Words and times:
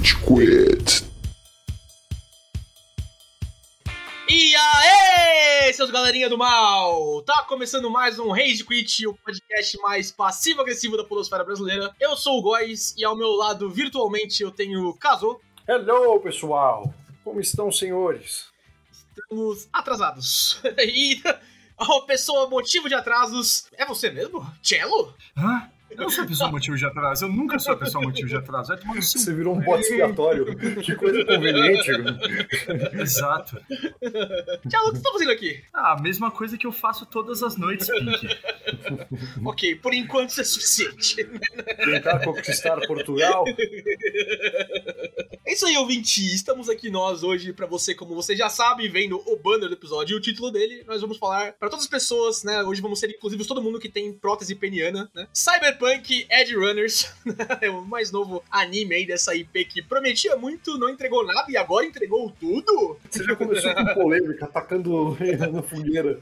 Rage 0.00 0.16
Quit. 0.16 1.04
E 4.30 4.54
aê, 4.56 5.72
seus 5.74 5.90
galerinha 5.90 6.26
do 6.26 6.38
mal! 6.38 7.20
Tá 7.22 7.42
começando 7.42 7.90
mais 7.90 8.18
um 8.18 8.30
Rage 8.30 8.64
Quit, 8.64 9.06
o 9.06 9.14
podcast 9.14 9.76
mais 9.82 10.10
passivo-agressivo 10.10 10.96
da 10.96 11.04
podosfera 11.04 11.44
brasileira. 11.44 11.94
Eu 12.00 12.16
sou 12.16 12.38
o 12.38 12.42
Góis 12.42 12.94
e 12.96 13.04
ao 13.04 13.14
meu 13.14 13.32
lado, 13.32 13.68
virtualmente, 13.68 14.42
eu 14.42 14.50
tenho 14.50 14.88
o 14.88 14.96
Kazo. 14.96 15.38
Hello, 15.68 16.18
pessoal! 16.20 16.94
Como 17.22 17.38
estão, 17.38 17.70
senhores? 17.70 18.46
Estamos 18.90 19.68
atrasados. 19.70 20.62
E 20.80 21.22
a 21.76 22.00
pessoa 22.06 22.48
motivo 22.48 22.88
de 22.88 22.94
atrasos 22.94 23.66
é 23.74 23.84
você 23.84 24.10
mesmo? 24.10 24.46
Cello? 24.62 25.14
Hã? 25.36 25.70
Eu 25.90 25.96
não 25.96 26.10
sou 26.10 26.24
a 26.24 26.26
pessoa 26.26 26.50
motivo 26.50 26.76
de 26.76 26.86
atraso, 26.86 27.24
eu 27.24 27.28
nunca 27.28 27.58
sou 27.58 27.74
a 27.74 27.76
pessoa 27.76 28.02
motivo 28.04 28.28
de 28.28 28.36
atraso. 28.36 28.68
Vai 28.68 28.78
tomar 28.78 28.94
no 28.94 29.02
seu... 29.02 29.20
Você 29.20 29.34
virou 29.34 29.56
um 29.56 29.60
bote 29.60 29.82
expiatório. 29.82 30.56
que 30.80 30.94
coisa 30.94 31.24
conveniente. 31.24 31.90
Exato. 33.00 33.60
Cello, 33.70 34.88
o 34.88 34.92
que 34.92 34.98
você 34.98 35.02
tá 35.02 35.12
fazendo 35.12 35.32
aqui? 35.32 35.62
Ah, 35.72 35.92
a 35.92 36.00
mesma 36.00 36.30
coisa 36.30 36.56
que 36.56 36.66
eu 36.66 36.72
faço 36.72 37.04
todas 37.06 37.42
as 37.42 37.56
noites, 37.56 37.88
Pink. 37.88 38.28
ok, 39.44 39.74
por 39.76 39.92
enquanto 39.92 40.30
isso 40.30 40.40
é 40.40 40.44
suficiente. 40.44 41.24
Tentar 41.84 42.20
conquistar 42.20 42.80
Portugal. 42.86 43.44
É 45.50 45.52
isso 45.52 45.66
aí, 45.66 45.76
ouvinte. 45.76 46.24
Estamos 46.32 46.68
aqui 46.68 46.90
nós 46.90 47.24
hoje 47.24 47.52
pra 47.52 47.66
você, 47.66 47.92
como 47.92 48.14
você 48.14 48.36
já 48.36 48.48
sabe, 48.48 48.86
vendo 48.86 49.20
o 49.26 49.36
banner 49.36 49.68
do 49.68 49.74
episódio 49.74 50.14
e 50.14 50.16
o 50.16 50.20
título 50.20 50.48
dele. 50.48 50.84
Nós 50.86 51.00
vamos 51.00 51.18
falar 51.18 51.54
pra 51.54 51.68
todas 51.68 51.86
as 51.86 51.90
pessoas, 51.90 52.44
né? 52.44 52.62
Hoje 52.62 52.80
vamos 52.80 53.00
ser, 53.00 53.10
inclusive, 53.10 53.44
todo 53.44 53.60
mundo 53.60 53.80
que 53.80 53.88
tem 53.88 54.12
prótese 54.12 54.54
peniana, 54.54 55.10
né? 55.12 55.26
Cyberpunk 55.34 56.24
Edge 56.30 56.54
Runners. 56.54 57.12
é 57.60 57.68
o 57.68 57.84
mais 57.84 58.12
novo 58.12 58.44
anime 58.48 58.94
aí 58.94 59.04
dessa 59.04 59.34
IP 59.34 59.64
que 59.64 59.82
prometia 59.82 60.36
muito, 60.36 60.78
não 60.78 60.88
entregou 60.88 61.26
nada 61.26 61.50
e 61.50 61.56
agora 61.56 61.84
entregou 61.84 62.32
tudo. 62.38 62.96
Você 63.10 63.24
já 63.24 63.34
começou 63.34 63.74
com 63.74 63.86
polêmica, 63.86 64.44
atacando 64.44 65.18
na 65.50 65.62
fogueira. 65.64 66.20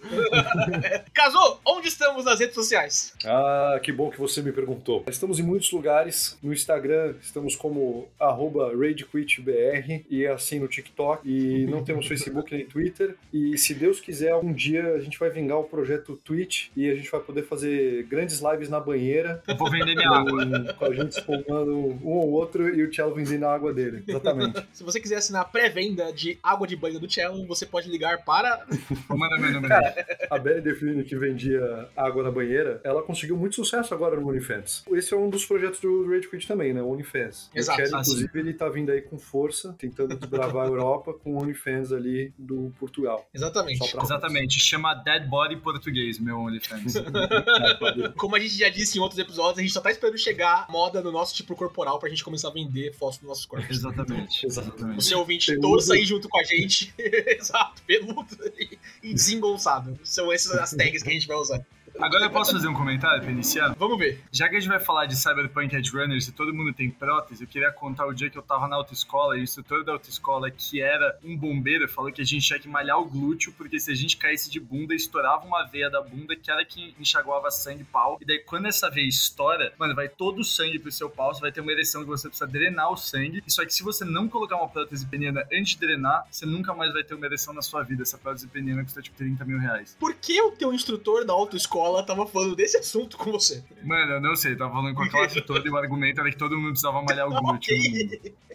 Casou, 1.12 1.60
onde 1.66 1.88
estamos 1.88 2.24
nas 2.24 2.40
redes 2.40 2.54
sociais? 2.54 3.12
Ah, 3.26 3.78
que 3.82 3.92
bom 3.92 4.10
que 4.10 4.18
você 4.18 4.40
me 4.40 4.52
perguntou. 4.52 5.04
Estamos 5.06 5.38
em 5.38 5.42
muitos 5.42 5.70
lugares. 5.70 6.38
No 6.42 6.50
Instagram, 6.50 7.14
estamos 7.20 7.54
como 7.54 8.08
arroba 8.18 8.74
RageQuitBR 9.18 10.04
e 10.08 10.26
assim 10.26 10.58
no 10.58 10.68
TikTok. 10.68 11.28
E 11.28 11.66
não 11.66 11.82
temos 11.82 12.06
Facebook 12.06 12.54
nem 12.54 12.66
Twitter. 12.66 13.14
E 13.32 13.56
se 13.58 13.74
Deus 13.74 14.00
quiser, 14.00 14.34
um 14.36 14.52
dia 14.52 14.94
a 14.94 15.00
gente 15.00 15.18
vai 15.18 15.30
vingar 15.30 15.58
o 15.58 15.64
projeto 15.64 16.18
Twitch 16.24 16.68
e 16.76 16.88
a 16.88 16.94
gente 16.94 17.10
vai 17.10 17.20
poder 17.20 17.42
fazer 17.44 18.04
grandes 18.04 18.40
lives 18.40 18.68
na 18.68 18.80
banheira. 18.80 19.42
Eu 19.46 19.56
vou 19.56 19.70
vender 19.70 19.94
minha 19.94 20.10
água. 20.10 20.74
Com, 20.74 20.84
a 20.84 20.94
gente 20.94 21.12
espumando 21.12 21.76
um 21.76 22.12
ou 22.12 22.30
outro 22.30 22.68
e 22.74 22.82
o 22.82 22.92
Cello 22.94 23.14
vendendo 23.14 23.44
a 23.44 23.54
água 23.54 23.72
dele. 23.72 24.02
Exatamente. 24.06 24.66
Se 24.72 24.82
você 24.84 25.00
quiser 25.00 25.16
assinar 25.16 25.42
a 25.42 25.44
pré-venda 25.44 26.12
de 26.12 26.38
água 26.42 26.66
de 26.66 26.76
banho 26.76 26.98
do 26.98 27.10
Cello, 27.10 27.46
você 27.46 27.66
pode 27.66 27.90
ligar 27.90 28.24
para. 28.24 28.66
Meu 29.08 29.52
número. 29.52 29.68
Cara, 29.68 30.06
a 30.30 30.38
Belly 30.38 30.60
Define 30.60 31.04
que 31.04 31.16
vendia 31.16 31.88
água 31.96 32.22
na 32.22 32.30
banheira, 32.30 32.80
ela 32.84 33.02
conseguiu 33.02 33.36
muito 33.36 33.54
sucesso 33.54 33.92
agora 33.94 34.18
no 34.18 34.28
OnlyFans. 34.28 34.84
Esse 34.92 35.14
é 35.14 35.16
um 35.16 35.28
dos 35.30 35.44
projetos 35.44 35.80
do 35.80 36.08
Rage 36.08 36.28
Quit 36.28 36.46
também, 36.46 36.72
né? 36.72 36.82
O 36.82 36.88
OnlyFans. 36.88 37.50
Exato. 37.54 37.80
O 37.80 37.82
Kelly, 37.84 37.94
Ah, 37.94 38.00
inclusive, 38.00 38.38
ele 38.38 38.52
tá 38.52 38.68
vindo 38.68 38.90
aí 38.90 39.00
com 39.08 39.18
força, 39.18 39.74
tentando 39.78 40.16
desbravar 40.16 40.64
a 40.64 40.68
Europa 40.68 41.12
com 41.14 41.34
o 41.34 41.42
OnlyFans 41.42 41.92
ali 41.92 42.32
do 42.38 42.72
Portugal. 42.78 43.26
Exatamente. 43.34 43.96
Exatamente, 43.96 44.60
chama 44.60 44.94
Dead 44.94 45.28
Body 45.28 45.56
Português, 45.56 46.18
meu 46.18 46.38
OnlyFans. 46.38 46.94
Como 48.16 48.36
a 48.36 48.38
gente 48.40 48.56
já 48.58 48.68
disse 48.68 48.98
em 48.98 49.00
outros 49.00 49.18
episódios, 49.18 49.58
a 49.58 49.62
gente 49.62 49.72
só 49.72 49.80
tá 49.80 49.90
esperando 49.90 50.18
chegar 50.18 50.66
moda 50.70 51.00
no 51.02 51.10
nosso 51.12 51.34
tipo 51.34 51.54
corporal 51.56 51.98
pra 51.98 52.08
gente 52.08 52.22
começar 52.24 52.48
a 52.48 52.52
vender 52.52 52.92
fotos 52.94 53.18
dos 53.18 53.28
nossos 53.28 53.46
corpos. 53.46 53.70
Exatamente, 53.70 54.44
O 54.44 54.48
exatamente. 54.48 55.04
seu 55.04 55.18
ouvinte 55.18 55.46
Peludo. 55.46 55.68
torça 55.68 55.94
aí 55.94 56.04
junto 56.04 56.28
com 56.28 56.38
a 56.38 56.44
gente. 56.44 56.92
Exato, 56.98 57.82
peludo 57.86 58.36
e- 58.58 58.78
e 59.02 59.14
desembolsado. 59.14 59.98
São 60.04 60.32
essas 60.32 60.52
as 60.58 60.70
tags 60.72 61.02
que 61.02 61.08
a 61.10 61.12
gente 61.12 61.26
vai 61.26 61.36
usar. 61.36 61.64
Agora 62.00 62.26
eu 62.26 62.30
posso 62.30 62.52
fazer 62.52 62.68
um 62.68 62.74
comentário 62.74 63.20
pra 63.20 63.30
iniciar? 63.32 63.74
Vamos 63.76 63.98
ver. 63.98 64.22
Já 64.30 64.48
que 64.48 64.54
a 64.54 64.60
gente 64.60 64.68
vai 64.68 64.78
falar 64.78 65.06
de 65.06 65.16
Cyberpunk 65.16 65.74
Edge 65.74 65.90
Runners 65.90 66.28
e 66.28 66.32
todo 66.32 66.54
mundo 66.54 66.72
tem 66.72 66.88
prótese, 66.88 67.42
eu 67.42 67.48
queria 67.48 67.72
contar 67.72 68.06
o 68.06 68.14
dia 68.14 68.30
que 68.30 68.38
eu 68.38 68.42
tava 68.42 68.68
na 68.68 68.76
autoescola 68.76 69.36
e 69.36 69.40
o 69.40 69.42
instrutor 69.42 69.84
da 69.84 69.92
autoescola, 69.92 70.48
que 70.48 70.80
era 70.80 71.18
um 71.24 71.36
bombeiro, 71.36 71.88
falou 71.88 72.12
que 72.12 72.22
a 72.22 72.24
gente 72.24 72.46
tinha 72.46 72.58
que 72.60 72.68
malhar 72.68 73.00
o 73.00 73.04
glúteo, 73.04 73.52
porque 73.58 73.80
se 73.80 73.90
a 73.90 73.96
gente 73.96 74.16
caísse 74.16 74.48
de 74.48 74.60
bunda, 74.60 74.94
estourava 74.94 75.44
uma 75.44 75.64
veia 75.64 75.90
da 75.90 76.00
bunda, 76.00 76.36
que 76.36 76.48
era 76.48 76.64
que 76.64 76.94
enxaguava 77.00 77.50
sangue 77.50 77.82
pau. 77.82 78.16
E 78.20 78.24
daí, 78.24 78.38
quando 78.38 78.66
essa 78.66 78.88
veia 78.88 79.08
estoura, 79.08 79.72
mano, 79.76 79.92
vai 79.92 80.08
todo 80.08 80.38
o 80.38 80.44
sangue 80.44 80.78
pro 80.78 80.92
seu 80.92 81.10
pau, 81.10 81.34
você 81.34 81.40
vai 81.40 81.50
ter 81.50 81.60
uma 81.60 81.72
ereção 81.72 82.02
que 82.02 82.08
você 82.08 82.28
precisa 82.28 82.46
drenar 82.46 82.92
o 82.92 82.96
sangue. 82.96 83.42
E 83.44 83.50
só 83.50 83.64
que 83.64 83.74
se 83.74 83.82
você 83.82 84.04
não 84.04 84.28
colocar 84.28 84.56
uma 84.56 84.68
prótese 84.68 85.04
peniana 85.04 85.44
antes 85.52 85.72
de 85.72 85.80
drenar, 85.80 86.28
você 86.30 86.46
nunca 86.46 86.72
mais 86.72 86.92
vai 86.92 87.02
ter 87.02 87.14
uma 87.14 87.26
ereção 87.26 87.52
na 87.52 87.60
sua 87.62 87.82
vida. 87.82 88.04
Essa 88.04 88.16
prótese 88.16 88.46
peniana 88.46 88.84
custa 88.84 89.02
tipo 89.02 89.16
30 89.16 89.44
mil 89.44 89.58
reais. 89.58 89.96
Por 89.98 90.14
que 90.14 90.40
o 90.40 90.52
teu 90.52 90.72
instrutor 90.72 91.24
da 91.24 91.32
autoescola 91.32 91.87
tava 92.02 92.26
falando 92.26 92.54
desse 92.54 92.76
assunto 92.76 93.16
com 93.16 93.30
você? 93.32 93.62
Mano, 93.82 94.12
eu 94.12 94.20
não 94.20 94.36
sei, 94.36 94.56
tava 94.56 94.72
falando 94.72 94.94
com 94.94 95.02
a 95.02 95.08
classe 95.08 95.40
toda 95.42 95.66
e 95.66 95.70
o 95.70 95.76
argumento 95.76 96.20
era 96.20 96.30
que 96.30 96.36
todo 96.36 96.56
mundo 96.56 96.70
precisava 96.70 97.02
malhar 97.02 97.28
o 97.28 97.40
glúteo. 97.40 97.76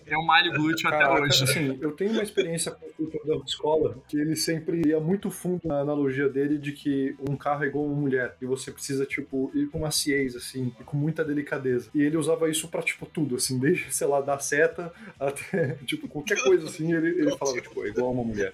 Mundo. 0.04 0.14
Eu 0.14 0.26
malho 0.26 0.52
glúteo 0.54 0.88
até 0.90 1.10
hoje. 1.10 1.44
assim, 1.44 1.78
eu 1.82 1.92
tenho 1.92 2.12
uma 2.12 2.24
experiência 2.24 2.72
com 2.72 2.86
o 2.86 2.90
instrutor 2.90 3.26
da 3.26 3.46
escola 3.46 3.98
que 4.08 4.18
ele 4.18 4.36
sempre 4.36 4.88
ia 4.88 5.00
muito 5.00 5.30
fundo 5.32 5.62
na 5.66 5.80
analogia 5.80 6.30
dele 6.30 6.58
de 6.58 6.72
que 6.72 7.16
um 7.30 7.36
carro 7.36 7.64
é 7.64 7.68
igual 7.68 7.86
uma 7.86 7.96
mulher 7.96 8.36
e 8.42 8.46
você 8.46 8.72
precisa, 8.72 9.06
tipo, 9.06 9.52
ir 9.54 9.68
com 9.68 9.80
maciez, 9.80 10.36
assim, 10.36 10.74
e 10.80 10.84
com 10.84 10.98
muita 10.98 11.24
delicadeza. 11.24 11.90
E 11.94 12.02
ele 12.02 12.18
usava 12.18 12.50
isso 12.50 12.68
pra, 12.68 12.82
tipo, 12.82 13.06
tudo, 13.06 13.36
assim, 13.36 13.60
desde, 13.60 13.94
sei 13.94 14.08
lá, 14.08 14.22
dar 14.22 14.40
seta 14.40 14.94
até, 15.20 15.76
tipo, 15.86 16.08
qualquer 16.08 16.42
coisa 16.44 16.68
assim, 16.68 16.94
ele, 16.94 17.10
ele 17.10 17.38
falava, 17.38 17.60
tipo, 17.62 17.86
é 17.86 17.90
igual 17.90 18.12
uma 18.12 18.24
mulher. 18.24 18.54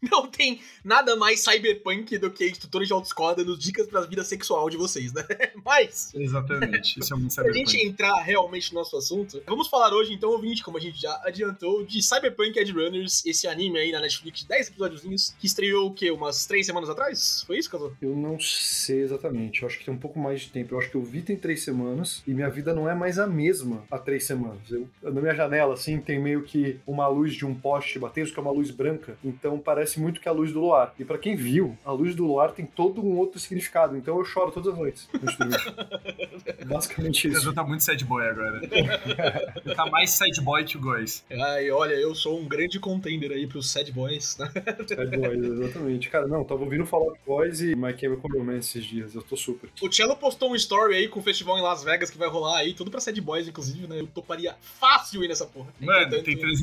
Não 0.00 0.26
tem 0.28 0.60
nada 0.84 1.16
mais 1.16 1.40
cyberpunk 1.42 2.18
do 2.18 2.30
que 2.30 2.48
instrutor 2.48 2.84
de 2.84 2.92
autoescola 2.92 3.34
dando 3.34 3.58
dicas 3.58 3.86
pra 3.86 4.02
vida 4.02 4.22
sexual 4.22 4.70
de 4.70 4.76
vocês, 4.76 5.12
né? 5.12 5.24
Mas, 5.64 6.14
Exatamente, 6.14 7.00
isso 7.00 7.12
é 7.12 7.16
muito 7.16 7.34
Pra 7.34 7.52
gente 7.52 7.70
cyberpunk. 7.70 7.88
entrar 7.88 8.22
realmente 8.22 8.72
no 8.72 8.80
nosso 8.80 8.96
assunto, 8.96 9.42
vamos 9.48 9.68
falar 9.68 9.92
hoje, 9.92 10.12
então, 10.12 10.30
ouvinte, 10.30 10.62
como 10.62 10.76
a 10.76 10.80
gente 10.80 11.00
já 11.00 11.20
adiantou, 11.24 11.84
de 11.84 12.02
Cyberpunk 12.02 12.58
Edge 12.58 12.72
Runners, 12.72 13.24
esse 13.26 13.46
anime 13.46 13.78
aí 13.78 13.92
na 13.92 14.00
Netflix, 14.00 14.44
10 14.44 14.68
episódiozinhos, 14.68 15.34
que 15.38 15.46
estreou 15.46 15.86
o 15.88 15.92
quê? 15.94 16.10
Umas 16.10 16.46
3 16.46 16.64
semanas 16.66 16.88
atrás? 16.90 17.42
Foi 17.46 17.58
isso, 17.58 17.70
Caso? 17.70 17.96
Eu 18.00 18.14
não 18.16 18.38
sei 18.40 19.00
exatamente, 19.02 19.62
eu 19.62 19.68
acho 19.68 19.78
que 19.78 19.84
tem 19.84 19.92
um 19.94 19.98
pouco 19.98 20.18
mais 20.18 20.42
de 20.42 20.48
tempo. 20.50 20.74
Eu 20.74 20.78
acho 20.78 20.90
que 20.90 20.96
eu 20.96 21.02
vi 21.02 21.22
tem 21.22 21.36
três 21.36 21.62
semanas 21.62 22.22
e 22.26 22.32
minha 22.32 22.48
vida 22.48 22.72
não 22.74 22.88
é 22.88 22.94
mais 22.94 23.18
a 23.18 23.26
mesma 23.26 23.84
há 23.90 23.98
três 23.98 24.24
semanas. 24.24 24.58
Eu, 24.70 24.88
na 25.02 25.20
minha 25.20 25.34
janela, 25.34 25.74
assim, 25.74 25.98
tem 26.00 26.18
meio 26.18 26.42
que 26.42 26.78
uma 26.86 27.06
luz 27.08 27.34
de 27.34 27.44
um 27.46 27.54
poste 27.54 27.98
batendo, 27.98 28.30
que 28.32 28.38
é 28.38 28.42
uma 28.42 28.50
luz 28.52 28.70
branca, 28.70 29.16
então 29.24 29.58
parece 29.58 30.00
muito 30.00 30.20
que 30.20 30.28
é 30.28 30.30
a 30.30 30.34
luz 30.34 30.52
do 30.52 30.60
luar. 30.60 30.94
E 30.98 31.04
pra 31.04 31.18
quem 31.18 31.36
viu, 31.36 31.76
a 31.84 31.92
luz 31.92 32.14
do 32.14 32.24
luar 32.26 32.52
tem 32.52 32.64
todo 32.66 33.04
um 33.04 33.16
outro 33.16 33.38
significado, 33.38 33.96
então 33.96 34.18
eu 34.18 34.24
choro 34.24 34.50
todas 34.50 34.72
as 34.72 34.78
noites. 34.78 35.08
de. 35.12 36.64
Basicamente 36.66 37.26
O 37.26 37.30
isso. 37.30 37.38
Gazu 37.40 37.54
tá 37.54 37.64
muito 37.64 37.82
sad 37.82 38.04
boy 38.04 38.26
agora. 38.26 38.60
Tá 39.74 39.86
mais 39.86 40.10
sad 40.10 40.40
boy 40.40 40.64
que 40.64 40.76
o 40.76 40.80
Góis. 40.80 41.24
Ai, 41.30 41.70
olha, 41.70 41.94
eu 41.94 42.14
sou 42.14 42.38
um 42.40 42.44
grande 42.46 42.78
contender 42.78 43.30
aí 43.32 43.46
pros 43.46 43.70
sad 43.70 43.90
boys, 43.92 44.36
né? 44.38 44.50
Sad 44.86 45.16
Boys, 45.16 45.44
exatamente. 45.44 46.08
Cara, 46.08 46.26
não, 46.26 46.44
tava 46.44 46.62
ouvindo 46.64 46.84
falar 46.86 47.12
de 47.12 47.18
Boys 47.26 47.60
e 47.60 47.74
My 47.76 47.96
Chemical 47.98 48.30
Romance 48.32 48.78
esses 48.78 48.84
dias, 48.84 49.14
eu 49.14 49.22
tô 49.22 49.36
super. 49.36 49.68
O 49.80 49.90
Cello 49.92 50.16
postou 50.16 50.50
um 50.52 50.54
story 50.56 50.94
aí 50.94 51.08
com 51.08 51.20
o 51.20 51.22
festival 51.22 51.58
em 51.58 51.62
Las 51.62 51.82
Vegas 51.84 52.10
que 52.10 52.18
vai 52.18 52.28
rolar 52.28 52.58
aí, 52.58 52.74
tudo 52.74 52.90
pra 52.90 53.00
sad 53.00 53.20
boys, 53.20 53.48
inclusive, 53.48 53.86
né? 53.86 54.00
Eu 54.00 54.06
toparia 54.06 54.54
fácil 54.60 55.22
ir 55.24 55.28
nessa 55.28 55.46
porra. 55.46 55.68
Mano, 55.80 55.98
Entretanto, 56.00 56.24
tem 56.24 56.34
não 56.36 56.42
vai 56.42 56.50
rolar. 56.50 56.58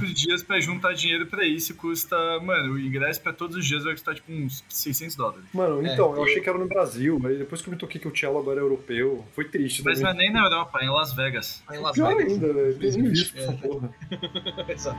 365 0.00 0.14
dias 0.14 0.42
pra 0.42 0.60
juntar 0.60 0.92
dinheiro 0.94 1.26
pra 1.26 1.44
isso 1.44 1.72
e 1.72 1.74
custa. 1.74 2.16
Mano, 2.40 2.74
o 2.74 2.78
ingresso 2.80 3.20
pra 3.20 3.32
todos 3.32 3.56
os 3.56 3.66
dias 3.66 3.84
vai 3.84 3.92
custar 3.94 4.14
tipo 4.14 4.30
uns 4.32 4.64
600 4.68 5.16
dólares. 5.16 5.44
Mano, 5.52 5.86
É, 5.86 5.92
então, 5.92 6.10
eu 6.12 6.16
eu- 6.18 6.24
achei 6.24 6.40
que 6.40 6.48
era 6.48 6.58
no 6.58 6.66
Brasil, 6.66 7.20
aí 7.24 7.36
depois 7.38 7.60
que 7.62 7.68
eu 7.68 7.72
me 7.72 7.78
toquei 7.78 8.00
que 8.00 8.08
o 8.08 8.16
Cello 8.16 8.38
agora 8.38 8.60
é 8.60 8.62
europeu, 8.62 9.24
foi 9.34 9.44
triste 9.44 9.82
Mas 9.84 10.00
não 10.00 10.10
é 10.10 10.14
nem 10.14 10.32
na 10.32 10.44
Europa, 10.44 10.78
é 10.80 10.84
em 10.84 10.90
Las 10.90 11.12
Vegas. 11.12 11.62
Tá 11.66 11.76
em 11.76 11.80
Las 11.80 11.92
Pior 11.92 12.08
Vegas. 12.08 12.19
Ainda, 12.20 12.52
velho. 12.52 12.78
Tem 12.78 12.90
nem 12.92 13.00
Infelizmente, 13.00 13.10
visto 13.10 13.38
é. 13.38 13.42
essa 13.42 13.52
porra. 13.54 13.94
Exato. 14.68 14.98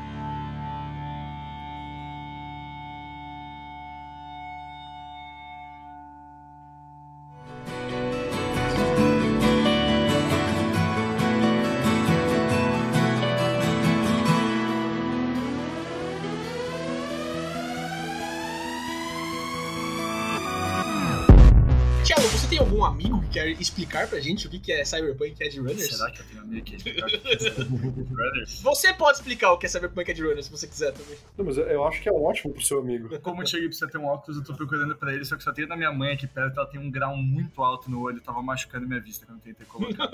Amigo 22.91 23.21
que 23.21 23.29
quer 23.29 23.47
explicar 23.49 24.07
pra 24.07 24.19
gente 24.19 24.47
o 24.47 24.49
que 24.49 24.71
é 24.71 24.85
Cyberpunk 24.85 25.35
Edge 25.39 25.59
Runners? 25.59 25.87
Será 25.87 26.11
que 26.11 26.21
eu 26.21 26.25
tenho 26.25 26.41
um 26.41 26.43
amigo 26.43 26.65
que 26.65 26.71
quer 26.71 26.77
explicar 26.77 27.05
o 27.05 27.09
que 27.09 27.27
é 27.27 27.39
Cyberpunk 27.39 28.13
Runners? 28.13 28.61
Você 28.61 28.93
pode 28.93 29.17
explicar 29.17 29.51
o 29.53 29.57
que 29.57 29.65
é 29.65 29.69
Cyberpunk 29.69 30.11
Edge 30.11 30.21
Runners 30.21 30.45
se 30.45 30.51
você 30.51 30.67
quiser 30.67 30.91
também. 30.93 31.17
Não, 31.37 31.45
mas 31.45 31.57
eu 31.57 31.83
acho 31.85 32.01
que 32.01 32.09
é 32.09 32.11
ótimo 32.11 32.53
pro 32.53 32.61
seu 32.63 32.79
amigo. 32.79 33.19
Como 33.19 33.41
eu 33.41 33.47
cheguei 33.47 33.67
pra 33.67 33.77
você 33.77 33.87
ter 33.87 33.97
um 33.97 34.05
óculos, 34.05 34.37
eu 34.37 34.43
tô 34.43 34.53
procurando 34.53 34.95
pra 34.95 35.13
ele, 35.13 35.25
só 35.25 35.35
que 35.35 35.43
só 35.43 35.51
tem 35.51 35.67
da 35.67 35.75
minha 35.75 35.91
mãe 35.91 36.13
aqui 36.13 36.27
perto, 36.27 36.59
ela 36.59 36.67
tem 36.67 36.79
um 36.79 36.89
grau 36.89 37.15
muito 37.15 37.61
alto 37.63 37.89
no 37.89 38.01
olho, 38.01 38.21
tava 38.21 38.41
machucando 38.41 38.87
minha 38.87 38.99
vista 38.99 39.25
quando 39.25 39.39
eu 39.39 39.43
tentei 39.43 39.65
colocar. 39.65 40.09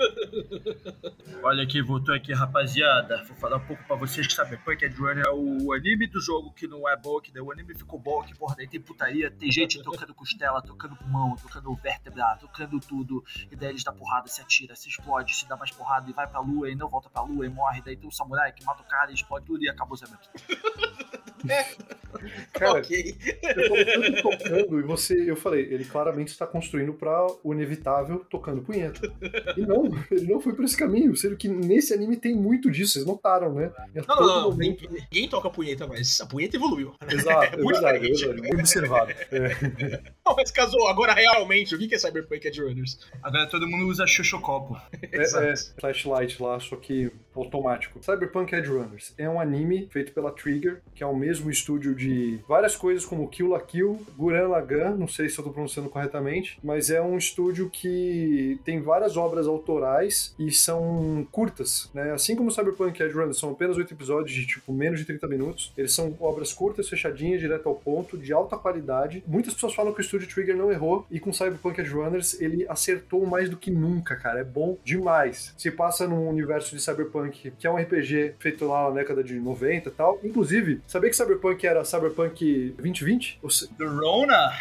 Olha 1.42 1.62
aqui, 1.62 1.82
voltou 1.82 2.14
aqui, 2.14 2.32
rapaziada. 2.32 3.22
Vou 3.24 3.36
falar 3.36 3.56
um 3.56 3.66
pouco 3.66 3.82
pra 3.84 3.96
vocês 3.96 4.26
que 4.26 4.34
Cyberpunk 4.34 4.84
Edge 4.84 4.96
Runner 4.96 5.24
é 5.26 5.30
o 5.30 5.72
anime 5.72 6.06
do 6.06 6.20
jogo 6.20 6.52
que 6.52 6.66
não 6.66 6.88
é 6.88 6.96
bom, 6.96 7.20
que 7.20 7.32
daí 7.32 7.42
o 7.42 7.52
anime 7.52 7.74
ficou 7.74 7.98
bom, 7.98 8.22
que 8.22 8.34
porra, 8.36 8.56
daí 8.56 8.68
tem 8.68 8.80
putaria, 8.80 9.30
tem 9.30 9.50
gente 9.50 9.82
tocando 9.82 10.14
costela, 10.14 10.60
tocando 10.62 10.96
pulmão, 10.96 11.36
tocando 11.36 11.74
vértebra, 11.76 12.36
tocando 12.40 12.67
tudo, 12.80 13.24
e 13.50 13.56
daí 13.56 13.70
eles 13.70 13.82
dão 13.84 13.94
porrada, 13.94 14.28
se 14.28 14.40
atira, 14.40 14.76
se 14.76 14.88
explode, 14.88 15.34
se 15.34 15.48
dá 15.48 15.56
mais 15.56 15.70
porrada 15.70 16.10
e 16.10 16.12
vai 16.12 16.26
pra 16.26 16.40
lua 16.40 16.70
e 16.70 16.74
não 16.74 16.88
volta 16.88 17.08
pra 17.08 17.22
lua 17.22 17.46
e 17.46 17.48
morre, 17.48 17.80
daí 17.84 17.96
tem 17.96 18.06
um 18.08 18.12
samurai 18.12 18.52
que 18.52 18.64
mata 18.64 18.82
o 18.82 18.86
cara 18.86 19.10
e 19.10 19.14
explode 19.14 19.46
tudo 19.46 19.62
e 19.64 19.68
acabou 19.68 19.94
o 19.94 19.96
Cyberpunk. 19.96 20.28
Cara, 22.52 22.78
ok. 22.80 23.16
eu 23.42 24.22
tô 24.22 24.30
tocando 24.30 24.80
e 24.80 24.82
você, 24.82 25.30
eu 25.30 25.36
falei, 25.36 25.62
ele 25.70 25.84
claramente 25.84 26.28
está 26.28 26.46
construindo 26.46 26.92
pra 26.94 27.26
o 27.44 27.52
inevitável 27.52 28.24
tocando 28.30 28.62
punheta. 28.62 29.12
E 29.56 29.60
não, 29.60 29.84
ele 30.10 30.26
não 30.26 30.40
foi 30.40 30.52
por 30.54 30.64
esse 30.64 30.76
caminho, 30.76 31.14
sendo 31.14 31.36
que 31.36 31.46
nesse 31.46 31.92
anime 31.94 32.16
tem 32.16 32.34
muito 32.34 32.70
disso, 32.70 32.94
vocês 32.94 33.04
notaram, 33.06 33.52
né? 33.52 33.70
Em 33.94 34.00
Não, 34.06 34.16
não, 34.16 34.26
não. 34.26 34.50
momento- 34.50 34.88
Ninguém, 34.90 35.28
toca 35.28 35.50
punheta, 35.50 35.86
mas 35.86 36.20
a 36.20 36.26
punheta 36.26 36.56
evoluiu. 36.56 36.94
Exato, 37.08 37.54
é 37.60 37.62
muito 37.62 37.80
verdade, 37.80 38.06
é 38.24 38.26
verdade. 38.32 38.54
Observado. 38.56 39.10
É. 39.30 40.12
Não, 40.26 40.34
mas 40.34 40.50
casou, 40.50 40.88
agora 40.88 41.12
realmente, 41.12 41.74
o 41.74 41.78
que 41.78 41.94
é 41.94 41.98
Cyberpunk 41.98 42.47
Edge 42.48 42.60
Runners? 42.60 42.98
Agora 43.22 43.46
todo 43.46 43.68
mundo 43.68 43.86
usa 43.86 44.06
xoxocopo. 44.06 44.76
É, 45.10 45.52
é 45.52 45.56
flashlight 45.80 46.42
lá, 46.42 46.58
só 46.60 46.76
que 46.76 47.10
automático. 47.40 48.02
Cyberpunk 48.02 48.54
Edge 48.54 48.68
Runners 48.68 49.14
é 49.16 49.28
um 49.28 49.40
anime 49.40 49.88
feito 49.90 50.12
pela 50.12 50.30
Trigger, 50.30 50.80
que 50.94 51.02
é 51.02 51.06
o 51.06 51.16
mesmo 51.16 51.50
estúdio 51.50 51.94
de 51.94 52.40
várias 52.48 52.76
coisas 52.76 53.04
como 53.04 53.28
Kill 53.28 53.48
la 53.48 53.60
Kill, 53.60 54.00
Gurren 54.16 54.48
Lagann, 54.48 54.96
não 54.96 55.08
sei 55.08 55.28
se 55.28 55.38
eu 55.38 55.44
tô 55.44 55.50
pronunciando 55.50 55.88
corretamente, 55.88 56.58
mas 56.62 56.90
é 56.90 57.00
um 57.00 57.16
estúdio 57.16 57.68
que 57.70 58.60
tem 58.64 58.80
várias 58.80 59.16
obras 59.16 59.46
autorais 59.46 60.34
e 60.38 60.50
são 60.50 61.26
curtas, 61.30 61.90
né? 61.92 62.12
Assim 62.12 62.36
como 62.36 62.50
Cyberpunk 62.50 63.00
Edge 63.02 63.14
Runners 63.14 63.38
são 63.38 63.50
apenas 63.50 63.76
oito 63.76 63.92
episódios 63.92 64.32
de 64.32 64.46
tipo 64.46 64.72
menos 64.72 64.98
de 64.98 65.04
30 65.04 65.26
minutos, 65.26 65.72
eles 65.76 65.92
são 65.92 66.16
obras 66.20 66.52
curtas, 66.52 66.88
fechadinhas, 66.88 67.40
direto 67.40 67.68
ao 67.68 67.74
ponto, 67.74 68.16
de 68.16 68.32
alta 68.32 68.56
qualidade. 68.56 69.22
Muitas 69.26 69.54
pessoas 69.54 69.74
falam 69.74 69.92
que 69.92 70.00
o 70.00 70.02
estúdio 70.02 70.28
Trigger 70.28 70.56
não 70.56 70.70
errou 70.70 71.06
e 71.10 71.20
com 71.20 71.32
Cyberpunk 71.32 71.80
Edge 71.80 71.92
Runners 71.92 72.40
ele 72.40 72.66
acertou 72.68 73.26
mais 73.26 73.48
do 73.48 73.56
que 73.56 73.70
nunca, 73.70 74.16
cara. 74.16 74.40
É 74.40 74.44
bom 74.44 74.78
demais. 74.84 75.54
Se 75.56 75.70
passa 75.70 76.06
num 76.06 76.28
universo 76.28 76.74
de 76.74 76.82
Cyberpunk, 76.82 77.27
que 77.30 77.66
é 77.66 77.70
um 77.70 77.76
RPG 77.76 78.34
feito 78.38 78.66
lá 78.66 78.88
na 78.88 78.96
década 78.96 79.22
de 79.22 79.34
90 79.34 79.88
e 79.88 79.92
tal. 79.92 80.18
Inclusive, 80.22 80.80
sabia 80.86 81.10
que 81.10 81.16
Cyberpunk 81.16 81.66
era 81.66 81.84
Cyberpunk 81.84 82.74
2020? 82.78 83.38
Ou 83.42 83.50
se- 83.50 83.68
The 83.74 83.84
Rona? 83.84 84.52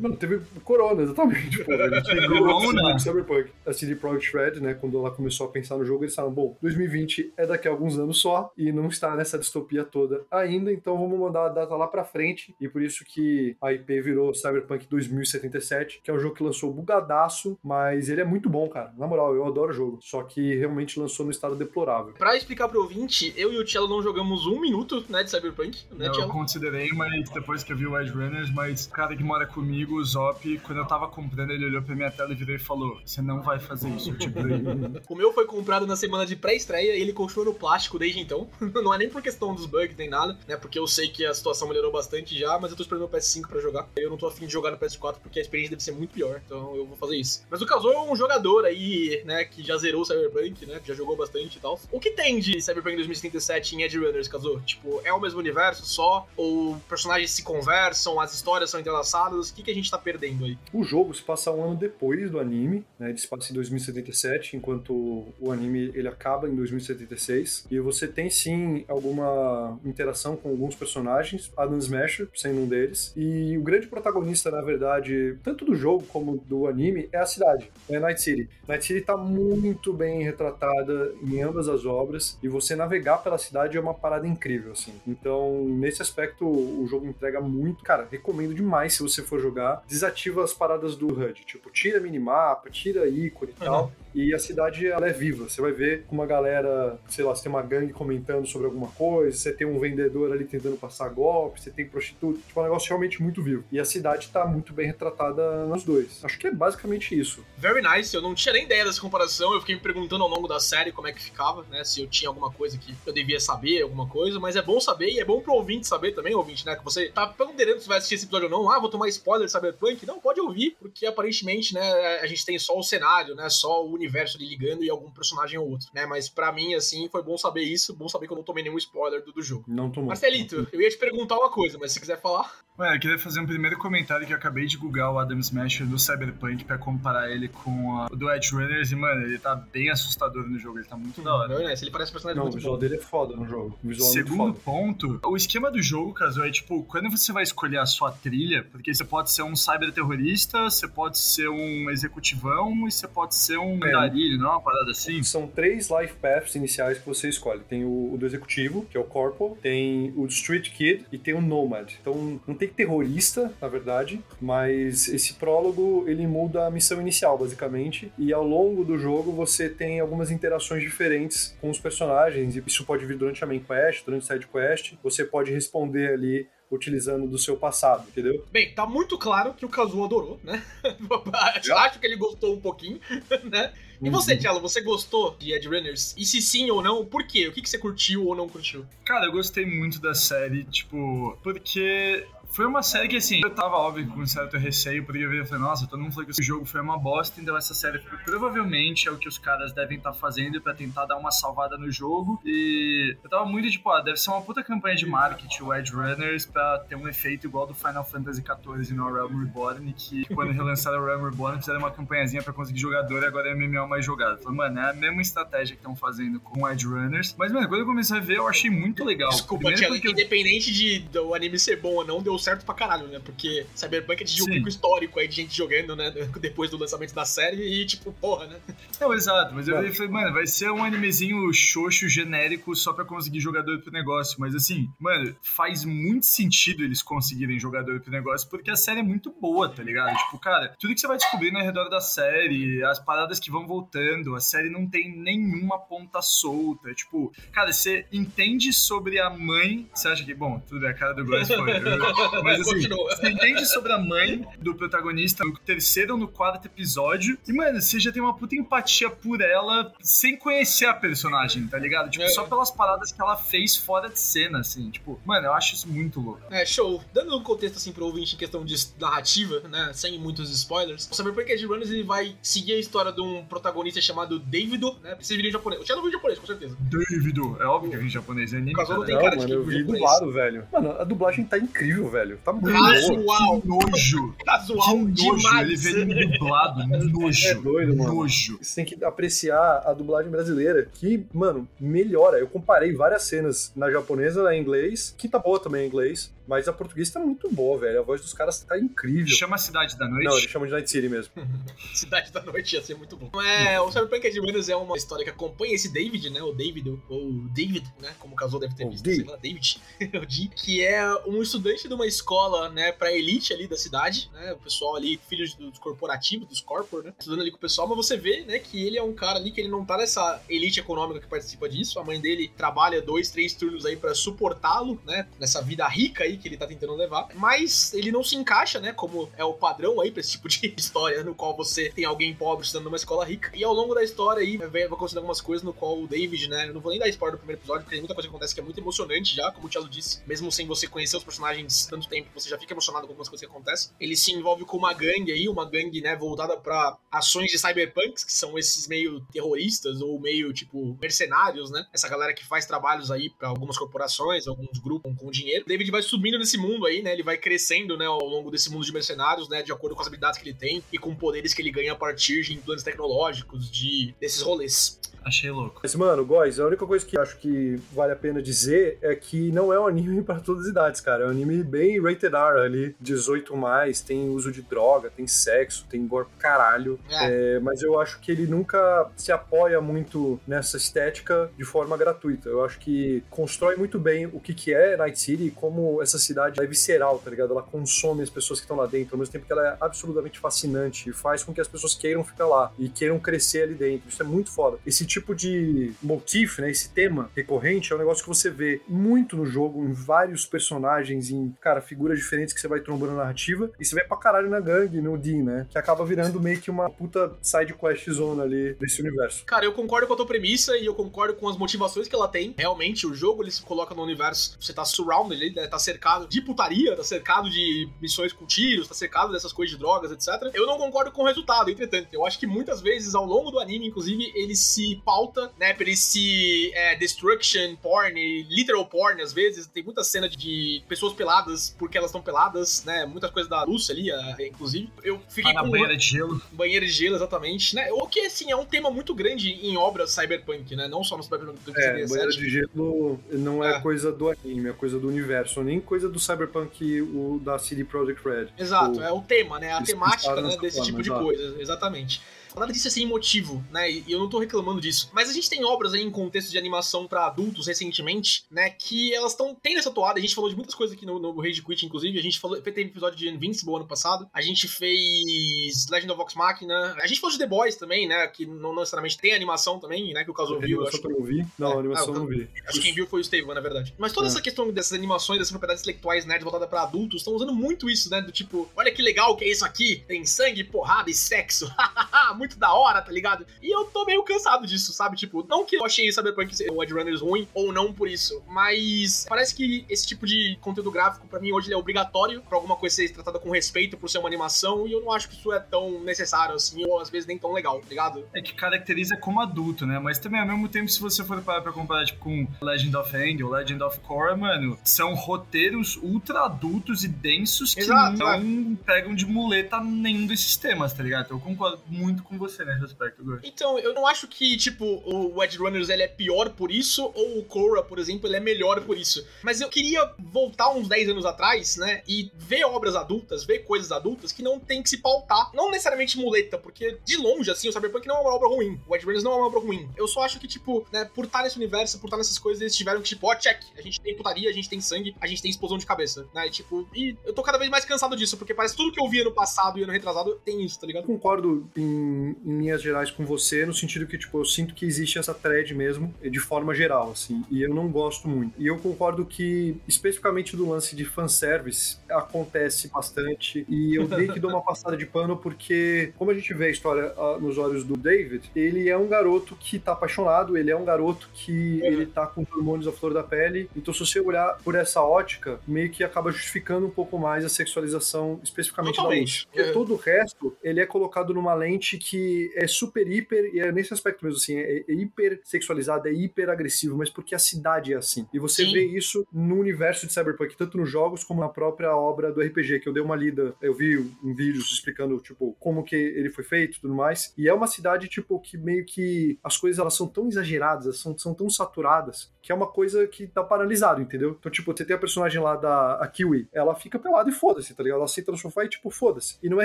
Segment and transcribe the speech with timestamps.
[0.00, 1.62] Mano, teve Corona, exatamente.
[1.64, 2.98] Corona?
[2.98, 3.50] Cyberpunk.
[3.66, 6.56] A CD Projekt Red, né, quando ela começou a pensar no jogo, eles falaram, bom,
[6.62, 10.96] 2020 é daqui a alguns anos só e não está nessa distopia toda ainda, então
[10.98, 14.86] vamos mandar a data lá pra frente e por isso que a IP virou Cyberpunk
[14.88, 18.92] 2077, que é um jogo que lançou bugadaço, mas ele é muito bom, cara.
[18.96, 22.14] Na moral, eu adoro o jogo, só que realmente lançou no estado deplorável.
[22.14, 25.84] Pra explicar pro ouvinte, eu e o Cello não jogamos um minuto, né, de Cyberpunk,
[25.92, 26.28] né, eu Cello?
[26.28, 29.71] considerei, mas depois que eu vi o Edge Runners, mas o cara que mora comigo,
[29.72, 33.00] o Zop, quando eu tava comprando, ele olhou pra minha tela e virou e falou:
[33.04, 36.36] Você não vai fazer isso, eu te proíbo." O meu foi comprado na semana de
[36.36, 38.48] pré-estreia e ele continua no plástico desde então.
[38.82, 40.56] Não é nem por questão dos bugs nem nada, né?
[40.56, 43.48] Porque eu sei que a situação melhorou bastante já, mas eu tô esperando o PS5
[43.48, 43.88] pra jogar.
[43.96, 46.40] Eu não tô afim de jogar no PS4 porque a experiência deve ser muito pior,
[46.44, 47.44] então eu vou fazer isso.
[47.50, 50.80] Mas o Kazuo é um jogador aí, né, que já zerou o Cyberpunk, né?
[50.80, 51.78] Que já jogou bastante e tal.
[51.90, 54.60] O que tem de Cyberpunk 2077 em Edge Runners, Kazuo?
[54.60, 56.26] Tipo, é o mesmo universo só?
[56.36, 59.50] Ou personagens se conversam, as histórias são entrelaçadas?
[59.50, 60.58] O que, que a gente tá perdendo aí?
[60.72, 63.10] O jogo se passa um ano depois do anime, né?
[63.10, 64.92] Ele se passa em 2077, enquanto
[65.40, 67.66] o anime ele acaba em 2076.
[67.70, 73.12] E você tem sim alguma interação com alguns personagens, Adam Smasher sendo um deles.
[73.16, 77.70] E o grande protagonista, na verdade, tanto do jogo como do anime, é a cidade,
[77.88, 78.48] é Night City.
[78.66, 83.76] Night City tá muito bem retratada em ambas as obras e você navegar pela cidade
[83.76, 84.92] é uma parada incrível, assim.
[85.06, 87.82] Então, nesse aspecto, o jogo entrega muito.
[87.82, 89.82] Cara, recomendo demais se você for jogar.
[89.86, 93.92] Desativa as paradas do HUD, tipo, tira minimapa, tira ícone e tal.
[94.14, 95.48] E a cidade, ela é viva.
[95.48, 99.36] Você vai ver uma galera, sei lá, você tem uma gangue comentando sobre alguma coisa,
[99.36, 102.38] você tem um vendedor ali tentando passar golpe, você tem prostituta.
[102.46, 103.64] Tipo, é um negócio realmente muito vivo.
[103.72, 106.22] E a cidade tá muito bem retratada nos dois.
[106.22, 107.44] Acho que é basicamente isso.
[107.56, 110.46] Very nice, eu não tinha nem ideia dessa comparação, eu fiquei me perguntando ao longo
[110.46, 111.82] da série como é que ficava, né?
[111.84, 115.10] Se eu tinha alguma coisa que eu devia saber, alguma coisa, mas é bom saber
[115.10, 116.76] e é bom pro ouvinte saber também, ouvinte, né?
[116.76, 118.70] Que você tá ponderando se vai assistir esse episódio ou não.
[118.70, 120.04] Ah, vou tomar spoiler de Cyberpunk.
[120.06, 123.48] Não, pode ouvir, porque aparentemente, né, a gente tem só o cenário, né?
[123.50, 126.06] Só o universo ali ligando e algum personagem ou outro, né?
[126.06, 128.78] Mas pra mim, assim, foi bom saber isso, bom saber que eu não tomei nenhum
[128.78, 129.64] spoiler do, do jogo.
[129.68, 130.08] Não tomou.
[130.08, 132.50] Marcelito, eu ia te perguntar uma coisa, mas se quiser falar.
[132.78, 135.86] Ué, eu queria fazer um primeiro comentário que eu acabei de googar o Adam Smasher
[135.86, 139.54] no Cyberpunk pra comparar ele com a- o do Edge Runners e, mano, ele tá
[139.54, 141.48] bem assustador no jogo, ele tá muito da hora.
[141.54, 142.80] Very nice, ele parece um personagem Não, o muito visual bom.
[142.80, 143.68] dele é foda no jogo.
[143.70, 144.58] O é muito Segundo foda.
[144.64, 148.64] ponto, o esquema do jogo, caso é tipo, quando você vai escolher a sua trilha,
[148.72, 153.58] porque você pode ser um cyberterrorista, você pode ser um executivão e você pode ser
[153.58, 153.88] um É.
[153.88, 155.22] andarilho, não é uma parada assim?
[155.22, 157.60] São três life paths iniciais que você escolhe.
[157.68, 161.34] Tem o, o do executivo, que é o Corporal, tem o Street Kid e tem
[161.34, 161.92] o Nomad.
[162.00, 168.12] Então não tem terrorista, na verdade, mas esse prólogo ele muda a missão inicial, basicamente.
[168.18, 172.56] E ao longo do jogo você tem algumas interações diferentes com os personagens.
[172.56, 174.94] E isso pode vir durante a main quest, durante a side quest.
[175.02, 178.44] Você pode responder ali utilizando do seu passado, entendeu?
[178.50, 180.64] Bem, tá muito claro que o Kazuo adorou, né?
[181.76, 182.98] Acho que ele gostou um pouquinho,
[183.44, 183.72] né?
[184.00, 186.12] E você, Tielo, você gostou de Edge Runners?
[186.18, 187.46] E se sim ou não, por quê?
[187.46, 188.84] O que, que você curtiu ou não curtiu?
[189.04, 193.76] Cara, eu gostei muito da série, tipo, porque Foi uma série que, assim, eu tava,
[193.76, 196.32] óbvio, com um certo receio, porque eu vi e falei, nossa, todo mundo falou que
[196.32, 199.96] esse jogo foi uma bosta, então essa série provavelmente é o que os caras devem
[199.96, 202.38] estar tá fazendo pra tentar dar uma salvada no jogo.
[202.44, 205.92] E eu tava muito tipo, ah, deve ser uma puta campanha de marketing, o Edge
[205.92, 210.52] Runners, pra ter um efeito igual do Final Fantasy XIV no Realm Reborn, que quando
[210.52, 214.04] relançaram o Realm Reborn fizeram uma campanhazinha pra conseguir jogador e agora é MMO mais
[214.04, 214.42] jogado.
[214.42, 217.34] Falei, mano, é a mesma estratégia que estão fazendo com o Edge Runners.
[217.38, 219.30] Mas, mano, quando eu comecei a ver, eu achei muito legal.
[219.30, 220.10] Desculpa, porque...
[220.10, 223.20] independente de, do anime ser bom ou não, deu certo pra caralho, né?
[223.24, 226.10] Porque Cyberpunk atingiu um pico histórico aí de gente jogando, né?
[226.40, 228.60] Depois do lançamento da série e, tipo, porra, né?
[229.00, 229.54] Não, exato.
[229.54, 233.92] Mas eu falei, mano, vai ser um animezinho xoxo, genérico, só pra conseguir jogador pro
[233.92, 234.36] negócio.
[234.38, 239.02] Mas, assim, mano, faz muito sentido eles conseguirem jogador pro negócio, porque a série é
[239.02, 240.16] muito boa, tá ligado?
[240.16, 243.66] Tipo, cara, tudo que você vai descobrindo ao redor da série, as paradas que vão
[243.66, 246.92] voltando, a série não tem nenhuma ponta solta.
[246.94, 249.88] Tipo, cara, você entende sobre a mãe.
[249.94, 251.72] Você acha que, bom, tudo é a cara do Glass foi.
[252.42, 257.38] Mas assim, você entende sobre a mãe do protagonista no terceiro ou no quarto episódio.
[257.46, 261.78] E, mano, você já tem uma puta empatia por ela sem conhecer a personagem, tá
[261.78, 262.10] ligado?
[262.10, 262.28] Tipo, é.
[262.28, 264.90] só pelas paradas que ela fez fora de cena, assim.
[264.90, 266.42] Tipo, mano, eu acho isso muito louco.
[266.50, 267.02] É, show.
[267.12, 269.90] Dando um contexto, assim, pro ouvinte em questão de narrativa, né?
[269.92, 271.08] Sem muitos spoilers.
[271.10, 275.16] O Cyberpunk Edge Runners, ele vai seguir a história de um protagonista chamado Davido, né?
[275.18, 275.80] Vocês viram em japonês.
[275.80, 276.76] Eu tinha não vi em japonês, com certeza.
[276.80, 277.56] Davido.
[277.60, 278.52] É óbvio que eu vi em japonês.
[278.52, 278.94] É anime, cara.
[278.94, 280.66] Não tem cara não, de mano, eu vi dublado, velho.
[280.72, 282.38] Mano, a dublagem tá incrível, velho.
[282.44, 283.60] Tá muito Casual.
[283.60, 284.34] Que nojo.
[284.44, 285.14] Casual nojo.
[285.14, 285.86] demais.
[285.86, 286.82] Ele vem dublado.
[287.12, 287.48] Nojo.
[287.48, 288.14] É doido, mano.
[288.14, 288.58] Nojo.
[288.60, 292.38] Você tem que apreciar a dublagem brasileira, que, mano, melhora.
[292.38, 296.32] Eu comparei várias cenas na japonesa, na inglês, que tá boa também em inglês.
[296.46, 298.00] Mas a portuguesa tá muito boa, velho.
[298.00, 299.28] A voz dos caras tá incrível.
[299.28, 300.24] Chama a Cidade da Noite?
[300.24, 301.32] Não, eles chamam de Night City mesmo.
[301.94, 303.30] Cidade da Noite ia ser muito bom.
[303.40, 306.42] É, o Cyberpunk Edge Runners é uma história que acompanha esse David, né?
[306.42, 308.14] O David, ou David, né?
[308.18, 309.80] Como o casal deve ter visto, sei lá, David.
[310.14, 314.30] o D, que é um estudante de uma escola, né, pra elite ali da cidade,
[314.32, 314.52] né?
[314.52, 317.12] O pessoal ali, filhos dos corporativos, dos corpor, né?
[317.18, 319.50] Estudando ali com o pessoal, mas você vê, né, que ele é um cara ali
[319.50, 321.98] que ele não tá nessa elite econômica que participa disso.
[321.98, 325.28] A mãe dele trabalha dois, três turnos aí para suportá-lo, né?
[325.38, 327.28] Nessa vida rica aí que ele tá tentando levar.
[327.34, 328.92] Mas ele não se encaixa, né?
[328.92, 332.34] Como é o padrão aí pra esse tipo de história, no qual você tem alguém
[332.34, 333.50] pobre estudando numa escola rica.
[333.54, 336.68] E ao longo da história aí, vai acontecer algumas coisas no qual o David, né?
[336.68, 338.54] Eu não vou nem dar spoiler do primeiro episódio, porque tem muita coisa que acontece
[338.54, 340.22] que é muito emocionante já, como o Thiago disse.
[340.26, 343.46] Mesmo sem você conhecer os personagens tanto tempo, você já fica emocionado com algumas coisas
[343.46, 343.92] que acontecem.
[344.00, 348.24] Ele se envolve com uma gangue aí, uma gangue, né, voltada para ações de cyberpunks,
[348.24, 351.86] que são esses meio terroristas ou meio, tipo, mercenários, né?
[351.92, 355.64] Essa galera que faz trabalhos aí para algumas corporações, alguns grupos com dinheiro.
[355.66, 357.12] David vai subindo nesse mundo aí, né?
[357.12, 360.06] Ele vai crescendo, né, ao longo desse mundo de mercenários, né, de acordo com as
[360.06, 363.68] habilidades que ele tem e com poderes que ele ganha a partir de implantes tecnológicos,
[363.68, 365.00] de desses rolês.
[365.24, 365.80] Achei louco.
[365.82, 369.50] Mas, mano, Góis, a única coisa que acho que vale a pena dizer é que
[369.52, 371.24] não é um anime para todas as idades, cara.
[371.24, 375.86] É um anime bem rated R ali, 18 mais, tem uso de droga, tem sexo,
[375.88, 376.98] tem gore caralho.
[377.08, 377.54] É.
[377.54, 382.48] É, mas eu acho que ele nunca se apoia muito nessa estética de forma gratuita.
[382.48, 386.18] Eu acho que constrói muito bem o que, que é Night City e como essa
[386.18, 387.52] cidade é visceral, tá ligado?
[387.52, 390.38] Ela consome as pessoas que estão lá dentro, ao mesmo tempo que ela é absolutamente
[390.38, 394.08] fascinante e faz com que as pessoas queiram ficar lá e queiram crescer ali dentro.
[394.08, 394.78] Isso é muito foda.
[394.86, 399.36] Esse tipo de motif, né, esse tema recorrente, é um negócio que você vê muito
[399.36, 403.70] no jogo, em vários personagens, em, cara, figuras diferentes que você vai trombando na narrativa,
[403.78, 406.70] e você vê pra caralho na gangue, no Dean, né, que acaba virando meio que
[406.70, 409.44] uma puta side quest zona ali desse universo.
[409.44, 412.28] Cara, eu concordo com a tua premissa e eu concordo com as motivações que ela
[412.28, 412.54] tem.
[412.58, 416.01] Realmente, o jogo, ele se coloca no universo, você tá surrounded, ele né, tá cercado
[416.28, 420.50] de putaria, tá cercado de missões com tiros, tá cercado dessas coisas de drogas, etc.
[420.54, 422.08] Eu não concordo com o resultado, entretanto.
[422.12, 425.88] Eu acho que muitas vezes, ao longo do anime, inclusive, ele se pauta, né, por
[425.88, 429.66] esse é, destruction porn, literal porn, às vezes.
[429.66, 433.06] Tem muita cena de pessoas peladas porque elas estão peladas, né?
[433.06, 434.10] Muitas coisas da Rússia ali,
[434.48, 434.90] inclusive.
[435.02, 435.70] Eu fiquei ah, com.
[435.70, 436.42] banheira de gelo.
[436.52, 437.90] Banheira de gelo, exatamente, né?
[437.92, 440.88] O que, assim, é um tema muito grande em obras cyberpunk, né?
[440.88, 444.72] Não só no Cyberpunk é, banheira de gelo não é, é, coisa do anime, é
[444.72, 448.48] coisa do universo, nem coisa do Cyberpunk o da CD Projekt Red.
[448.56, 449.02] Exato, o...
[449.02, 449.74] é o tema, né?
[449.74, 451.22] A temática né, desse forma, tipo de exato.
[451.22, 452.22] coisa, exatamente.
[452.56, 453.90] Nada disso é sem motivo, né?
[453.90, 455.10] E eu não tô reclamando disso.
[455.12, 458.70] Mas a gente tem obras aí em contexto de animação para adultos recentemente, né?
[458.70, 460.18] Que elas estão tendo essa toada.
[460.18, 462.18] A gente falou de muitas coisas aqui no, no Rage Quit, inclusive.
[462.18, 464.28] A gente falou, teve episódio de Invincible ano passado.
[464.32, 466.96] A gente fez Legend of Vox Machina.
[467.02, 468.26] A gente falou de The Boys também, né?
[468.28, 470.24] Que não necessariamente tem animação também, né?
[470.24, 470.86] Que o caso viu.
[470.86, 471.46] Acho que eu vi.
[471.58, 472.48] Não, a animação ah, não vi.
[472.66, 473.94] Acho que quem viu foi o Estevam, na verdade.
[473.98, 474.28] Mas toda é.
[474.28, 478.10] essa questão dessas animações, dessas propriedades intelectuais nerd voltada para adultos, estão usando muito isso,
[478.10, 478.20] né?
[478.20, 480.04] Do tipo, olha que legal que é isso aqui.
[480.06, 481.72] Tem sangue, porrada e sexo.
[482.42, 483.46] muito da hora, tá ligado?
[483.62, 485.16] E eu tô meio cansado disso, sabe?
[485.16, 489.24] Tipo, não que eu achei Cyberpunk o Edge Runners ruim, ou não por isso, mas
[489.28, 492.74] parece que esse tipo de conteúdo gráfico, para mim, hoje ele é obrigatório pra alguma
[492.74, 495.52] coisa ser tratada com respeito por ser uma animação, e eu não acho que isso
[495.52, 498.26] é tão necessário assim, ou às vezes nem tão legal, tá ligado?
[498.34, 500.00] É que caracteriza como adulto, né?
[500.00, 503.16] Mas também, ao mesmo tempo, se você for parar pra comparar, tipo, com Legend of
[503.16, 508.32] Aang ou Legend of Korra, mano, são roteiros ultra adultos e densos que Exato, não
[508.32, 508.40] é.
[508.84, 511.30] pegam de muleta nenhum desses temas, tá ligado?
[511.30, 513.40] Eu concordo muito com você nesse aspecto, Gur.
[513.42, 517.38] Então, eu não acho que, tipo, o Edge Runners ele é pior por isso, ou
[517.38, 519.26] o Korra, por exemplo, ele é melhor por isso.
[519.42, 523.92] Mas eu queria voltar uns 10 anos atrás, né, e ver obras adultas, ver coisas
[523.92, 525.50] adultas que não tem que se pautar.
[525.54, 528.80] Não necessariamente muleta, porque de longe, assim, o Cyberpunk não é uma obra ruim.
[528.86, 529.88] O Edge Runners não é uma obra ruim.
[529.96, 532.76] Eu só acho que, tipo, né, por estar nesse universo, por estar nessas coisas, eles
[532.76, 533.60] tiveram que, tipo, ó, check.
[533.76, 536.46] A gente tem putaria, a gente tem sangue, a gente tem explosão de cabeça, né,
[536.46, 539.00] e, tipo, e eu tô cada vez mais cansado disso, porque parece que tudo que
[539.00, 541.04] eu via no passado e ano retrasado tem isso, tá ligado?
[541.04, 545.18] Concordo em, em linhas gerais com você, no sentido que, tipo, eu sinto que existe
[545.18, 548.52] essa thread mesmo, de forma geral, assim, e eu não gosto muito.
[548.58, 554.38] E eu concordo que, especificamente do lance de fanservice, acontece bastante, e eu dei que
[554.40, 557.84] dou uma passada de pano porque, como a gente vê a história ah, nos olhos
[557.84, 562.06] do David, ele é um garoto que tá apaixonado, ele é um garoto que ele
[562.06, 565.60] tá com os hormônios à flor da pele, então se você olhar por essa ótica,
[565.66, 569.20] meio que acaba justificando um pouco mais a sexualização, especificamente da Totalmente.
[569.22, 569.44] luz.
[569.46, 569.72] Porque É.
[569.72, 572.11] todo o resto, ele é colocado numa lente que
[572.54, 576.48] é super hiper, e é nesse aspecto mesmo, assim, é, é hiper sexualizado, é hiper
[576.50, 578.26] agressivo, mas porque a cidade é assim.
[578.32, 578.72] E você Sim.
[578.72, 582.80] vê isso no universo de Cyberpunk, tanto nos jogos como na própria obra do RPG,
[582.80, 586.44] que eu dei uma lida, eu vi em vídeos explicando, tipo, como que ele foi
[586.44, 587.32] feito e tudo mais.
[587.36, 590.98] E é uma cidade, tipo, que meio que as coisas elas são tão exageradas, elas
[590.98, 594.36] são, são tão saturadas, que é uma coisa que tá paralisado, entendeu?
[594.38, 597.74] Então, tipo, você tem a personagem lá da a Kiwi, ela fica pelada e foda-se,
[597.74, 597.98] tá ligado?
[597.98, 599.38] Ela senta no sofá e, tipo, foda-se.
[599.42, 599.64] E não é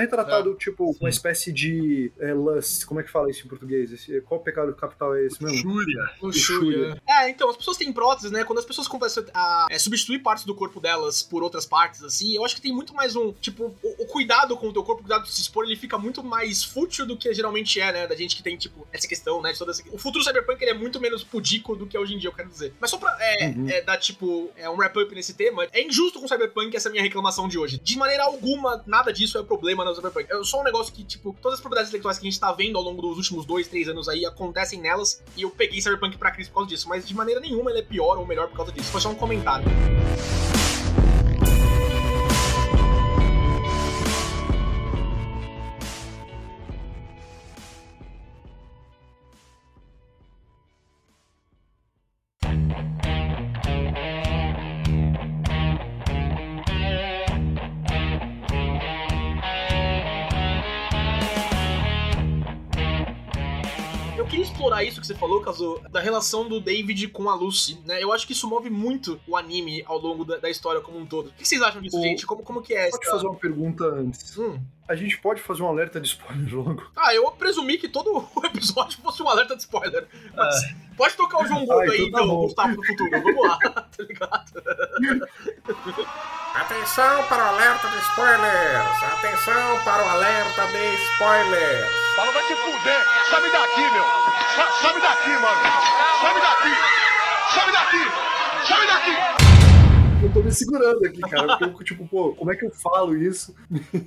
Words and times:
retratado, 0.00 0.54
tipo, 0.54 0.94
uma 1.00 1.08
espécie 1.08 1.52
de 1.52 2.12
é, 2.18 2.32
lust, 2.38 2.84
como 2.86 3.00
é 3.00 3.02
que 3.02 3.10
fala 3.10 3.30
isso 3.30 3.44
em 3.44 3.48
português? 3.48 3.92
Esse- 3.92 4.20
qual 4.22 4.40
pecado 4.40 4.72
capital 4.74 5.14
é 5.14 5.26
esse 5.26 5.42
mesmo? 5.42 5.58
Júria. 5.58 6.10
Luxúria. 6.22 7.02
É, 7.06 7.28
então, 7.30 7.48
as 7.50 7.56
pessoas 7.56 7.76
têm 7.76 7.92
próteses, 7.92 8.30
né? 8.30 8.44
Quando 8.44 8.58
as 8.58 8.64
pessoas 8.64 8.86
começam 8.88 9.24
a 9.34 9.66
é, 9.70 9.78
substituir 9.78 10.20
partes 10.20 10.44
do 10.44 10.54
corpo 10.54 10.80
delas 10.80 11.22
por 11.22 11.42
outras 11.42 11.66
partes, 11.66 12.02
assim, 12.02 12.34
eu 12.34 12.44
acho 12.44 12.54
que 12.54 12.60
tem 12.62 12.72
muito 12.72 12.94
mais 12.94 13.16
um. 13.16 13.32
Tipo, 13.32 13.74
o, 13.82 14.02
o 14.02 14.06
cuidado 14.06 14.56
com 14.56 14.68
o 14.68 14.72
teu 14.72 14.82
corpo, 14.82 15.00
o 15.00 15.04
cuidado 15.04 15.24
de 15.24 15.32
se 15.32 15.40
expor, 15.40 15.64
ele 15.64 15.76
fica 15.76 15.98
muito 15.98 16.22
mais 16.22 16.62
fútil 16.64 17.06
do 17.06 17.16
que 17.16 17.32
geralmente 17.34 17.80
é, 17.80 17.92
né? 17.92 18.06
Da 18.06 18.14
gente 18.14 18.36
que 18.36 18.42
tem, 18.42 18.56
tipo, 18.56 18.86
essa 18.92 19.06
questão, 19.08 19.40
né? 19.42 19.52
De 19.52 19.58
toda 19.58 19.70
essa... 19.70 19.82
O 19.92 19.98
futuro 19.98 20.24
cyberpunk 20.24 20.60
ele 20.62 20.70
é 20.70 20.74
muito 20.74 21.00
menos 21.00 21.22
pudico 21.24 21.74
do 21.76 21.86
que 21.86 21.96
é 21.96 22.00
hoje 22.00 22.14
em 22.14 22.18
dia, 22.18 22.28
eu 22.30 22.34
quero 22.34 22.48
dizer. 22.48 22.72
Mas 22.80 22.90
só 22.90 22.98
pra 22.98 23.16
é, 23.20 23.48
Uhum. 23.48 23.68
é, 23.68 23.80
dar, 23.82 23.96
tipo, 23.96 24.50
é, 24.56 24.68
um 24.68 24.76
wrap-up 24.76 25.14
nesse 25.14 25.34
tema, 25.34 25.66
é 25.72 25.82
injusto 25.82 26.18
com 26.18 26.26
o 26.26 26.28
cyberpunk 26.28 26.76
essa 26.76 26.90
minha 26.90 27.02
reclamação 27.02 27.48
de 27.48 27.58
hoje. 27.58 27.78
De 27.82 27.96
maneira 27.96 28.24
alguma, 28.24 28.82
nada 28.86 29.12
disso 29.12 29.38
é 29.38 29.42
problema 29.42 29.84
no 29.84 29.94
cyberpunk. 29.94 30.26
É 30.30 30.42
só 30.44 30.60
um 30.60 30.64
negócio 30.64 30.92
que, 30.92 31.02
tipo, 31.04 31.36
todas 31.40 31.54
as 31.58 31.60
propriedades 31.60 31.88
intelectuais 31.90 32.17
que 32.18 32.26
a 32.26 32.30
gente 32.30 32.40
tá 32.40 32.52
vendo 32.52 32.76
ao 32.76 32.84
longo 32.84 33.00
dos 33.02 33.16
últimos 33.16 33.44
dois, 33.44 33.68
três 33.68 33.88
anos 33.88 34.08
aí 34.08 34.24
acontecem 34.24 34.80
nelas, 34.80 35.22
e 35.36 35.42
eu 35.42 35.50
peguei 35.50 35.80
cyberpunk 35.80 36.16
pra 36.16 36.30
crise 36.30 36.50
por 36.50 36.56
causa 36.56 36.68
disso. 36.68 36.88
Mas 36.88 37.06
de 37.06 37.14
maneira 37.14 37.40
nenhuma 37.40 37.70
ele 37.70 37.80
é 37.80 37.82
pior 37.82 38.18
ou 38.18 38.26
melhor 38.26 38.48
por 38.48 38.56
causa 38.56 38.72
disso. 38.72 38.90
Foi 38.90 39.00
só 39.00 39.10
um 39.10 39.14
comentário. 39.14 39.66
Falou, 65.42 65.74
Kazu, 65.80 65.90
da 65.90 66.00
relação 66.00 66.48
do 66.48 66.60
David 66.60 67.08
com 67.08 67.28
a 67.28 67.34
Lucy, 67.34 67.78
né? 67.84 68.02
Eu 68.02 68.12
acho 68.12 68.26
que 68.26 68.32
isso 68.32 68.48
move 68.48 68.70
muito 68.70 69.20
o 69.26 69.36
anime 69.36 69.82
ao 69.86 69.98
longo 69.98 70.24
da, 70.24 70.36
da 70.38 70.50
história 70.50 70.80
como 70.80 70.98
um 70.98 71.06
todo. 71.06 71.28
O 71.28 71.32
que 71.32 71.46
vocês 71.46 71.60
acham 71.62 71.80
disso, 71.82 71.98
O- 71.98 72.02
gente? 72.02 72.26
Como, 72.26 72.42
como 72.42 72.62
que 72.62 72.74
é 72.74 72.88
essa... 72.88 72.98
Pode 72.98 73.10
fazer 73.10 73.26
uma 73.26 73.36
pergunta 73.36 73.84
antes. 73.84 74.36
Hum. 74.38 74.58
A 74.88 74.94
gente 74.96 75.18
pode 75.18 75.40
fazer 75.42 75.62
um 75.62 75.68
alerta 75.68 76.00
de 76.00 76.08
spoiler 76.08 76.54
logo? 76.54 76.82
Ah, 76.96 77.14
eu 77.14 77.30
presumi 77.32 77.76
que 77.78 77.88
todo 77.88 78.26
o 78.34 78.40
episódio 78.46 78.98
fosse 79.02 79.22
um 79.22 79.28
alerta 79.28 79.54
de 79.54 79.62
spoiler. 79.62 80.06
Mas 80.34 80.74
Pode 80.96 81.14
tocar 81.14 81.42
o 81.42 81.46
João 81.46 81.64
Gordo 81.66 81.92
Ah, 81.92 81.94
então 81.94 82.06
aí, 82.06 82.10
tá 82.10 82.18
então, 82.22 82.26
bom. 82.28 82.42
Gustavo 82.46 82.74
do 82.76 82.84
futuro. 82.86 83.10
Vamos 83.22 83.46
lá, 83.48 83.58
tá 83.62 83.84
ligado? 84.00 84.52
Atenção 86.54 87.24
para 87.28 87.44
o 87.44 87.48
alerta 87.48 87.88
de 87.88 87.98
spoilers! 87.98 89.02
Atenção 89.02 89.84
para 89.84 90.04
o 90.04 90.08
alerta 90.08 90.66
de 90.66 90.94
spoilers! 91.12 91.90
Fala, 92.16 92.32
vai 92.32 92.42
te 92.46 92.56
fuder! 92.56 93.04
Sabe 93.30 93.50
daqui, 93.52 93.80
meu! 93.92 94.04
Sa- 94.56 94.72
Sabe 94.82 95.00
daqui, 95.00 95.30
mano! 95.30 95.62
Sabe 96.20 96.40
daqui! 96.40 96.74
Sabe 97.54 97.72
daqui! 97.72 98.66
Sabe 98.66 98.86
daqui! 98.86 99.47
Eu 100.20 100.32
tô 100.32 100.42
me 100.42 100.50
segurando 100.52 101.04
aqui, 101.04 101.20
cara. 101.20 101.56
Porque 101.58 101.64
eu, 101.64 101.84
tipo, 101.84 102.08
pô, 102.08 102.34
como 102.34 102.50
é 102.50 102.56
que 102.56 102.66
eu 102.66 102.70
falo 102.70 103.16
isso? 103.16 103.54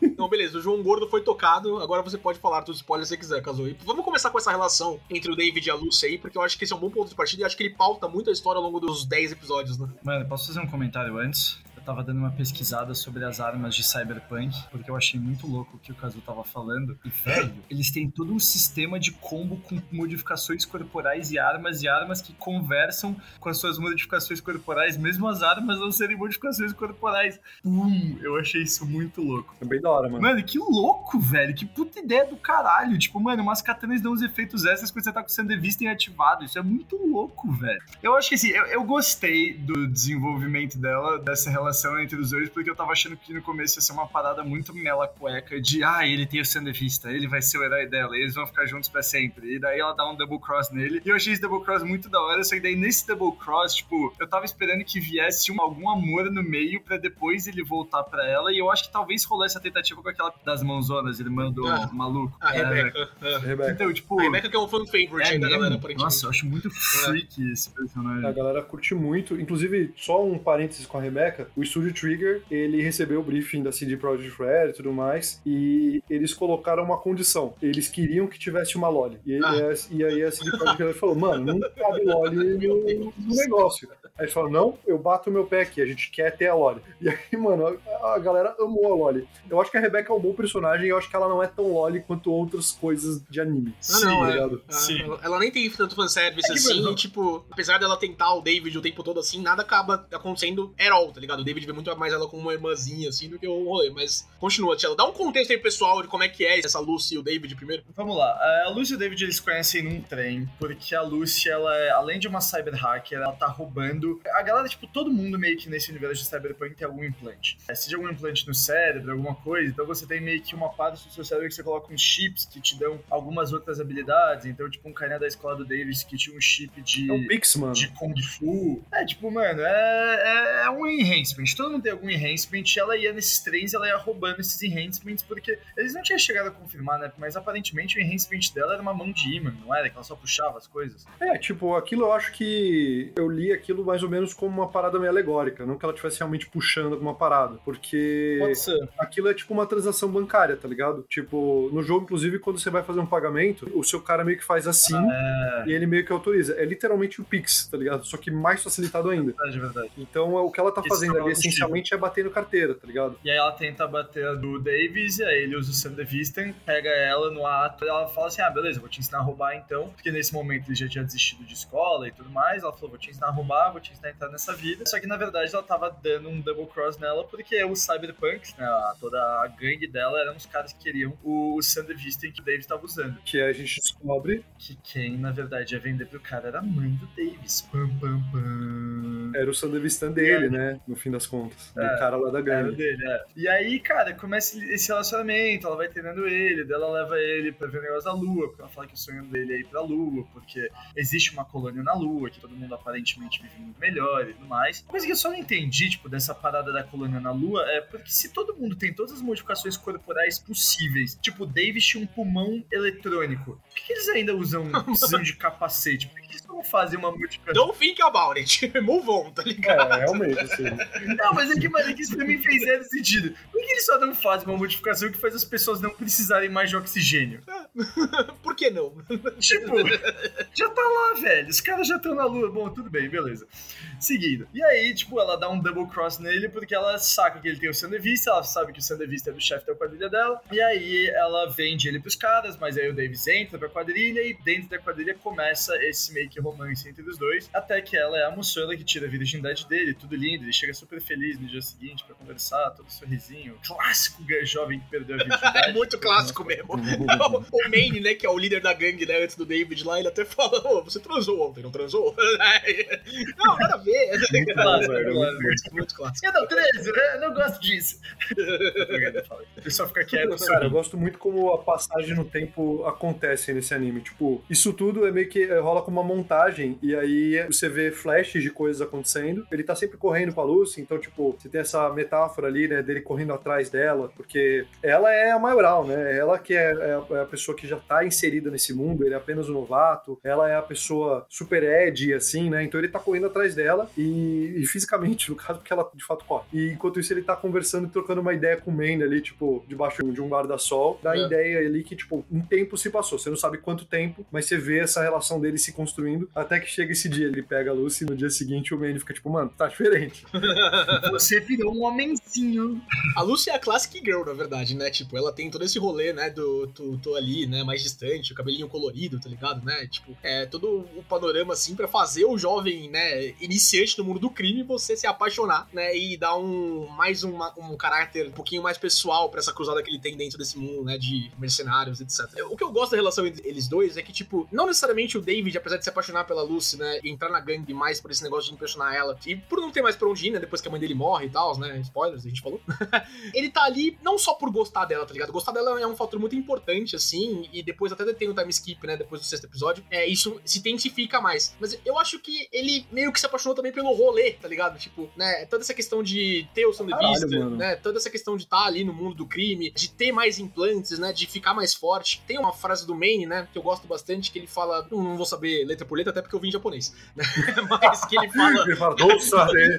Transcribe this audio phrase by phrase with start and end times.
[0.02, 3.18] Então, beleza, o João Gordo foi tocado, agora você pode falar dos spoilers se você
[3.18, 3.70] quiser, Kazu.
[3.70, 6.42] E vamos começar com essa relação entre o David e a Lucy aí, porque eu
[6.42, 8.30] acho que esse é um bom ponto de partida e acho que ele pauta muito
[8.30, 9.88] a história ao longo dos 10 episódios, né?
[10.04, 11.58] Mano, posso fazer um comentário antes?
[11.82, 15.78] Eu tava dando uma pesquisada sobre as armas de Cyberpunk, porque eu achei muito louco
[15.78, 16.98] o que o Kazu tava falando.
[17.04, 21.88] E, velho, eles têm todo um sistema de combo com modificações corporais e armas, e
[21.88, 27.40] armas que conversam com as suas modificações corporais, mesmo as armas não serem modificações corporais.
[27.64, 28.16] Pum!
[28.22, 29.56] Eu achei isso muito louco.
[29.60, 30.22] É bem da hora, mano.
[30.22, 31.56] Mano, que louco, velho.
[31.56, 32.96] Que puta ideia do caralho.
[33.00, 36.46] Tipo, mano, umas katanas dão uns efeitos extras quando você tá com o Sandevista ativado.
[36.46, 37.82] Isso é muito louco, velho.
[38.04, 41.71] Eu acho que assim, eu, eu gostei do desenvolvimento dela, dessa relação
[42.02, 44.74] entre os dois, porque eu tava achando que no começo ia ser uma parada muito
[44.74, 48.36] mela cueca de, ah, ele tem o Sandevista, ele vai ser o herói dela, eles
[48.36, 49.56] vão ficar juntos pra sempre.
[49.56, 51.02] E daí ela dá um double cross nele.
[51.06, 53.76] E eu achei esse double cross muito da hora, só que daí nesse double cross,
[53.76, 58.04] tipo, eu tava esperando que viesse um, algum amor no meio pra depois ele voltar
[58.04, 58.52] pra ela.
[58.52, 61.90] E eu acho que talvez rolasse a tentativa com aquela das mãozonas, irmã do Ah.
[61.94, 62.36] maluco.
[62.42, 63.10] A É, Rebecca.
[63.22, 63.38] é.
[63.38, 63.72] Rebeca.
[63.72, 64.20] Então, tipo.
[64.20, 66.04] A Rebecca que é um fan favorite é aí da galera, aparentemente.
[66.04, 68.26] Nossa, eu acho muito freaky esse personagem.
[68.28, 69.40] A galera curte muito.
[69.40, 71.48] Inclusive, só um parênteses com a Rebeca.
[71.56, 76.04] o estúdio Trigger, ele recebeu o briefing da CD Projekt Red e tudo mais, e
[76.10, 77.54] eles colocaram uma condição.
[77.62, 79.20] Eles queriam que tivesse uma Loli.
[79.26, 79.74] E, Ah.
[79.92, 83.90] e, e aí a CD Projekt Red falou, mano, não cabe Loli no, no negócio.
[84.18, 86.54] Aí eles falaram, não, eu bato o meu pé aqui, a gente quer ter a
[86.54, 86.82] Loli.
[87.02, 89.28] E aí, mano, a, a galera amou a Loli.
[89.50, 91.42] Eu acho que a Rebecca é um bom personagem e eu acho que ela não
[91.42, 93.74] é tão Loli quanto outras coisas de anime.
[93.90, 94.32] Ah, não, tá é.
[94.32, 94.62] ligado?
[94.68, 95.02] Ah, Sim.
[95.02, 98.78] Ela, ela nem tem tanto fanservice É assim, mano, tipo, apesar dela tentar o David
[98.78, 101.40] o tempo todo assim, nada acaba acontecendo at all, tá ligado?
[101.40, 103.90] O David vê muito mais ela como uma irmãzinha, assim, do que o rolê.
[103.90, 104.96] Mas continua, Tchela.
[104.96, 107.56] Dá um contexto aí, pessoal, de como é que é essa Lucy e o David
[107.56, 107.84] primeiro.
[107.96, 111.76] Vamos lá, a Lucy e o David eles conhecem num trem, porque a Lucy, ela
[111.76, 114.01] é, além de uma cyber hacker, ela tá roubando.
[114.34, 117.58] A galera, tipo, todo mundo meio que nesse universo de cyberpunk tem algum implante.
[117.68, 121.08] É, seja algum implante no cérebro, alguma coisa, então você tem meio que uma parte
[121.08, 124.46] do seu cérebro que você coloca uns chips que te dão algumas outras habilidades.
[124.46, 127.28] Então, tipo, um carinha da escola do Davis que tinha um chip de É um
[127.28, 127.74] Pix, mano.
[127.74, 128.84] de Kung Fu.
[128.94, 131.46] É, tipo, mano, é, é, é um enhancement.
[131.56, 132.64] Todo mundo tem algum enhancement.
[132.76, 136.48] e Ela ia nesses trens, ela ia roubando esses enhancements, porque eles não tinham chegado
[136.48, 137.12] a confirmar, né?
[137.18, 139.90] Mas aparentemente o enhancement dela era uma mão de imã, não era?
[139.90, 141.06] Que ela só puxava as coisas.
[141.20, 144.98] É, tipo, aquilo eu acho que eu li aquilo mais ou menos como uma parada
[144.98, 148.40] meio alegórica, não que ela estivesse realmente puxando alguma parada, porque
[148.98, 151.06] aquilo é tipo uma transação bancária, tá ligado?
[151.10, 154.46] Tipo, no jogo, inclusive, quando você vai fazer um pagamento, o seu cara meio que
[154.46, 156.54] faz assim É, e ele meio que autoriza.
[156.56, 158.06] É literalmente o Pix, tá ligado?
[158.06, 159.34] Só que mais facilitado ainda.
[159.34, 159.92] verdade, verdade.
[159.98, 162.88] Então, o que ela tá Esse fazendo é o ali, essencialmente, é batendo carteira, tá
[162.88, 163.18] ligado?
[163.24, 166.54] E aí ela tenta bater a do Davis, e aí ele usa o Sam Devisten,
[166.66, 169.56] pega ela no ato, e ela fala assim, ah, beleza, vou te ensinar a roubar
[169.56, 172.92] então, porque nesse momento ele já tinha desistido de escola e tudo mais, ela falou,
[172.92, 175.18] vou te ensinar a roubar, vou te ensinar a entrar nessa vida, só que na
[175.18, 179.48] verdade ela tava dando um double cross nela, porque os cyberpunks, né, a- toda a
[179.48, 181.62] gangue dela eram os caras que queriam o, o
[182.34, 186.06] que o Davis tava usando, Que a gente descobre que quem na verdade ia vender
[186.06, 187.62] pro cara era a mãe do Davis.
[187.72, 189.32] Pam, pam, pam.
[189.36, 190.80] era o Sandevistan dele, né?
[190.88, 191.72] No fim das contas.
[191.74, 192.76] Do É, cara lá da Era gangue.
[192.76, 193.24] dele, é.
[193.36, 197.68] E aí, cara, começa esse relacionamento, ela vai treinando ele, daí ela leva ele pra
[197.68, 199.82] ver o negócio da Lua, porque ela fala que o sonho dele é ir pra
[199.82, 204.34] Lua, porque existe uma colônia na Lua, que todo mundo aparentemente vive muito melhor e
[204.34, 204.82] tudo mais.
[204.82, 207.82] Uma coisa que eu só não entendi, tipo, dessa parada da colônia na Lua, é
[207.82, 212.08] porque se todo mundo tem todas as modificações corporais possíveis, tipo, o Davis tinha um
[212.08, 216.08] pulmão eletrônico, por que, que eles ainda usam, precisam de capacete?
[216.08, 217.66] Por que, que eles não fazem uma modificação?
[217.66, 218.72] Don't think about it.
[218.82, 219.94] Move on, tá ligado?
[219.94, 220.64] É, realmente, assim.
[221.18, 223.36] Não, mas é que, mano, é que isso pra mim fez zero sentido.
[223.52, 226.70] Por que eles só não fazem uma modificação que faz as pessoas não precisarem mais
[226.70, 227.42] de oxigênio?
[228.44, 228.96] Por que não?
[229.40, 229.78] Tipo,
[230.54, 231.50] já tá lá, velho.
[231.50, 232.52] Os caras já estão na lua.
[232.52, 233.48] Bom, tudo bem, beleza.
[234.00, 234.48] Seguindo.
[234.54, 237.70] E aí, tipo, ela dá um double cross nele porque ela saca que ele tem
[237.70, 240.42] o Sandevista, ela sabe que o Sandevista é do chefe da quadrilha dela.
[240.52, 244.34] E aí ela vende ele pros caras, mas aí o Davis entra pra quadrilha e
[244.34, 247.50] dentro da quadrilha começa esse meio que romance entre os dois.
[247.54, 250.46] Até que ela é a moçona que tira a virgindade dele, tudo lindo.
[250.46, 253.60] Ele chega super feliz no dia seguinte pra conversar, todo sorrisinho.
[253.66, 255.70] Clássico jovem que perdeu a virgindade.
[255.70, 256.74] É muito clássico mesmo.
[257.52, 260.08] o Maine, né, que é o líder da gangue, né, antes do David lá, ele
[260.08, 262.16] até fala, ô, você transou ontem, não transou?
[263.38, 264.12] não, nada a ver.
[264.32, 265.14] Muito Clássico, clássico.
[265.42, 266.26] muito, muito clássico.
[266.28, 267.16] Eu não transo, né?
[267.16, 268.00] Eu não gosto disso.
[269.58, 270.36] O pessoal fica quieto.
[270.46, 274.02] Cara, eu gosto muito como a passagem no tempo acontece nesse anime.
[274.02, 277.92] Tipo, isso tudo é meio que é, rola como uma montagem, e aí você vê
[277.92, 279.46] flashes de coisas acontecendo.
[279.52, 282.82] Ele tá sempre correndo com a Lucy, então, tipo, você tem essa metáfora ali, né,
[282.82, 286.18] dele correndo atrás dela, porque ela é a maioral, né?
[286.18, 289.14] Ela que é, é a- é a pessoa que já tá inserida nesse mundo, ele
[289.14, 292.64] é apenas um novato, ela é a pessoa super ed, assim, né?
[292.64, 296.24] Então ele tá correndo atrás dela e, e fisicamente, no caso, porque ela de fato
[296.26, 296.46] corre.
[296.54, 299.64] E enquanto isso, ele tá conversando e trocando uma ideia com o Maine ali, tipo,
[299.68, 301.26] debaixo de um guarda-sol, dá a É.
[301.26, 303.18] ideia ali que, tipo, um tempo se passou.
[303.20, 306.68] Você não sabe quanto tempo, mas você vê essa relação dele se construindo até que
[306.70, 307.28] chega esse dia.
[307.28, 310.26] Ele pega a Lucy e no dia seguinte o Maine fica tipo, mano, tá diferente.
[311.12, 312.82] Você virou um homenzinho.
[313.16, 314.90] A Lucy é a classic girl, na verdade, né?
[314.90, 316.30] Tipo, ela tem todo esse rolê, né?
[316.30, 317.64] Do tô, tô ali, né?
[317.64, 319.88] Mais distante, o cabelinho colorido, tá ligado, né?
[319.88, 323.21] Tipo, é todo o panorama, assim, pra fazer o jovem, né?
[323.40, 325.96] Iniciante no mundo do crime, você se apaixonar, né?
[325.96, 329.90] E dar um mais uma- um caráter um pouquinho mais pessoal pra essa cruzada que
[329.90, 330.98] ele tem dentro desse mundo, né?
[330.98, 332.20] De mercenários, etc.
[332.50, 335.22] O que eu gosto da relação entre eles dois é que, tipo, não necessariamente o
[335.22, 337.00] David, apesar de se apaixonar pela Lucy, né?
[337.04, 339.82] E entrar na gangue mais por esse negócio de impressionar ela, e por não ter
[339.82, 340.40] mais pra onde ir, né?
[340.40, 341.80] Depois que a mãe dele morre e tal, né?
[341.82, 342.60] Spoilers, a gente falou
[343.34, 345.32] ele tá ali não só por gostar dela, tá ligado?
[345.32, 348.86] Gostar dela é um fator muito importante, assim, e depois até tem o time skip,
[348.86, 348.98] né?
[348.98, 349.84] Depois do sexto episódio.
[349.90, 351.56] É, isso se intensifica mais.
[351.60, 354.80] Mas eu acho que ele meio meio que se apaixonou também pelo rolê, tá ligado?
[354.80, 358.44] Tipo, né, toda essa questão de ter o Sound Beast, né, toda essa questão de
[358.44, 362.24] estar ali no mundo do crime, de ter mais implantes, né, de ficar mais forte.
[362.26, 365.18] Tem uma frase do Maine, né, que eu gosto bastante, que ele fala, não, não
[365.18, 367.24] vou saber letra por letra, até porque eu vim em japonês, né,
[367.70, 369.78] mas que ele fala, Ele fala, nossa, né?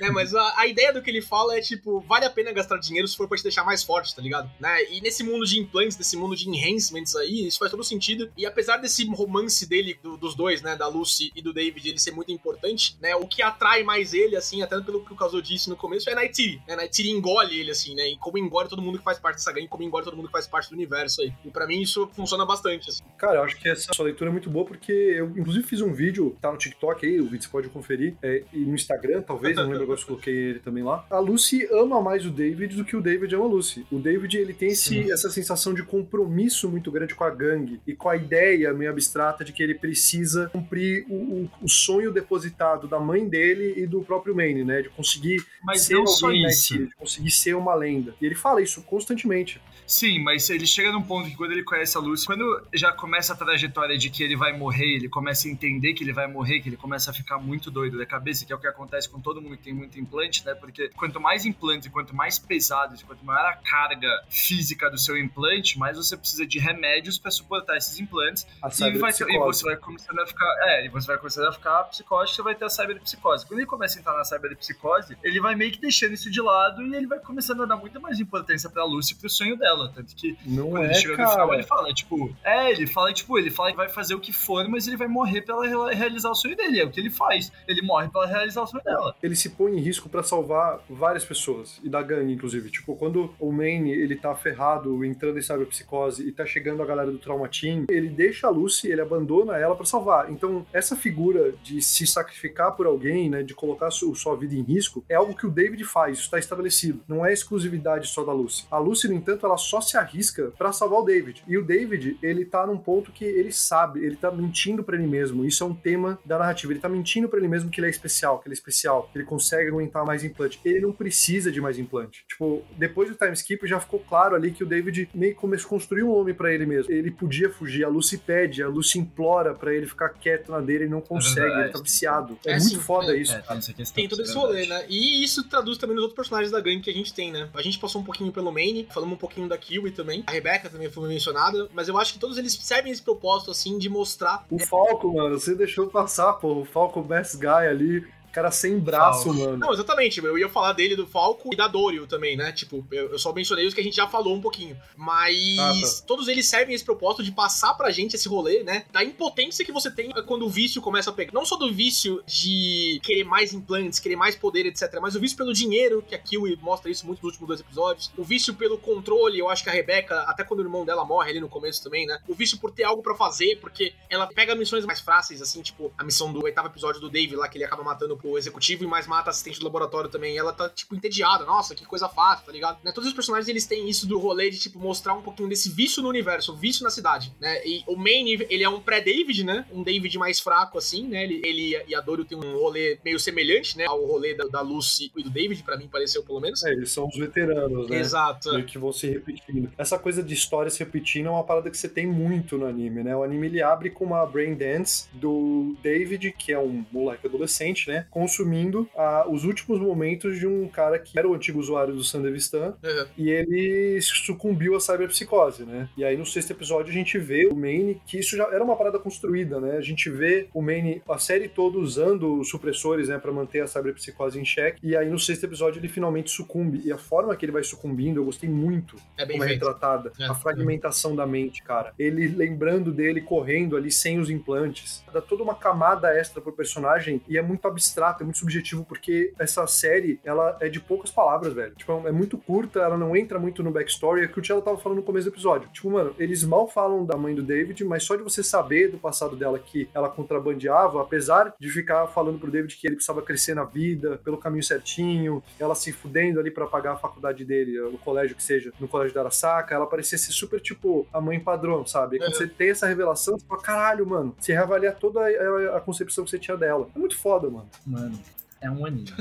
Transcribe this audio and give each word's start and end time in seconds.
Né, 0.00 0.10
mas 0.12 0.34
a, 0.34 0.60
a 0.60 0.66
ideia 0.66 0.92
do 0.92 1.02
que 1.02 1.10
ele 1.10 1.22
fala 1.22 1.56
é, 1.56 1.60
tipo, 1.60 2.00
vale 2.00 2.24
a 2.24 2.30
pena 2.30 2.52
gastar 2.52 2.78
dinheiro 2.78 3.08
se 3.08 3.16
for 3.16 3.26
pra 3.26 3.36
te 3.36 3.42
deixar 3.42 3.64
mais 3.64 3.82
forte, 3.82 4.14
tá 4.14 4.22
ligado? 4.22 4.50
Né, 4.60 4.92
e 4.92 5.00
nesse 5.00 5.22
mundo 5.24 5.44
de 5.44 5.58
implantes, 5.58 5.96
nesse 5.98 6.16
mundo 6.16 6.36
de 6.36 6.48
enhancements 6.48 7.16
aí, 7.16 7.48
isso 7.48 7.58
faz 7.58 7.70
todo 7.70 7.82
sentido, 7.82 8.30
e 8.36 8.46
apesar 8.46 8.76
desse 8.76 9.07
romance 9.14 9.68
dele, 9.68 9.98
do- 10.02 10.16
dos 10.16 10.34
dois, 10.34 10.62
né, 10.62 10.76
da 10.76 10.86
Lucy 10.88 11.30
e 11.34 11.42
do 11.42 11.52
David, 11.52 11.88
ele 11.88 11.98
ser 11.98 12.12
muito 12.12 12.30
importante, 12.32 12.96
né, 13.00 13.14
o 13.16 13.26
que 13.26 13.42
atrai 13.42 13.82
mais 13.82 14.14
ele, 14.14 14.36
assim, 14.36 14.62
até 14.62 14.80
pelo 14.80 15.04
que 15.04 15.12
o 15.12 15.16
Kazuo 15.16 15.42
disse 15.42 15.68
no 15.68 15.76
começo, 15.76 16.08
é 16.10 16.14
Nightiri, 16.14 16.60
né, 16.66 16.76
Nightiri 16.76 17.10
engole 17.10 17.58
ele, 17.58 17.70
assim, 17.70 17.94
né, 17.94 18.08
e 18.08 18.16
como 18.18 18.38
engole 18.38 18.68
todo 18.68 18.82
mundo 18.82 18.98
que 18.98 19.04
faz 19.04 19.18
parte 19.18 19.36
dessa 19.36 19.52
gangue, 19.52 19.68
como 19.68 19.82
engole 19.82 20.04
todo 20.04 20.16
mundo 20.16 20.26
que 20.26 20.32
faz 20.32 20.46
parte 20.46 20.68
do 20.70 20.74
universo 20.74 21.22
aí. 21.22 21.32
E 21.44 21.50
pra 21.50 21.66
mim 21.66 21.80
isso 21.82 22.08
funciona 22.14 22.44
bastante, 22.44 22.90
assim. 22.90 23.02
Cara, 23.18 23.36
eu 23.36 23.42
acho 23.42 23.56
que 23.58 23.68
essa 23.68 23.92
sua 23.94 24.04
leitura 24.06 24.30
é 24.30 24.32
muito 24.32 24.50
boa 24.50 24.64
porque 24.64 24.92
eu, 24.92 25.26
inclusive, 25.36 25.64
fiz 25.66 25.80
um 25.80 25.92
vídeo, 25.92 26.36
tá 26.40 26.50
no 26.52 26.58
TikTok 26.58 27.06
aí, 27.06 27.20
o 27.20 27.24
vídeo 27.24 27.42
você 27.42 27.48
pode 27.48 27.68
conferir, 27.68 28.16
é, 28.22 28.42
e 28.52 28.58
no 28.58 28.74
Instagram, 28.74 29.22
talvez, 29.22 29.56
não 29.56 29.64
lembro 29.64 29.82
agora 29.84 29.96
se 29.96 30.04
eu 30.04 30.08
coloquei 30.08 30.34
ele 30.34 30.58
também 30.60 30.82
lá. 30.82 31.06
A 31.10 31.18
Lucy 31.18 31.66
ama 31.72 32.00
mais 32.00 32.24
o 32.26 32.30
David 32.30 32.76
do 32.76 32.84
que 32.84 32.96
o 32.96 33.00
David 33.00 33.34
ama 33.34 33.44
a 33.44 33.48
Lucy. 33.48 33.86
O 33.90 33.98
David, 33.98 34.36
ele 34.36 34.52
tem 34.54 34.68
esse, 34.68 35.10
essa 35.10 35.30
sensação 35.30 35.74
de 35.74 35.82
compromisso 35.82 36.68
muito 36.68 36.90
grande 36.90 37.14
com 37.14 37.24
a 37.24 37.30
gangue 37.30 37.80
e 37.86 37.94
com 37.94 38.08
a 38.08 38.16
ideia 38.16 38.72
meio 38.72 38.90
abstrata 38.98 39.44
de 39.44 39.52
que 39.52 39.62
ele 39.62 39.74
precisa 39.74 40.48
cumprir 40.50 41.06
o, 41.08 41.14
o- 41.14 41.50
o 41.62 41.68
sonho 41.68 42.12
depositado 42.12 42.86
da 42.86 42.98
mãe 42.98 43.28
dele 43.28 43.74
e 43.76 43.86
do 43.86 44.02
próprio 44.02 44.34
Maine, 44.34 44.64
né? 44.64 44.82
De 44.82 44.88
conseguir 44.90 45.44
Mas 45.62 45.82
ser 45.82 45.94
não 45.94 46.06
só 46.06 46.30
isso. 46.32 46.74
equipe, 46.74 46.90
de 46.90 46.96
conseguir 46.96 47.30
ser 47.30 47.54
uma 47.54 47.74
lenda. 47.74 48.14
E 48.20 48.26
ele 48.26 48.34
fala 48.34 48.60
isso 48.60 48.82
constantemente. 48.82 49.60
Sim, 49.86 50.18
mas 50.22 50.50
ele 50.50 50.66
chega 50.66 50.92
num 50.92 51.02
ponto 51.02 51.30
que 51.30 51.36
quando 51.36 51.52
ele 51.52 51.62
conhece 51.62 51.96
a 51.96 52.00
Lucy, 52.00 52.26
quando 52.26 52.44
já 52.74 52.92
começa 52.92 53.32
a 53.32 53.36
trajetória 53.36 53.96
de 53.96 54.10
que 54.10 54.22
ele 54.22 54.36
vai 54.36 54.52
morrer, 54.56 54.96
ele 54.96 55.08
começa 55.08 55.48
a 55.48 55.50
entender 55.50 55.94
que 55.94 56.04
ele 56.04 56.12
vai 56.12 56.26
morrer, 56.26 56.60
que 56.60 56.68
ele 56.68 56.76
começa 56.76 57.10
a 57.10 57.14
ficar 57.14 57.38
muito 57.38 57.70
doido 57.70 57.96
da 57.96 58.04
cabeça, 58.04 58.44
que 58.44 58.52
é 58.52 58.56
o 58.56 58.58
que 58.58 58.66
acontece 58.66 59.08
com 59.08 59.18
todo 59.20 59.40
mundo 59.40 59.56
que 59.56 59.62
tem 59.62 59.72
muito 59.72 59.98
implante, 59.98 60.44
né? 60.44 60.54
Porque 60.54 60.90
quanto 60.90 61.18
mais 61.18 61.46
implantes, 61.46 61.88
quanto 61.90 62.14
mais 62.14 62.38
pesados, 62.38 63.02
quanto 63.02 63.24
maior 63.24 63.46
a 63.48 63.54
carga 63.54 64.10
física 64.28 64.90
do 64.90 64.98
seu 64.98 65.16
implante, 65.16 65.78
mais 65.78 65.96
você 65.96 66.16
precisa 66.16 66.46
de 66.46 66.58
remédios 66.58 67.16
para 67.18 67.30
suportar 67.30 67.76
esses 67.78 67.98
implantes. 67.98 68.46
A 68.62 68.68
E, 68.68 68.70
vai 68.96 69.12
ter- 69.12 69.28
e 69.28 69.38
você 69.38 69.64
vai 69.64 69.76
começando 69.76 70.18
a 70.20 70.26
ficar. 70.26 70.46
É, 70.62 70.86
e 70.86 70.88
você 70.88 71.06
vai 71.06 71.18
começando 71.18 71.46
a 71.48 71.52
ficar 71.52 71.84
psicótico, 71.84 72.36
você 72.36 72.42
vai 72.42 72.54
ter 72.54 72.64
a 72.64 72.70
cyberpsicose. 72.70 73.46
Quando 73.46 73.58
ele 73.60 73.66
começa 73.66 73.98
a 73.98 74.00
entrar 74.00 74.14
na 74.16 74.24
cyberpsicose, 74.24 75.16
ele 75.22 75.40
vai 75.40 75.54
meio 75.54 75.70
que 75.72 75.80
deixando 75.80 76.12
isso 76.14 76.30
de 76.30 76.40
lado 76.40 76.82
e 76.82 76.94
ele 76.94 77.06
vai 77.06 77.18
começando 77.18 77.62
a 77.62 77.66
dar 77.66 77.76
muita 77.76 78.00
mais 78.00 78.18
importância 78.20 78.70
pra 78.70 78.84
Lucy 78.84 79.12
e 79.14 79.16
pro 79.16 79.28
sonho 79.28 79.56
dela. 79.56 79.92
Tanto 79.94 80.14
que 80.14 80.36
Não 80.46 80.70
quando 80.70 80.84
é, 80.84 80.86
ele 80.86 80.94
chega 80.94 81.16
no 81.16 81.28
final, 81.30 81.46
cara. 81.48 81.54
ele 81.58 81.66
fala, 81.66 81.92
tipo, 81.92 82.36
é, 82.44 82.70
ele 82.70 82.86
fala, 82.86 83.12
tipo, 83.12 83.38
ele 83.38 83.50
fala 83.50 83.70
que 83.70 83.76
vai 83.76 83.88
fazer 83.88 84.14
o 84.14 84.20
que 84.20 84.32
for, 84.32 84.66
mas 84.68 84.86
ele 84.86 84.96
vai 84.96 85.08
morrer 85.08 85.42
pela 85.42 85.66
ela 85.66 85.92
realizar 85.92 86.30
o 86.30 86.34
sonho 86.34 86.56
dele. 86.56 86.80
É 86.80 86.84
o 86.84 86.90
que 86.90 87.00
ele 87.00 87.10
faz. 87.10 87.52
Ele 87.66 87.82
morre 87.82 88.08
pela 88.08 88.26
realizar 88.26 88.62
o 88.62 88.66
sonho 88.66 88.82
dela. 88.84 89.14
ele 89.22 89.34
se 89.36 89.50
põe 89.50 89.72
em 89.76 89.80
risco 89.80 90.08
pra 90.08 90.22
salvar 90.22 90.78
várias 90.88 91.24
pessoas, 91.24 91.80
e 91.82 91.88
da 91.88 92.00
gangue, 92.02 92.32
inclusive. 92.32 92.70
Tipo, 92.70 92.94
quando 92.96 93.34
o 93.38 93.52
Maine, 93.52 93.90
ele 93.92 94.16
tá 94.16 94.34
ferrado, 94.34 95.04
entrando 95.04 95.38
em 95.38 95.42
cyberpsicose, 95.42 96.26
e 96.26 96.32
tá 96.32 96.44
chegando 96.46 96.82
a 96.82 96.86
galera 96.86 97.10
do 97.10 97.18
Trauma 97.18 97.48
Team, 97.48 97.84
ele 97.88 98.08
deixa 98.08 98.46
a 98.46 98.50
Lucy, 98.50 98.77
ele 98.86 99.00
abandona 99.00 99.56
ela 99.56 99.74
pra 99.74 99.84
salvar. 99.86 100.30
Então, 100.30 100.64
essa 100.72 100.94
figura 100.94 101.52
de 101.62 101.80
se 101.82 102.06
sacrificar 102.06 102.72
por 102.76 102.86
alguém, 102.86 103.28
né, 103.30 103.42
de 103.42 103.54
colocar 103.54 103.90
su- 103.90 104.14
sua 104.14 104.36
vida 104.36 104.54
em 104.54 104.62
risco, 104.62 105.04
é 105.08 105.14
algo 105.14 105.34
que 105.34 105.46
o 105.46 105.50
David 105.50 105.82
faz, 105.84 106.18
isso 106.18 106.30
tá 106.30 106.38
estabelecido. 106.38 107.00
Não 107.08 107.24
é 107.24 107.32
exclusividade 107.32 108.08
só 108.08 108.22
da 108.24 108.32
Lucy. 108.32 108.66
A 108.70 108.78
Lucy, 108.78 109.08
no 109.08 109.14
entanto, 109.14 109.46
ela 109.46 109.56
só 109.56 109.80
se 109.80 109.96
arrisca 109.96 110.52
pra 110.58 110.72
salvar 110.72 111.00
o 111.00 111.04
David. 111.04 111.42
E 111.48 111.56
o 111.56 111.64
David, 111.64 112.18
ele 112.22 112.44
tá 112.44 112.66
num 112.66 112.76
ponto 112.78 113.10
que 113.10 113.24
ele 113.24 113.50
sabe, 113.50 114.04
ele 114.04 114.16
tá 114.16 114.30
mentindo 114.30 114.84
pra 114.84 114.96
ele 114.96 115.06
mesmo. 115.06 115.44
Isso 115.44 115.64
é 115.64 115.66
um 115.66 115.74
tema 115.74 116.18
da 116.24 116.38
narrativa. 116.38 116.72
Ele 116.72 116.80
tá 116.80 116.88
mentindo 116.88 117.28
pra 117.28 117.38
ele 117.38 117.48
mesmo 117.48 117.70
que 117.70 117.80
ele 117.80 117.86
é 117.86 117.90
especial, 117.90 118.38
que 118.38 118.48
ele 118.48 118.52
é 118.52 118.58
especial, 118.58 119.08
que 119.12 119.18
ele 119.18 119.24
consegue 119.24 119.68
aguentar 119.70 120.04
mais 120.04 120.22
implante. 120.24 120.60
Ele 120.64 120.80
não 120.80 120.92
precisa 120.92 121.50
de 121.50 121.60
mais 121.60 121.78
implante. 121.78 122.24
Tipo, 122.28 122.62
depois 122.76 123.08
do 123.08 123.14
time 123.16 123.32
skip 123.32 123.66
já 123.66 123.80
ficou 123.80 124.00
claro 124.00 124.34
ali 124.36 124.50
que 124.50 124.62
o 124.62 124.66
David 124.66 125.08
meio 125.14 125.34
que 125.34 125.40
começou 125.40 125.66
a 125.66 125.70
construir 125.70 126.02
um 126.02 126.10
homem 126.10 126.34
pra 126.34 126.52
ele 126.52 126.66
mesmo. 126.66 126.92
Ele 126.92 127.10
podia 127.10 127.50
fugir, 127.50 127.84
a 127.84 127.88
Lucy 127.88 128.18
pede, 128.18 128.62
a 128.62 128.67
Lucy 128.68 128.98
implora 128.98 129.54
pra 129.54 129.74
ele 129.74 129.86
ficar 129.86 130.10
quieto 130.10 130.50
na 130.50 130.60
dele 130.60 130.84
e 130.84 130.88
não 130.88 131.00
consegue, 131.00 131.40
verdade. 131.40 131.62
ele 131.64 131.72
tá 131.72 131.80
viciado. 131.80 132.38
É, 132.44 132.52
É, 132.52 132.58
muito 132.58 132.68
sim, 132.68 132.78
foda 132.78 133.12
é, 133.16 133.20
isso. 133.20 133.42
tá 133.42 133.54
nessa 133.54 133.72
questão. 133.72 133.94
Tem 133.94 134.08
todo 134.08 134.22
esse 134.22 134.34
rolê, 134.34 134.66
né? 134.66 134.84
E 134.88 135.24
isso 135.24 135.44
traduz 135.48 135.78
também 135.78 135.94
nos 135.96 136.02
outros 136.02 136.16
personagens 136.16 136.50
da 136.52 136.60
gangue 136.60 136.80
que 136.80 136.90
a 136.90 136.94
gente 136.94 137.12
tem, 137.12 137.32
né? 137.32 137.48
A 137.54 137.62
gente 137.62 137.78
passou 137.78 138.00
um 138.00 138.04
pouquinho 138.04 138.32
pelo 138.32 138.52
Maine, 138.52 138.86
falamos 138.90 139.14
um 139.14 139.18
pouquinho 139.18 139.48
da 139.48 139.56
Kiwi 139.58 139.90
também. 139.90 140.22
A 140.26 140.30
Rebecca 140.30 140.68
também 140.68 140.90
foi 140.90 141.08
mencionada, 141.08 141.68
mas 141.72 141.88
eu 141.88 141.98
acho 141.98 142.12
que 142.12 142.18
todos 142.18 142.38
eles 142.38 142.52
servem 142.52 142.92
esse 142.92 143.02
propósito, 143.02 143.50
assim, 143.50 143.78
de 143.78 143.88
mostrar. 143.88 144.44
O 144.50 144.58
Falco, 144.58 145.12
mano, 145.14 145.38
você 145.38 145.54
deixou 145.54 145.88
passar, 145.88 146.34
pô. 146.34 146.60
O 146.60 146.64
Falco 146.64 147.02
Best 147.02 147.36
Guy 147.36 147.46
ali, 147.48 148.06
cara 148.32 148.50
sem 148.50 148.78
braço, 148.78 149.24
Falco. 149.24 149.38
mano. 149.40 149.56
Não, 149.56 149.72
exatamente. 149.72 150.18
Eu 150.20 150.38
ia 150.38 150.48
falar 150.48 150.72
dele, 150.72 150.94
do 150.96 151.06
Falco 151.06 151.50
e 151.52 151.56
da 151.56 151.66
Dorio 151.68 152.06
também, 152.06 152.36
né? 152.36 152.52
Tipo, 152.52 152.86
eu, 152.90 153.10
eu 153.12 153.18
só 153.18 153.32
mencionei 153.32 153.66
os 153.66 153.74
que 153.74 153.80
a 153.80 153.84
gente 153.84 153.96
já 153.96 154.06
falou 154.08 154.34
um 154.34 154.40
pouquinho. 154.40 154.76
Mas 154.96 155.36
Ah, 155.58 155.72
tá. 155.72 156.04
todos 156.06 156.28
eles 156.28 156.46
servem 156.48 156.74
esse 156.74 156.84
propósito 156.84 157.22
de 157.22 157.32
passar 157.32 157.74
pra 157.74 157.90
gente 157.90 158.14
esse 158.14 158.28
rolê, 158.28 158.62
né? 158.62 158.84
Da 158.92 159.02
impotência 159.02 159.64
que 159.64 159.72
você 159.72 159.90
tem 159.90 160.10
quando 160.26 160.44
o 160.44 160.48
vício 160.50 160.80
começa 160.82 161.10
a 161.10 161.12
pegar. 161.12 161.32
Não 161.32 161.44
só 161.44 161.56
do 161.56 161.72
vício 161.72 162.22
de 162.26 163.00
querer 163.02 163.24
mais 163.24 163.52
implantes, 163.52 163.98
querer 163.98 164.16
mais 164.16 164.36
poder, 164.36 164.66
etc. 164.66 164.98
Mas 165.00 165.14
o 165.14 165.20
vício 165.20 165.36
pelo 165.36 165.52
dinheiro, 165.52 166.02
que 166.06 166.14
a 166.14 166.18
Kiwi 166.18 166.56
mostra 166.60 166.90
isso 166.90 167.06
muito 167.06 167.18
nos 167.18 167.24
últimos 167.32 167.48
dois 167.48 167.60
episódios. 167.60 168.10
O 168.16 168.24
vício 168.24 168.54
pelo 168.54 168.76
controle, 168.78 169.38
eu 169.38 169.48
acho 169.48 169.62
que 169.64 169.70
a 169.70 169.72
Rebeca, 169.72 170.20
até 170.22 170.44
quando 170.44 170.60
o 170.60 170.62
irmão 170.62 170.84
dela 170.84 171.04
morre 171.04 171.30
ali 171.30 171.40
no 171.40 171.48
começo 171.48 171.82
também, 171.82 172.06
né? 172.06 172.18
O 172.28 172.34
vício 172.34 172.58
por 172.58 172.70
ter 172.70 172.84
algo 172.84 173.02
pra 173.02 173.14
fazer, 173.14 173.56
porque 173.60 173.92
ela 174.10 174.26
pega 174.26 174.54
missões 174.54 174.84
mais 174.84 175.00
fáceis, 175.00 175.40
assim, 175.40 175.62
tipo 175.62 175.92
a 175.96 176.04
missão 176.04 176.32
do 176.32 176.42
oitavo 176.44 176.68
episódio 176.68 177.00
do 177.00 177.08
Dave 177.08 177.34
lá, 177.36 177.48
que 177.48 177.56
ele 177.56 177.64
acaba 177.64 177.82
matando 177.82 178.16
o 178.24 178.38
executivo 178.38 178.84
e 178.84 178.86
mais 178.86 179.06
mata 179.06 179.28
a 179.28 179.30
assistente 179.30 179.58
do 179.58 179.64
laboratório 179.64 180.10
também. 180.10 180.34
E 180.34 180.38
ela 180.38 180.52
tá, 180.52 180.68
tipo, 180.68 180.94
entediada. 180.94 181.44
Nossa, 181.44 181.74
que 181.74 181.84
coisa 181.84 182.08
fácil, 182.08 182.46
tá 182.46 182.52
ligado? 182.52 182.78
Né? 182.82 182.92
Todos 182.92 183.08
os 183.08 183.14
personagens, 183.14 183.48
eles 183.48 183.66
têm 183.66 183.88
isso 183.88 184.06
do 184.06 184.18
rolê 184.18 184.50
de, 184.50 184.58
tipo, 184.58 184.78
mostrar 184.78 185.14
um 185.14 185.22
pouquinho 185.22 185.48
desse 185.48 185.70
vício 185.70 186.02
no 186.02 186.08
universo, 186.08 186.54
vício 186.56 186.82
na 186.82 186.90
cidade, 186.90 187.32
né? 187.40 187.66
E 187.66 187.82
o 187.86 187.96
Maine, 187.96 188.46
ele 188.48 188.64
é 188.64 188.68
um 188.68 188.80
pré-David, 188.80 189.44
né? 189.44 189.66
Um 189.72 189.82
David 189.82 190.16
mais 190.18 190.40
fraco, 190.40 190.78
assim, 190.78 191.06
né? 191.06 191.24
Ele, 191.24 191.40
ele 191.44 191.82
e 191.86 191.94
a 191.94 192.00
Dorio 192.00 192.24
tem 192.24 192.36
um 192.38 192.58
rolê 192.58 192.98
meio 193.04 193.18
semelhante, 193.18 193.76
né? 193.76 193.86
Ao 193.86 194.04
rolê 194.04 194.34
da, 194.34 194.44
da 194.44 194.60
Lucy 194.60 195.10
e 195.16 195.22
do 195.22 195.30
David, 195.30 195.62
pra 195.62 195.76
mim, 195.76 195.88
pareceu, 195.88 196.22
pelo 196.22 196.40
menos. 196.40 196.64
É, 196.64 196.72
eles 196.72 196.90
são 196.90 197.06
os 197.06 197.16
veteranos, 197.16 197.88
né? 197.88 197.98
Exato. 197.98 198.52
meio 198.52 198.64
que 198.64 198.78
vão 198.78 198.92
se 198.92 199.08
repetindo. 199.08 199.70
Essa 199.76 199.98
coisa 199.98 200.22
de 200.22 200.34
história 200.34 200.70
se 200.70 200.78
repetindo 200.80 201.26
é 201.26 201.30
uma 201.30 201.44
parada 201.44 201.70
que 201.70 201.76
você 201.76 201.88
tem 201.88 202.06
muito 202.06 202.56
no 202.56 202.66
anime, 202.66 203.02
né? 203.02 203.16
O 203.16 203.22
anime 203.22 203.46
ele 203.46 203.62
abre 203.62 203.90
com 203.90 204.04
uma 204.04 204.24
brain 204.26 204.54
dance 204.54 205.08
do 205.12 205.76
David, 205.82 206.32
que 206.32 206.52
é 206.52 206.58
um 206.58 206.84
moleque 206.92 207.26
adolescente, 207.26 207.88
né? 207.88 208.06
Consumindo 208.10 208.88
ah, 208.96 209.26
os 209.28 209.44
últimos 209.44 209.80
momentos 209.80 210.38
de 210.38 210.46
um 210.46 210.66
cara 210.68 210.98
que 210.98 211.18
era 211.18 211.28
o 211.28 211.34
antigo 211.34 211.58
usuário 211.58 211.94
do 211.94 212.04
Sandevistan 212.04 212.74
Uhum. 212.82 213.06
e 213.16 213.30
ele 213.30 214.00
sucumbiu 214.00 214.76
à 214.76 214.80
cyberpsicose, 214.80 215.64
né? 215.64 215.88
E 215.96 216.04
aí 216.04 216.16
no 216.16 216.26
sexto 216.26 216.50
episódio 216.50 216.90
a 216.90 216.94
gente 216.94 217.18
vê 217.18 217.46
o 217.46 217.54
Maine, 217.54 218.00
que 218.06 218.18
isso 218.18 218.36
já 218.36 218.44
era 218.52 218.62
uma 218.62 218.76
parada 218.76 218.98
construída, 218.98 219.60
né? 219.60 219.76
A 219.76 219.80
gente 219.80 220.10
vê 220.10 220.48
o 220.52 220.60
Maine 220.62 221.02
a 221.08 221.18
série 221.18 221.48
toda 221.48 221.78
usando 221.78 222.38
os 222.40 222.48
supressores, 222.48 223.08
né, 223.08 223.18
para 223.18 223.32
manter 223.32 223.60
a 223.60 223.66
cyberpsicose 223.66 224.38
em 224.38 224.44
xeque. 224.44 224.78
E 224.82 224.96
aí 224.96 225.08
no 225.08 225.18
sexto 225.18 225.44
episódio 225.44 225.78
ele 225.80 225.88
finalmente 225.88 226.30
sucumbe. 226.30 226.80
E 226.84 226.92
a 226.92 226.98
forma 226.98 227.34
que 227.36 227.44
ele 227.44 227.52
vai 227.52 227.62
sucumbindo, 227.64 228.18
eu 228.20 228.24
gostei 228.24 228.48
muito 228.48 228.96
É 229.16 229.24
bem 229.24 229.36
como 229.36 229.44
é 229.44 229.48
feito. 229.48 229.64
retratada. 229.64 230.12
É. 230.20 230.24
A 230.26 230.34
fragmentação 230.34 231.14
da 231.14 231.26
mente, 231.26 231.62
cara. 231.62 231.92
Ele 231.98 232.28
lembrando 232.28 232.92
dele 232.92 233.20
correndo 233.20 233.76
ali 233.76 233.90
sem 233.90 234.18
os 234.18 234.30
implantes. 234.30 235.02
Dá 235.12 235.20
toda 235.20 235.42
uma 235.42 235.54
camada 235.54 236.12
extra 236.14 236.40
pro 236.40 236.52
personagem 236.52 237.20
e 237.28 237.36
é 237.38 237.42
muito 237.42 237.66
abstrato, 237.66 237.97
é 238.20 238.24
muito 238.24 238.38
subjetivo, 238.38 238.84
porque 238.84 239.32
essa 239.38 239.66
série, 239.66 240.20
ela 240.24 240.56
é 240.60 240.68
de 240.68 240.80
poucas 240.80 241.10
palavras, 241.10 241.52
velho. 241.52 241.74
Tipo, 241.74 242.06
é 242.06 242.12
muito 242.12 242.38
curta, 242.38 242.80
ela 242.80 242.96
não 242.96 243.14
entra 243.16 243.38
muito 243.38 243.62
no 243.62 243.70
backstory. 243.70 244.22
É 244.22 244.24
o 244.26 244.28
que 244.28 244.38
o 244.38 244.42
Tchela 244.42 244.62
tava 244.62 244.78
falando 244.78 244.98
no 244.98 245.04
começo 245.04 245.28
do 245.28 245.32
episódio. 245.34 245.68
Tipo, 245.72 245.90
mano, 245.90 246.14
eles 246.18 246.44
mal 246.44 246.68
falam 246.68 247.04
da 247.04 247.16
mãe 247.16 247.34
do 247.34 247.42
David, 247.42 247.84
mas 247.84 248.04
só 248.04 248.16
de 248.16 248.22
você 248.22 248.42
saber 248.42 248.90
do 248.90 248.98
passado 248.98 249.36
dela 249.36 249.58
que 249.58 249.88
ela 249.94 250.08
contrabandeava, 250.08 251.02
apesar 251.02 251.54
de 251.58 251.68
ficar 251.70 252.06
falando 252.08 252.38
pro 252.38 252.50
David 252.50 252.76
que 252.76 252.86
ele 252.86 252.94
precisava 252.96 253.22
crescer 253.22 253.54
na 253.54 253.64
vida, 253.64 254.18
pelo 254.24 254.38
caminho 254.38 254.62
certinho, 254.62 255.42
ela 255.58 255.74
se 255.74 255.92
fudendo 255.92 256.38
ali 256.40 256.50
pra 256.50 256.66
pagar 256.66 256.92
a 256.92 256.96
faculdade 256.96 257.44
dele, 257.44 257.78
o 257.80 257.98
colégio 257.98 258.36
que 258.36 258.42
seja, 258.42 258.72
no 258.78 258.88
colégio 258.88 259.14
da 259.14 259.20
Arasaka, 259.22 259.74
ela 259.74 259.86
parecia 259.86 260.16
ser 260.18 260.32
super, 260.32 260.60
tipo, 260.60 261.06
a 261.12 261.20
mãe 261.20 261.38
padrão, 261.40 261.84
sabe? 261.86 262.16
E 262.16 262.18
quando 262.18 262.28
Uhum. 262.28 262.34
você 262.38 262.46
tem 262.46 262.70
essa 262.70 262.86
revelação, 262.86 263.38
você 263.38 263.46
fala, 263.46 263.60
caralho, 263.62 264.06
mano, 264.06 264.34
você 264.38 264.52
reavalia 264.52 264.92
toda 264.92 265.20
a, 265.20 265.76
a 265.76 265.80
concepção 265.80 266.24
que 266.24 266.30
você 266.30 266.38
tinha 266.38 266.56
dela. 266.56 266.88
É 266.94 266.98
muito 266.98 267.16
foda, 267.18 267.48
mano. 267.50 267.68
Mano, 267.88 268.20
é 268.60 268.70
um 268.70 268.84
anime. 268.84 269.08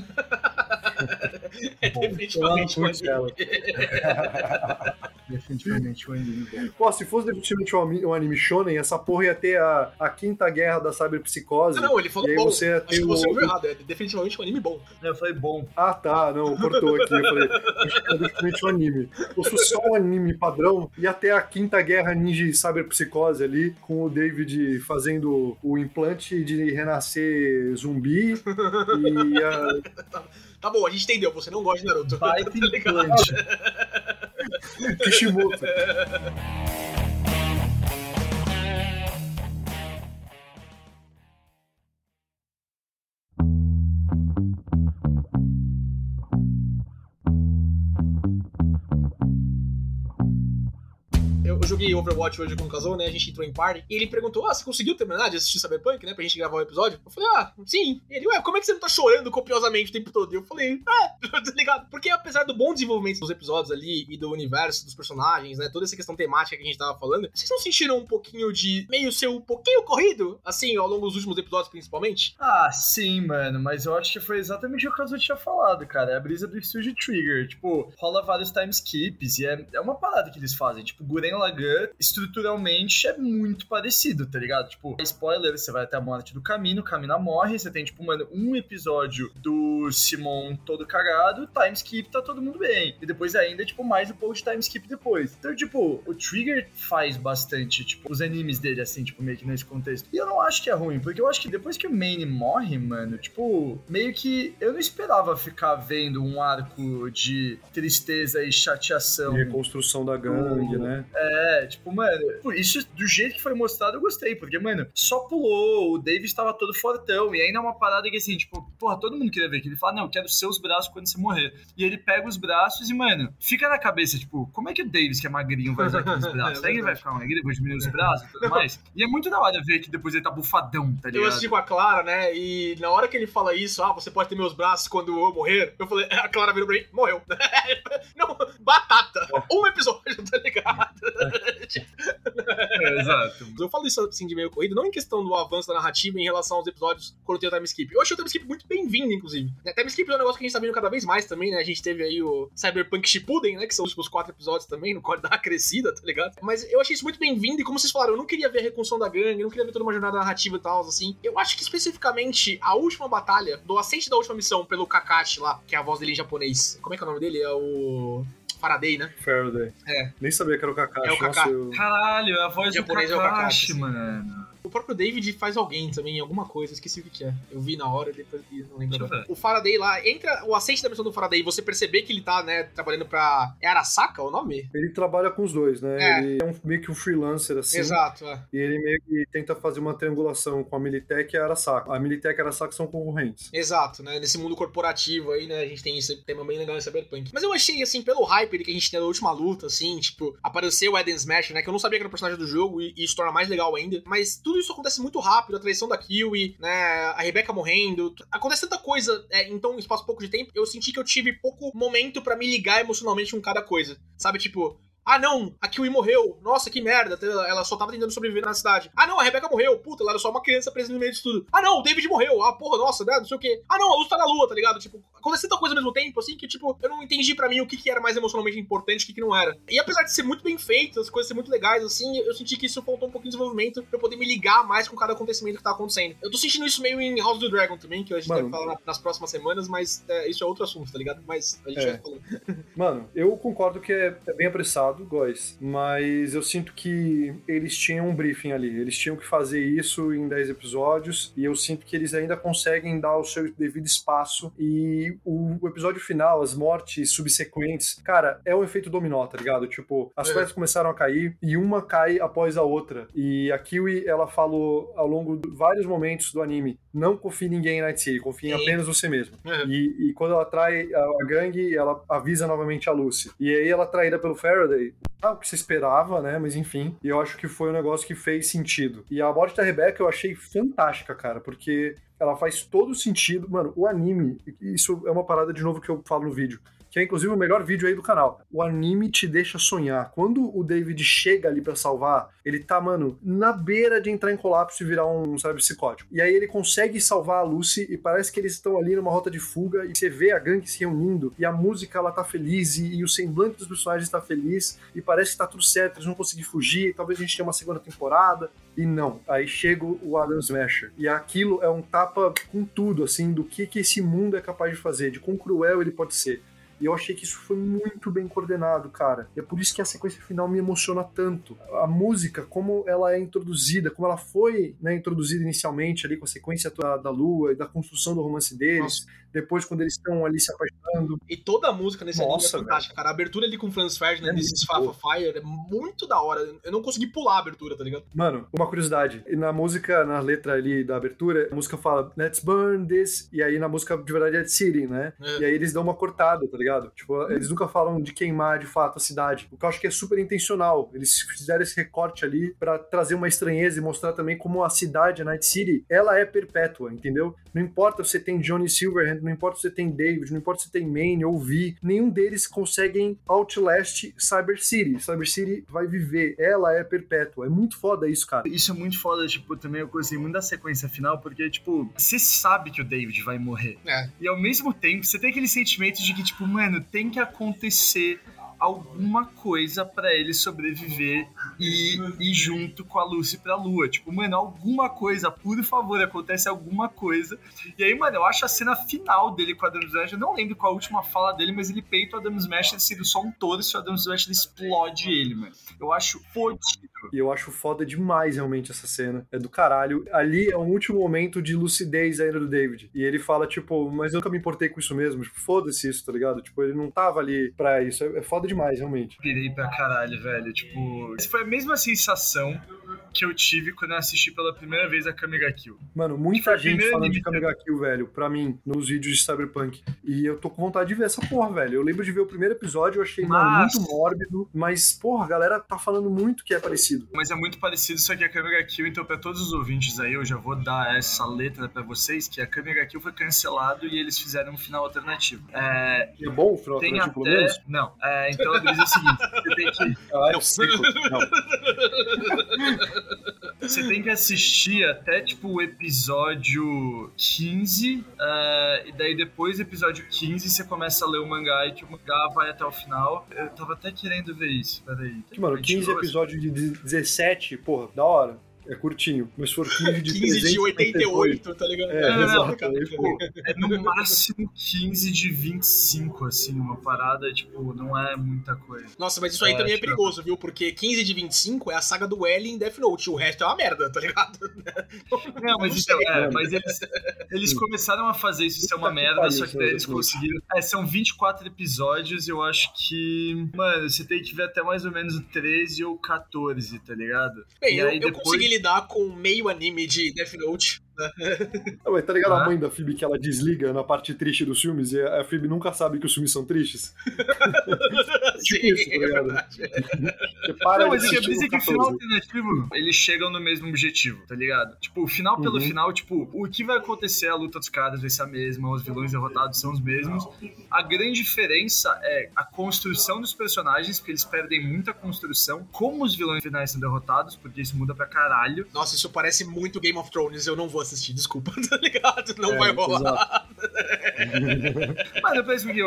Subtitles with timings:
[1.82, 3.34] É definitivamente um anime.
[5.30, 6.68] Definitivamente um anime bom.
[6.78, 10.50] Pô, se fosse definitivamente um um anime shonen, essa porra ia ter a, a quinta
[10.50, 11.80] guerra da cyberpsicose.
[11.80, 12.46] Ah, não, ele falou bom.
[12.46, 13.66] você Acho que você ouviu errado.
[13.68, 14.80] É definitivamente um anime bom.
[15.02, 15.68] Eu falei, bom.
[15.76, 17.14] Ah, tá, não, cortou aqui.
[17.14, 19.10] Eu falei, é definitivamente um anime.
[19.16, 23.76] Se fosse só um anime padrão, ia ter a quinta guerra ninja e cyberpsicose ali,
[23.82, 29.68] com o David fazendo o implante de renascer zumbi e a
[30.60, 31.32] Tá bom, a gente entendeu.
[31.34, 32.18] Você não gosta de Naruto.
[32.18, 34.27] Baita Tá ligado?
[35.04, 35.66] Kishimoto.
[51.78, 53.06] Joguei Overwatch hoje com o Kazou, né?
[53.06, 53.86] A gente entrou em party.
[53.88, 56.14] E ele perguntou: Ah, você conseguiu terminar de assistir Cyberpunk, né?
[56.16, 57.00] Pra gente gravar o episódio?
[57.06, 58.02] Eu falei: Ah, sim.
[58.10, 60.34] E ele, ué, como é que você não tá chorando copiosamente o tempo todo?
[60.34, 61.88] E eu falei: Ah, tá ligado?
[61.92, 65.70] Porque apesar do bom desenvolvimento dos episódios ali e do universo, dos personagens, né?
[65.72, 68.88] Toda essa questão temática que a gente tava falando, vocês não sentiram um pouquinho de
[68.90, 70.40] meio ser um pouquinho corrido?
[70.44, 72.36] Assim, ao longo dos últimos episódios, principalmente?
[72.40, 76.12] Ah, sim, mano, mas eu acho que foi exatamente o que eu tinha falado, cara.
[76.12, 77.48] É a brisa do Studio Trigger.
[77.48, 80.84] Tipo, rola vários time skips e é, é uma parada que eles fazem.
[80.84, 81.38] Tipo, Guren
[82.00, 84.70] Estruturalmente, é muito parecido, tá ligado?
[84.70, 88.04] Tipo, spoiler, você vai até a morte do Camino, o Camina morre, você tem, tipo,
[88.04, 92.96] mano, um episódio do Simon todo cagado, time skip, tá todo mundo bem.
[93.02, 95.36] E depois ainda, tipo, mais um pouco de time skip depois.
[95.40, 99.66] Então, tipo, o Trigger faz bastante, tipo, os animes dele, assim, tipo, meio que nesse
[99.66, 100.10] contexto.
[100.12, 102.26] E eu não acho que é ruim, porque eu acho que depois que o Maine
[102.26, 108.52] morre, mano, tipo, meio que eu não esperava ficar vendo um arco de tristeza e
[108.52, 109.34] chateação.
[109.34, 111.06] Reconstrução da gangue, né?
[111.14, 115.94] É, tipo, mano, isso do jeito que foi mostrado eu gostei, porque, mano, só pulou,
[115.94, 119.18] o Davis tava todo fortão, e ainda é uma parada que assim, tipo, porra, todo
[119.18, 121.54] mundo queria ver, que ele fala, não, eu quero seus braços quando você morrer.
[121.76, 124.90] E ele pega os braços e, mano, fica na cabeça, tipo, como é que o
[124.90, 126.60] Davis, que é magrinho, vai usar aqueles braços?
[126.60, 128.80] Será que ele vai ficar magrinho, vai diminuir os braços e tudo mais?
[128.96, 131.30] E é muito da hora ver que depois ele tá bufadão, tá Eu ligado?
[131.30, 132.36] assisti com a Clara, né?
[132.36, 135.34] E na hora que ele fala isso, ah, você pode ter meus braços quando eu
[135.34, 137.22] morrer, eu falei, a Clara virou pra mim, morreu.
[138.16, 139.28] Não, batata.
[139.52, 140.90] Um episódio, tá ligado?
[141.48, 143.48] É, exato.
[143.60, 146.24] Eu falo isso assim de meio corrido, não em questão do avanço da narrativa em
[146.24, 147.94] relação aos episódios quando tem o time skip.
[147.94, 149.52] Eu achei o time skip muito bem-vindo, inclusive.
[149.64, 151.52] Né, Time skip é um negócio que a gente tá vendo cada vez mais também,
[151.52, 151.58] né?
[151.58, 153.68] A gente teve aí o Cyberpunk Shippuden, né?
[153.68, 156.36] Que são os últimos quatro episódios também, no qual dá uma crescida, tá ligado?
[156.42, 158.64] Mas eu achei isso muito bem-vindo e como vocês falaram, eu não queria ver a
[158.64, 161.16] reconstrução da gangue, eu não queria ver toda uma jornada narrativa e tal, assim.
[161.24, 165.62] Eu acho que especificamente a última batalha, do ascente da última missão pelo Kakashi lá,
[165.68, 166.78] que é a voz dele em japonês.
[166.82, 167.42] Como é que é o nome dele?
[167.42, 168.26] É o...
[168.60, 169.10] Faraday, né?
[169.24, 169.72] Faraday.
[169.88, 170.12] É.
[170.20, 171.08] Nem sabia que era o Kakashi.
[171.08, 171.18] É o
[171.52, 174.47] eu- Caralho, a voz do Japonês é o Kakashi, Kakashi, mano.
[174.68, 177.34] O próprio David faz alguém também, alguma coisa, esqueci o que, que é.
[177.52, 179.08] Eu vi na hora, depois vi, não lembro.
[179.30, 182.22] O Faraday lá, entra o assente da missão do Faraday e você perceber que ele
[182.22, 183.56] tá, né, trabalhando pra.
[183.62, 184.70] É Arasaka o nome?
[184.74, 185.98] Ele trabalha com os dois, né?
[186.00, 186.20] É.
[186.20, 187.80] Ele é um- meio que um freelancer, assim.
[187.80, 188.44] Exato, é.
[188.52, 191.94] E ele meio que tenta fazer uma triangulação com a Militech e a Arasaka.
[191.96, 193.50] A Militech e a Arasaka são concorrentes.
[193.54, 194.20] Exato, né?
[194.20, 195.62] Nesse mundo corporativo aí, né?
[195.62, 197.32] A gente tem esse tema bem legal em Cyberpunk.
[197.34, 200.38] Mas eu achei, assim, pelo hype que a gente tem na última luta, assim, tipo,
[200.44, 201.62] apareceu o Eden Smash, né?
[201.62, 203.48] Que eu não sabia que era o personagem do jogo e, e isso torna mais
[203.48, 204.02] legal ainda.
[204.06, 206.70] Mas tudo isso acontece muito rápido, a traição da Kiwi, né?
[207.16, 208.14] A Rebecca morrendo.
[208.32, 210.52] Acontece tanta coisa é, em tão espaço pouco de tempo.
[210.56, 213.98] Eu senti que eu tive pouco momento pra me ligar emocionalmente com cada coisa.
[214.18, 214.80] Sabe, tipo.
[215.10, 216.38] Ah, não, a Kiwi morreu.
[216.42, 217.18] Nossa, que merda.
[217.48, 218.92] Ela só tava tentando sobreviver na cidade.
[218.94, 219.80] Ah, não, a Rebecca morreu.
[219.80, 221.46] Puta, ela era só uma criança presa no meio disso tudo.
[221.52, 222.44] Ah, não, o David morreu.
[222.44, 223.16] Ah, porra, nossa, né?
[223.18, 223.62] Não sei o quê.
[223.70, 224.80] Ah, não, a luz tá na lua, tá ligado?
[224.80, 227.62] Tipo, acontece tanta coisa ao mesmo tempo, assim, que, tipo, eu não entendi pra mim
[227.62, 229.58] o que, que era mais emocionalmente importante e o que, que não era.
[229.70, 232.58] E apesar de ser muito bem feito, as coisas serem muito legais, assim, eu senti
[232.58, 235.14] que isso faltou um pouquinho de desenvolvimento pra eu poder me ligar mais com cada
[235.14, 236.18] acontecimento que tá acontecendo.
[236.22, 238.42] Eu tô sentindo isso meio em House of the Dragon também, que a gente Mano.
[238.42, 241.24] deve falar na- nas próximas semanas, mas é, isso é outro assunto, tá ligado?
[241.26, 241.92] Mas a gente É.
[241.94, 242.22] vai falando.
[242.76, 248.10] Mano, eu concordo que é, é bem apressado, Góis, mas eu sinto que eles tinham
[248.10, 248.80] um briefing ali.
[248.80, 253.00] Eles tinham que fazer isso em 10 episódios e eu sinto que eles ainda conseguem
[253.00, 254.52] dar o seu devido espaço.
[254.58, 259.68] E o, o episódio final, as mortes subsequentes, cara, é um efeito dominó, tá ligado?
[259.68, 260.34] Tipo, as É.
[260.34, 263.08] pedras começaram a cair e uma cai após a outra.
[263.16, 267.50] E a Kiwi, ela falou ao longo de vários momentos do anime: não confie em
[267.50, 269.36] ninguém em Night City, confie em apenas você mesmo.
[269.46, 269.70] Uhum.
[269.70, 273.32] E, e quando ela trai a, a gangue, ela avisa novamente a Lucy.
[273.40, 274.87] E aí ela é traída pelo Faraday.
[275.22, 276.38] Ah, o que você esperava, né?
[276.38, 276.96] Mas enfim.
[277.04, 279.04] E eu acho que foi um negócio que fez sentido.
[279.10, 283.50] E a morte da Rebecca eu achei fantástica, cara, porque ela faz todo sentido.
[283.50, 286.60] Mano, o anime, isso é uma parada de novo que eu falo no vídeo.
[286.90, 288.42] Que é inclusive o melhor vídeo aí do canal.
[288.52, 290.12] O anime te deixa sonhar.
[290.12, 294.38] Quando o David chega ali pra salvar, ele tá, mano, na beira de entrar em
[294.38, 296.10] colapso e virar um, sabe, psicótico.
[296.14, 299.30] E aí ele consegue salvar a Lucy e parece que eles estão ali numa rota
[299.30, 302.78] de fuga e você vê a gangue se reunindo e a música ela tá feliz
[302.78, 306.06] e, e o semblante dos personagens tá feliz e parece que tá tudo certo, eles
[306.06, 308.50] vão conseguir fugir, talvez a gente tenha uma segunda temporada.
[308.78, 309.20] E não.
[309.28, 310.92] Aí chega o Adam Smasher.
[310.98, 314.72] E aquilo é um tapa com tudo, assim, do que, que esse mundo é capaz
[314.72, 316.44] de fazer, de quão cruel ele pode ser.
[316.80, 319.28] E eu achei que isso foi muito bem coordenado, cara.
[319.36, 321.58] E é por isso que a sequência final me emociona tanto.
[321.82, 326.28] A música, como ela é introduzida, como ela foi né, introduzida inicialmente ali com a
[326.28, 329.06] sequência da, da lua e da construção do romance deles.
[329.06, 329.08] Nossa.
[329.34, 331.20] Depois, quando eles estão ali se apaixonando.
[331.30, 333.10] E toda a música nesse Nossa, anime é fantástica, cara.
[333.10, 336.42] A abertura ali com Franz Ferdinand, é nesse Fafa Fire, é muito da hora.
[336.64, 338.06] Eu não consegui pular a abertura, tá ligado?
[338.14, 339.24] Mano, uma curiosidade.
[339.28, 343.30] E na música, na letra ali da abertura, a música fala Let's burn this.
[343.32, 345.14] E aí na música de verdade é City, né?
[345.22, 345.40] É.
[345.40, 346.68] E aí eles dão uma cortada, tá ligado?
[346.68, 346.92] ligado?
[346.96, 349.48] Tipo, eles nunca falam de queimar de fato a cidade.
[349.52, 350.92] O que eu acho que é super intencional.
[350.94, 355.22] Eles fizeram esse recorte ali para trazer uma estranheza e mostrar também como a cidade,
[355.22, 357.36] a Night City, ela é perpétua, entendeu?
[357.54, 360.62] Não importa se você tem Johnny Silverhand, não importa se você tem David, não importa
[360.62, 365.00] se você tem Maine ou Vi, nenhum deles conseguem outlast Cyber City.
[365.00, 367.46] Cyber City vai viver, ela é perpétua.
[367.46, 368.48] É muito foda isso, cara.
[368.48, 372.18] Isso é muito foda, tipo, também eu gostei muito da sequência final, porque, tipo, você
[372.18, 373.78] sabe que o David vai morrer.
[373.86, 374.10] É.
[374.20, 378.20] E ao mesmo tempo, você tem aquele sentimento de que, tipo, mano, tem que acontecer
[378.60, 381.28] alguma coisa para ele sobreviver
[381.60, 383.88] e ir junto com a Lucy pra lua.
[383.90, 387.40] Tipo, mano, alguma coisa, por favor, acontece alguma coisa.
[387.78, 390.36] E aí, mano, eu acho a cena final dele com o Adam Smash, eu não
[390.36, 393.32] lembro qual a última fala dele, mas ele peita o Adam Smash sendo só um
[393.32, 395.54] touro e o Adam Smash explode ele, mano.
[395.80, 396.88] Eu acho fodido.
[397.14, 399.26] E eu acho foda demais, realmente, essa cena.
[399.32, 400.06] É do caralho.
[400.12, 402.90] Ali é um último momento de lucidez ainda do David.
[402.94, 405.24] E ele fala, tipo, mas eu nunca me importei com isso mesmo.
[405.24, 406.42] Tipo, foda-se isso, tá ligado?
[406.42, 408.04] Tipo, ele não tava ali pra isso.
[408.04, 409.18] É, é foda demais, realmente.
[409.18, 410.52] Pirei pra caralho, velho.
[410.54, 412.60] Tipo, foi a mesma sensação
[413.14, 415.78] que eu tive quando eu assisti pela primeira vez a Kamega Kill.
[415.96, 419.84] Mano, muita gente falando de Kamega Kill, velho, pra mim, nos vídeos de Cyberpunk.
[420.04, 421.76] E eu tô com vontade de ver essa porra, velho.
[421.76, 423.44] Eu lembro de ver o primeiro episódio, eu achei mas...
[423.44, 427.08] mano, muito mórbido, mas, porra, a galera tá falando muito que é parecido.
[427.14, 430.14] Mas é muito parecido, só que a Kamega Kill, então pra todos os ouvintes aí,
[430.14, 434.00] eu já vou dar essa letra pra vocês, que a Kamega Kill foi cancelado e
[434.00, 435.48] eles fizeram um final alternativo.
[435.54, 437.30] É, é bom o final alternativo, até...
[437.30, 437.62] pelo menos?
[437.68, 439.98] Não, é, então a brisa é o seguinte, você tem que...
[440.14, 440.82] Ah, é o ciclo.
[441.12, 441.20] Não.
[443.60, 449.64] Você tem que assistir até, tipo, o episódio 15, uh, eh, e daí depois do
[449.64, 452.72] episódio 15 você começa a ler o mangá e que o mangá vai até o
[452.72, 453.28] final.
[453.36, 455.24] Eu tava até querendo ver isso, peraí.
[455.38, 458.47] Mano, 15 episódios de 17, porra, da hora.
[458.70, 459.32] É curtinho.
[459.38, 461.92] Mas for 15 de 15 de 88, tá ligado?
[461.92, 462.58] É, é exato.
[462.58, 468.56] Cara, tipo, é no máximo 15 de 25, assim, uma parada, tipo, não é muita
[468.56, 468.88] coisa.
[468.98, 470.38] Nossa, mas isso aí é, também é tipo, perigoso, viu?
[470.38, 473.48] Porque 15 de 25 é a saga do L em Death Note, o resto é
[473.48, 474.38] uma merda, tá ligado?
[475.42, 476.80] Não, mas, então, é, mas eles,
[477.32, 480.42] eles começaram a fazer isso ser uma merda, só que daí eles conseguiram.
[480.56, 483.48] É, são 24 episódios, eu acho que.
[483.56, 487.46] Mano, você tem que ver até mais ou menos o 13 ou 14, tá ligado?
[487.62, 488.24] Bem, e eu, aí, eu depois...
[488.24, 490.82] consegui lidar com meio anime de Death Note.
[491.86, 492.44] Não, mas tá ligado ah.
[492.44, 495.48] a mãe da Phoebe que ela desliga na parte triste dos filmes e a Phoebe
[495.48, 496.94] nunca sabe que os filmes são tristes?
[498.44, 499.32] tipo Sim, isso, tá ligado?
[499.32, 504.22] É para não, mas eu dizer que o final alternativo, eles chegam no mesmo objetivo,
[504.28, 504.78] tá ligado?
[504.80, 505.62] Tipo, o final pelo uhum.
[505.62, 508.84] final, tipo, o que vai acontecer, a luta dos caras vai ser a mesma, os
[508.84, 510.28] vilões derrotados são os mesmos.
[510.70, 516.16] A grande diferença é a construção dos personagens, porque eles perdem muita construção, como os
[516.16, 518.68] vilões finais são derrotados, porque isso muda pra caralho.
[518.74, 522.36] Nossa, isso parece muito Game of Thrones, eu não vou assistir, desculpa, tá ligado?
[522.38, 523.37] Não é, vai rolar.
[525.22, 525.82] Mas eu penso que